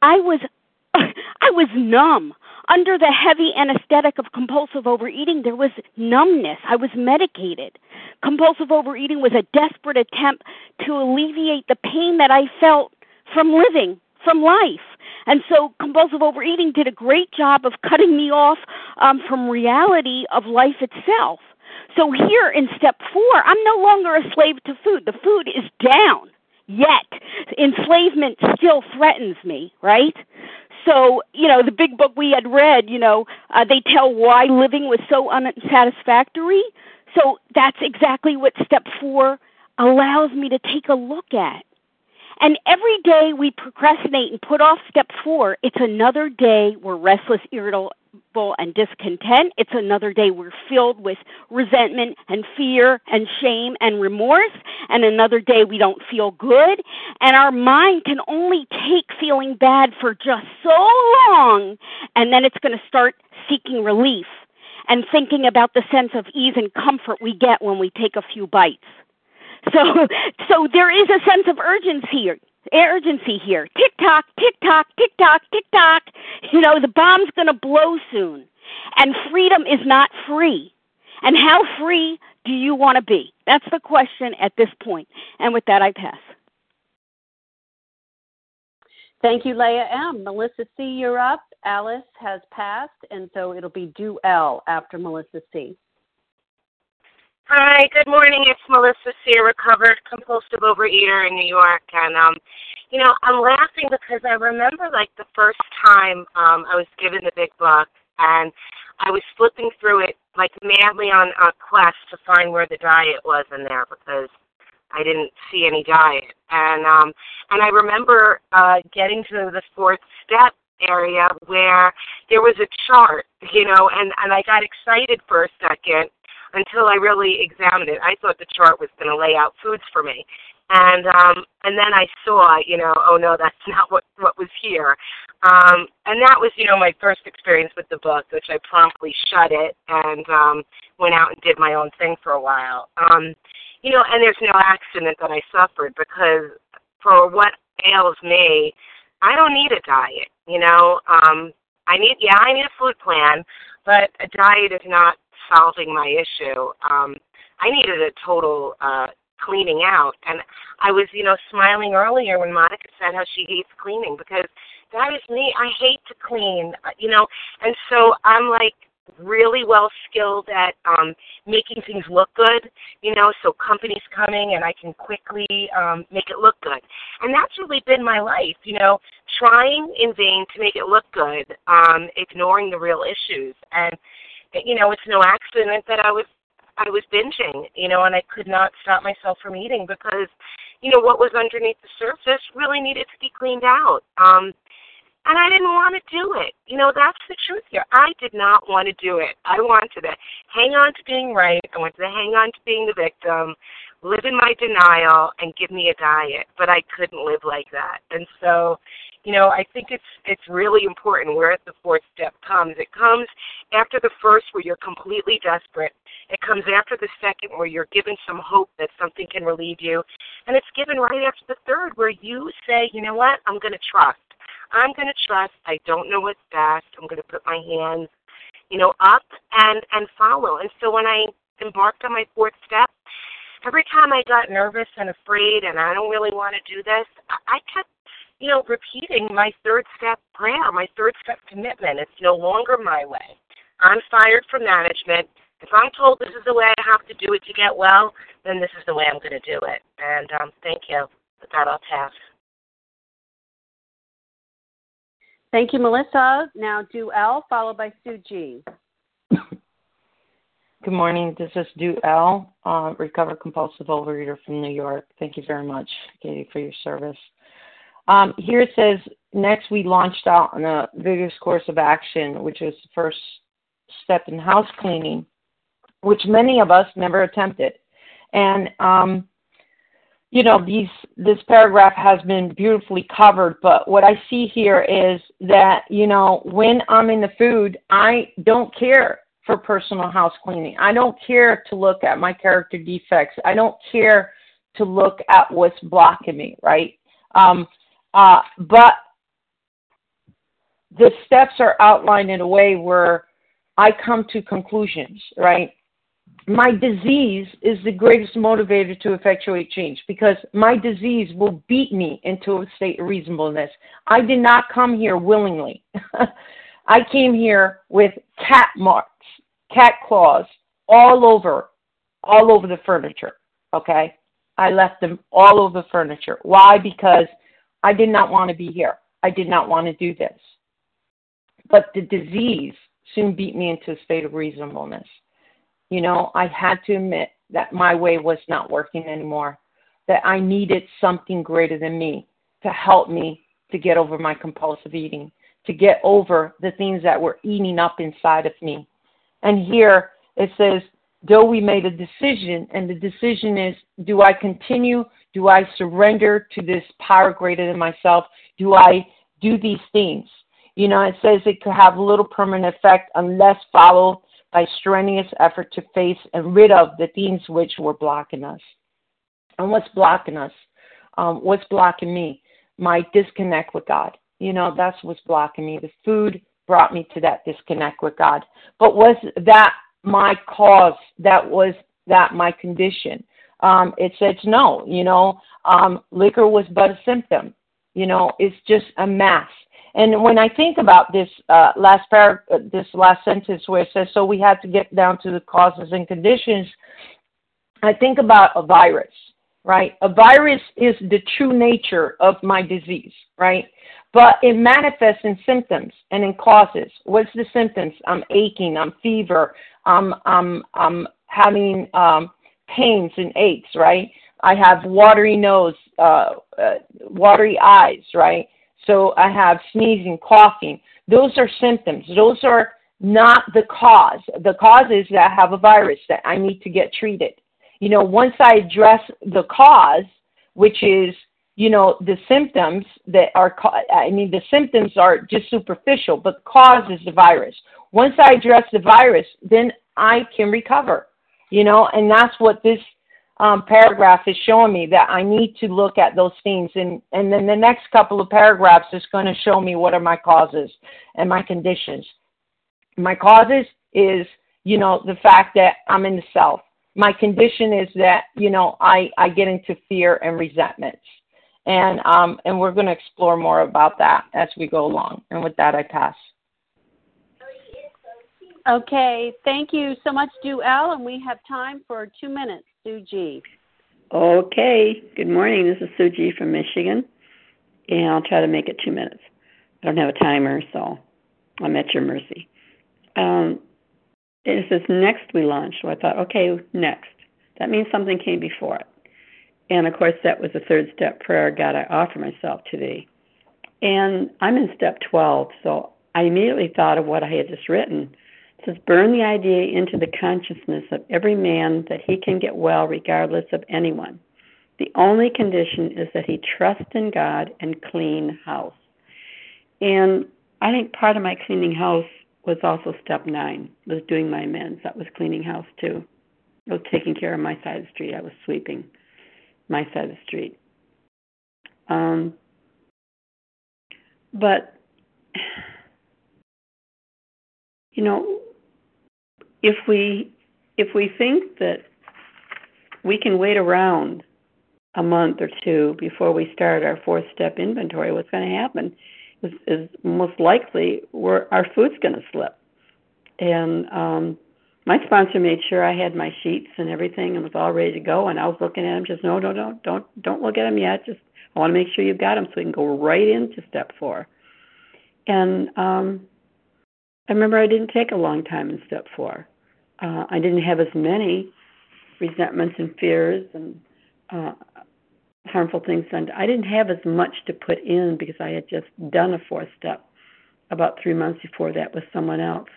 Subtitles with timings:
[0.03, 0.41] I was
[0.95, 2.35] I was numb.
[2.69, 6.59] Under the heavy anesthetic of compulsive overeating, there was numbness.
[6.69, 7.79] I was medicated.
[8.23, 10.45] Compulsive overeating was a desperate attempt
[10.87, 12.93] to alleviate the pain that I felt
[13.35, 14.81] from living, from life.
[15.27, 18.59] And so compulsive overeating did a great job of cutting me off
[18.99, 21.41] um, from reality of life itself.
[21.97, 25.05] So here in step four, I'm no longer a slave to food.
[25.07, 26.31] The food is down.
[26.67, 27.07] Yet
[27.59, 30.17] enslavement still threatens me, right?
[30.85, 34.45] So, you know, the big book we had read, you know, uh, they tell why
[34.45, 36.63] living was so unsatisfactory.
[37.15, 39.39] So that's exactly what step four
[39.79, 41.65] allows me to take a look at.
[42.41, 47.41] And every day we procrastinate and put off step four, it's another day we're restless,
[47.53, 47.93] irritable,
[48.59, 49.53] and discontent.
[49.59, 51.19] It's another day we're filled with
[51.51, 54.53] resentment and fear and shame and remorse.
[54.89, 56.83] And another day we don't feel good.
[57.21, 60.89] And our mind can only take feeling bad for just so
[61.29, 61.77] long.
[62.17, 63.17] And then it's going to start
[63.49, 64.27] seeking relief
[64.89, 68.23] and thinking about the sense of ease and comfort we get when we take a
[68.23, 68.85] few bites.
[69.75, 70.07] So,
[70.49, 72.39] so there is a sense of urgency here
[72.73, 73.69] urgency here.
[73.77, 76.03] Tick tock, tick tock, tick tock, tick tock.
[76.53, 78.45] You know, the bomb's going to blow soon.
[78.97, 80.73] And freedom is not free.
[81.23, 83.33] And how free do you want to be?
[83.47, 85.09] That's the question at this point.
[85.39, 86.19] And with that, I pass.
[89.23, 90.25] Thank you, Leah M.
[90.25, 91.43] Melissa C., you're up.
[91.65, 95.77] Alice has passed, and so it'll be Do L after Melissa C.
[97.53, 98.45] Hi, good morning.
[98.47, 101.83] It's Melissa a recovered compulsive overeater in New York.
[101.93, 102.37] And, um,
[102.91, 107.25] you know, I'm laughing because I remember, like, the first time um, I was given
[107.25, 107.89] the big book,
[108.21, 108.53] and
[109.01, 113.19] I was flipping through it, like, madly on a quest to find where the diet
[113.25, 114.31] was in there because
[114.93, 116.31] I didn't see any diet.
[116.53, 117.13] And, um,
[117.51, 120.55] and I remember uh, getting to the fourth step
[120.89, 121.93] area where
[122.31, 126.11] there was a chart, you know, and, and I got excited for a second
[126.55, 127.99] until I really examined it.
[128.03, 130.25] I thought the chart was going to lay out foods for me.
[130.71, 134.49] And um and then I saw, you know, oh no, that's not what what was
[134.63, 134.97] here.
[135.43, 139.13] Um and that was, you know, my first experience with the book, which I promptly
[139.29, 140.63] shut it and um
[140.99, 142.89] went out and did my own thing for a while.
[142.97, 143.35] Um
[143.83, 146.53] you know, and there's no accident that I suffered because
[147.03, 147.53] for what
[147.85, 148.73] ails me,
[149.23, 151.01] I don't need a diet, you know.
[151.09, 151.53] Um
[151.89, 153.43] I need yeah, I need a food plan,
[153.85, 155.17] but a diet is not
[155.55, 156.71] solving my issue.
[156.89, 157.17] Um,
[157.61, 159.09] I needed a total uh,
[159.41, 160.41] cleaning out, and
[160.81, 164.47] I was, you know, smiling earlier when Monica said how she hates cleaning because
[164.93, 165.53] that is me.
[165.59, 167.27] I hate to clean, uh, you know,
[167.63, 168.75] and so I'm like
[169.19, 171.15] really well skilled at um
[171.47, 172.71] making things look good
[173.03, 173.33] you know?
[173.43, 176.81] So companies coming and i can quickly um make it look good.
[177.23, 178.99] And that's really been my life you know?
[179.39, 183.55] Trying in vain to make it look good um ignoring the real issues.
[183.73, 183.97] And
[184.55, 186.27] you know, it's no accident that I was
[186.77, 190.29] I was binging, you know, and I could not stop myself from eating because,
[190.81, 194.01] you know, what was underneath the surface really needed to be cleaned out.
[194.19, 194.53] Um
[195.27, 196.55] and I didn't want to do it.
[196.67, 197.85] You know, that's the truth here.
[197.93, 199.37] I did not want to do it.
[199.45, 200.17] I wanted to
[200.49, 201.61] hang on to being right.
[201.75, 203.55] I wanted to hang on to being the victim,
[204.03, 206.47] live in my denial, and give me a diet.
[206.57, 207.99] But I couldn't live like that.
[208.11, 208.81] And so,
[209.25, 212.75] you know, I think it's it's really important where the fourth step comes.
[212.79, 213.27] It comes
[213.73, 215.93] after the first where you're completely desperate.
[216.31, 220.03] It comes after the second where you're given some hope that something can relieve you.
[220.47, 223.73] And it's given right after the third where you say, you know what, I'm going
[223.73, 224.19] to trust.
[224.73, 225.53] I'm going to trust.
[225.67, 226.87] I don't know what's best.
[226.97, 228.09] I'm going to put my hands,
[228.71, 230.59] you know, up and and follow.
[230.59, 231.27] And so when I
[231.61, 232.89] embarked on my fourth step,
[233.67, 237.07] every time I got nervous and afraid, and I don't really want to do this,
[237.29, 237.91] I kept
[238.41, 242.01] you know, repeating my third step prayer, my third step commitment.
[242.01, 243.37] It's no longer my way.
[243.81, 245.29] I'm fired from management.
[245.61, 248.15] If I'm told this is the way I have to do it to get well,
[248.45, 249.83] then this is the way I'm going to do it.
[249.99, 251.05] And um, thank you.
[251.41, 252.13] With that, I'll pass.
[255.53, 256.51] Thank you, Melissa.
[256.55, 258.65] Now, Do L, followed by Sue G.
[260.83, 261.35] Good morning.
[261.39, 265.05] This is Do L, uh, recovered compulsive overeater from New York.
[265.19, 265.91] Thank you very much,
[266.23, 267.17] Katie, for your service.
[268.11, 268.99] Um, here it says,
[269.33, 273.19] next we launched out on a vigorous course of action, which was the first
[274.03, 275.25] step in house cleaning,
[276.01, 277.75] which many of us never attempted.
[278.33, 279.29] And, um,
[280.33, 285.21] you know, these, this paragraph has been beautifully covered, but what I see here is
[285.43, 290.77] that, you know, when I'm in the food, I don't care for personal house cleaning.
[290.81, 293.37] I don't care to look at my character defects.
[293.45, 294.33] I don't care
[294.77, 296.95] to look at what's blocking me, right?
[297.37, 297.69] Um,
[298.15, 298.95] uh, but
[300.99, 303.25] the steps are outlined in a way where
[303.77, 305.71] I come to conclusions, right?
[306.47, 312.21] My disease is the greatest motivator to effectuate change because my disease will beat me
[312.25, 313.71] into a state of reasonableness.
[314.07, 315.85] I did not come here willingly.
[316.87, 319.27] I came here with cat marks,
[319.73, 320.47] cat claws
[320.89, 321.71] all over,
[322.25, 323.35] all over the furniture.
[323.73, 324.15] Okay.
[324.59, 326.39] I left them all over the furniture.
[326.43, 326.79] Why?
[326.79, 327.27] Because
[327.83, 328.99] I did not want to be here.
[329.23, 330.39] I did not want to do this.
[331.69, 332.75] But the disease
[333.15, 335.07] soon beat me into a state of reasonableness.
[335.91, 339.59] You know, I had to admit that my way was not working anymore,
[340.09, 342.27] that I needed something greater than me
[342.63, 345.31] to help me to get over my compulsive eating,
[345.67, 348.87] to get over the things that were eating up inside of me.
[349.43, 350.83] And here it says,
[351.27, 355.05] though we made a decision, and the decision is do I continue?
[355.33, 358.25] Do I surrender to this power greater than myself?
[358.59, 359.07] Do I
[359.41, 360.29] do these things?
[360.75, 365.73] You know, it says it could have little permanent effect unless followed by strenuous effort
[365.75, 368.61] to face and rid of the things which were blocking us.
[369.59, 370.53] And what's blocking us?
[371.19, 372.43] Um, what's blocking me?
[372.79, 374.17] My disconnect with God.
[374.39, 375.79] You know, that's what's blocking me.
[375.81, 378.43] The food brought me to that disconnect with God.
[378.79, 380.99] But was that my cause?
[381.19, 381.75] That was
[382.07, 383.25] that my condition?
[383.61, 384.85] Um, it says no.
[384.87, 387.55] You know, um, liquor was but a symptom.
[387.95, 389.49] You know, it's just a mass.
[389.95, 393.89] And when I think about this uh, last par- uh, this last sentence where it
[393.93, 396.69] says, "So we had to get down to the causes and conditions,"
[397.83, 399.13] I think about a virus,
[399.65, 399.97] right?
[400.03, 403.67] A virus is the true nature of my disease, right?
[404.13, 406.91] But it manifests in symptoms and in causes.
[407.05, 407.95] What's the symptoms?
[408.07, 408.77] I'm aching.
[408.77, 409.55] I'm fever.
[409.87, 412.31] I'm I'm I'm having um,
[412.77, 414.11] pains and aches, right?
[414.43, 418.49] I have watery nose, uh, uh, watery eyes, right?
[418.87, 420.81] So I have sneezing, coughing.
[421.07, 422.05] Those are symptoms.
[422.17, 424.21] Those are not the cause.
[424.43, 427.33] The cause is that I have a virus that I need to get treated.
[427.81, 430.05] You know, once I address the cause,
[430.55, 431.15] which is,
[431.57, 433.55] you know, the symptoms that are,
[433.95, 437.55] I mean, the symptoms are just superficial, but the cause is the virus.
[437.93, 441.09] Once I address the virus, then I can recover,
[441.51, 442.79] you know, and that's what this
[443.41, 446.71] um, paragraph is showing me that I need to look at those things.
[446.75, 450.01] And, and then the next couple of paragraphs is going to show me what are
[450.01, 450.71] my causes
[451.17, 452.07] and my conditions.
[452.97, 454.27] My causes is,
[454.65, 456.61] you know, the fact that I'm in the self.
[456.95, 461.01] My condition is that, you know, I, I get into fear and resentments.
[461.71, 465.23] And, um, and we're going to explore more about that as we go along.
[465.31, 466.17] And with that, I pass.
[468.69, 472.65] Okay, thank you so much, Do L, and we have time for two minutes.
[472.83, 473.43] Sue G.
[474.13, 475.01] Okay.
[475.15, 475.65] Good morning.
[475.65, 477.05] This is Sue G from Michigan,
[477.89, 479.21] and I'll try to make it two minutes.
[479.81, 480.99] I don't have a timer, so
[481.63, 482.49] I'm at your mercy.
[483.15, 483.61] Um,
[484.45, 485.77] it says next we launch.
[485.81, 487.11] So I thought, okay, next.
[487.61, 488.87] That means something came before it.
[489.71, 493.09] And of course, that was the third step prayer God, I offer myself to thee.
[493.81, 498.15] And I'm in step 12, so I immediately thought of what I had just written
[498.59, 502.57] It says, burn the idea into the consciousness of every man that he can get
[502.57, 504.19] well regardless of anyone.
[504.79, 508.75] The only condition is that he trust in God and clean house.
[509.81, 510.27] And
[510.61, 512.07] I think part of my cleaning house
[512.45, 514.81] was also step nine, was doing my amends.
[514.83, 516.05] That was cleaning house too.
[516.69, 518.15] I was taking care of my side of the street.
[518.15, 518.85] I was sweeping
[519.71, 520.59] my side of the street.
[521.89, 522.35] Um,
[524.33, 524.75] but
[527.93, 528.41] you know,
[529.63, 530.33] if we
[530.77, 531.85] if we think that
[533.03, 534.23] we can wait around
[534.95, 538.95] a month or two before we start our fourth step inventory, what's going to happen
[539.43, 542.57] is, is most likely we're, our food's going to slip.
[543.39, 544.39] And um,
[544.91, 548.01] my sponsor made sure I had my sheets and everything and was all ready to
[548.01, 548.27] go.
[548.27, 550.79] And I was looking at them, just no, no, no, don't, don't look at them
[550.79, 551.07] yet.
[551.07, 551.21] Just
[551.55, 553.93] I want to make sure you've got them so we can go right into step
[554.01, 554.27] four.
[555.29, 556.23] And um,
[557.29, 559.47] I remember I didn't take a long time in step four.
[560.03, 561.53] Uh, I didn't have as many
[562.21, 563.81] resentments and fears and
[564.31, 564.55] uh,
[565.47, 566.33] harmful things done.
[566.37, 569.69] I didn't have as much to put in because I had just done a fourth
[569.79, 570.05] step
[570.73, 572.69] about three months before that with someone else.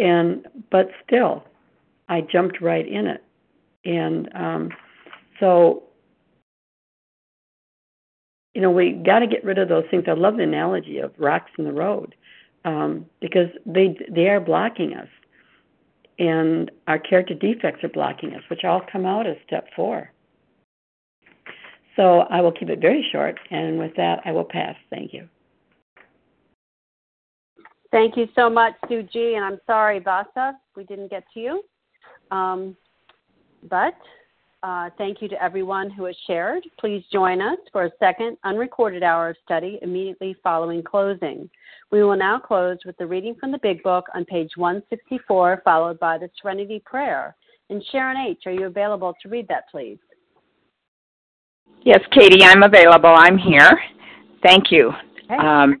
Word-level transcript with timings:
And 0.00 0.46
but 0.70 0.90
still, 1.06 1.44
I 2.08 2.22
jumped 2.22 2.60
right 2.60 2.86
in 2.86 3.06
it. 3.06 3.22
And 3.84 4.28
um, 4.34 4.70
so, 5.38 5.82
you 8.54 8.62
know, 8.62 8.70
we 8.70 8.92
got 8.92 9.20
to 9.20 9.26
get 9.26 9.44
rid 9.44 9.58
of 9.58 9.68
those 9.68 9.84
things. 9.90 10.04
I 10.08 10.12
love 10.12 10.36
the 10.36 10.42
analogy 10.42 10.98
of 10.98 11.12
rocks 11.18 11.50
in 11.58 11.64
the 11.64 11.72
road 11.72 12.14
um, 12.64 13.06
because 13.20 13.48
they 13.66 13.96
they 14.10 14.28
are 14.28 14.40
blocking 14.40 14.94
us, 14.94 15.08
and 16.18 16.70
our 16.88 16.98
character 16.98 17.34
defects 17.34 17.84
are 17.84 17.88
blocking 17.88 18.34
us, 18.34 18.42
which 18.48 18.64
all 18.64 18.82
come 18.90 19.06
out 19.06 19.26
as 19.26 19.36
step 19.46 19.68
four. 19.76 20.10
So 21.96 22.20
I 22.20 22.40
will 22.40 22.52
keep 22.52 22.70
it 22.70 22.80
very 22.80 23.06
short, 23.12 23.38
and 23.50 23.78
with 23.78 23.96
that, 23.96 24.20
I 24.24 24.32
will 24.32 24.44
pass. 24.44 24.76
Thank 24.88 25.12
you. 25.12 25.28
Thank 27.92 28.16
you 28.16 28.28
so 28.34 28.48
much, 28.48 28.74
Sue 28.88 29.02
G. 29.02 29.34
And 29.34 29.44
I'm 29.44 29.58
sorry, 29.66 29.98
Vasa, 29.98 30.54
we 30.76 30.84
didn't 30.84 31.10
get 31.10 31.24
to 31.34 31.40
you. 31.40 31.62
Um, 32.30 32.76
but 33.68 33.96
uh, 34.62 34.90
thank 34.98 35.22
you 35.22 35.28
to 35.28 35.42
everyone 35.42 35.90
who 35.90 36.04
has 36.04 36.16
shared. 36.26 36.62
Please 36.78 37.02
join 37.12 37.40
us 37.40 37.58
for 37.72 37.86
a 37.86 37.90
second 37.98 38.36
unrecorded 38.44 39.02
hour 39.02 39.30
of 39.30 39.36
study 39.44 39.78
immediately 39.82 40.36
following 40.42 40.82
closing. 40.82 41.48
We 41.90 42.04
will 42.04 42.16
now 42.16 42.38
close 42.38 42.78
with 42.84 42.96
the 42.98 43.06
reading 43.06 43.34
from 43.40 43.50
the 43.50 43.58
Big 43.58 43.82
Book 43.82 44.06
on 44.14 44.24
page 44.24 44.52
164, 44.56 45.62
followed 45.64 45.98
by 45.98 46.18
the 46.18 46.30
Serenity 46.40 46.80
Prayer. 46.84 47.34
And 47.70 47.82
Sharon 47.90 48.16
H., 48.16 48.42
are 48.46 48.52
you 48.52 48.66
available 48.66 49.14
to 49.22 49.28
read 49.28 49.48
that, 49.48 49.64
please? 49.70 49.98
Yes, 51.82 52.00
Katie, 52.12 52.44
I'm 52.44 52.62
available. 52.62 53.14
I'm 53.16 53.38
here. 53.38 53.70
Thank 54.42 54.70
you. 54.70 54.92
Okay. 55.24 55.36
Um, 55.36 55.80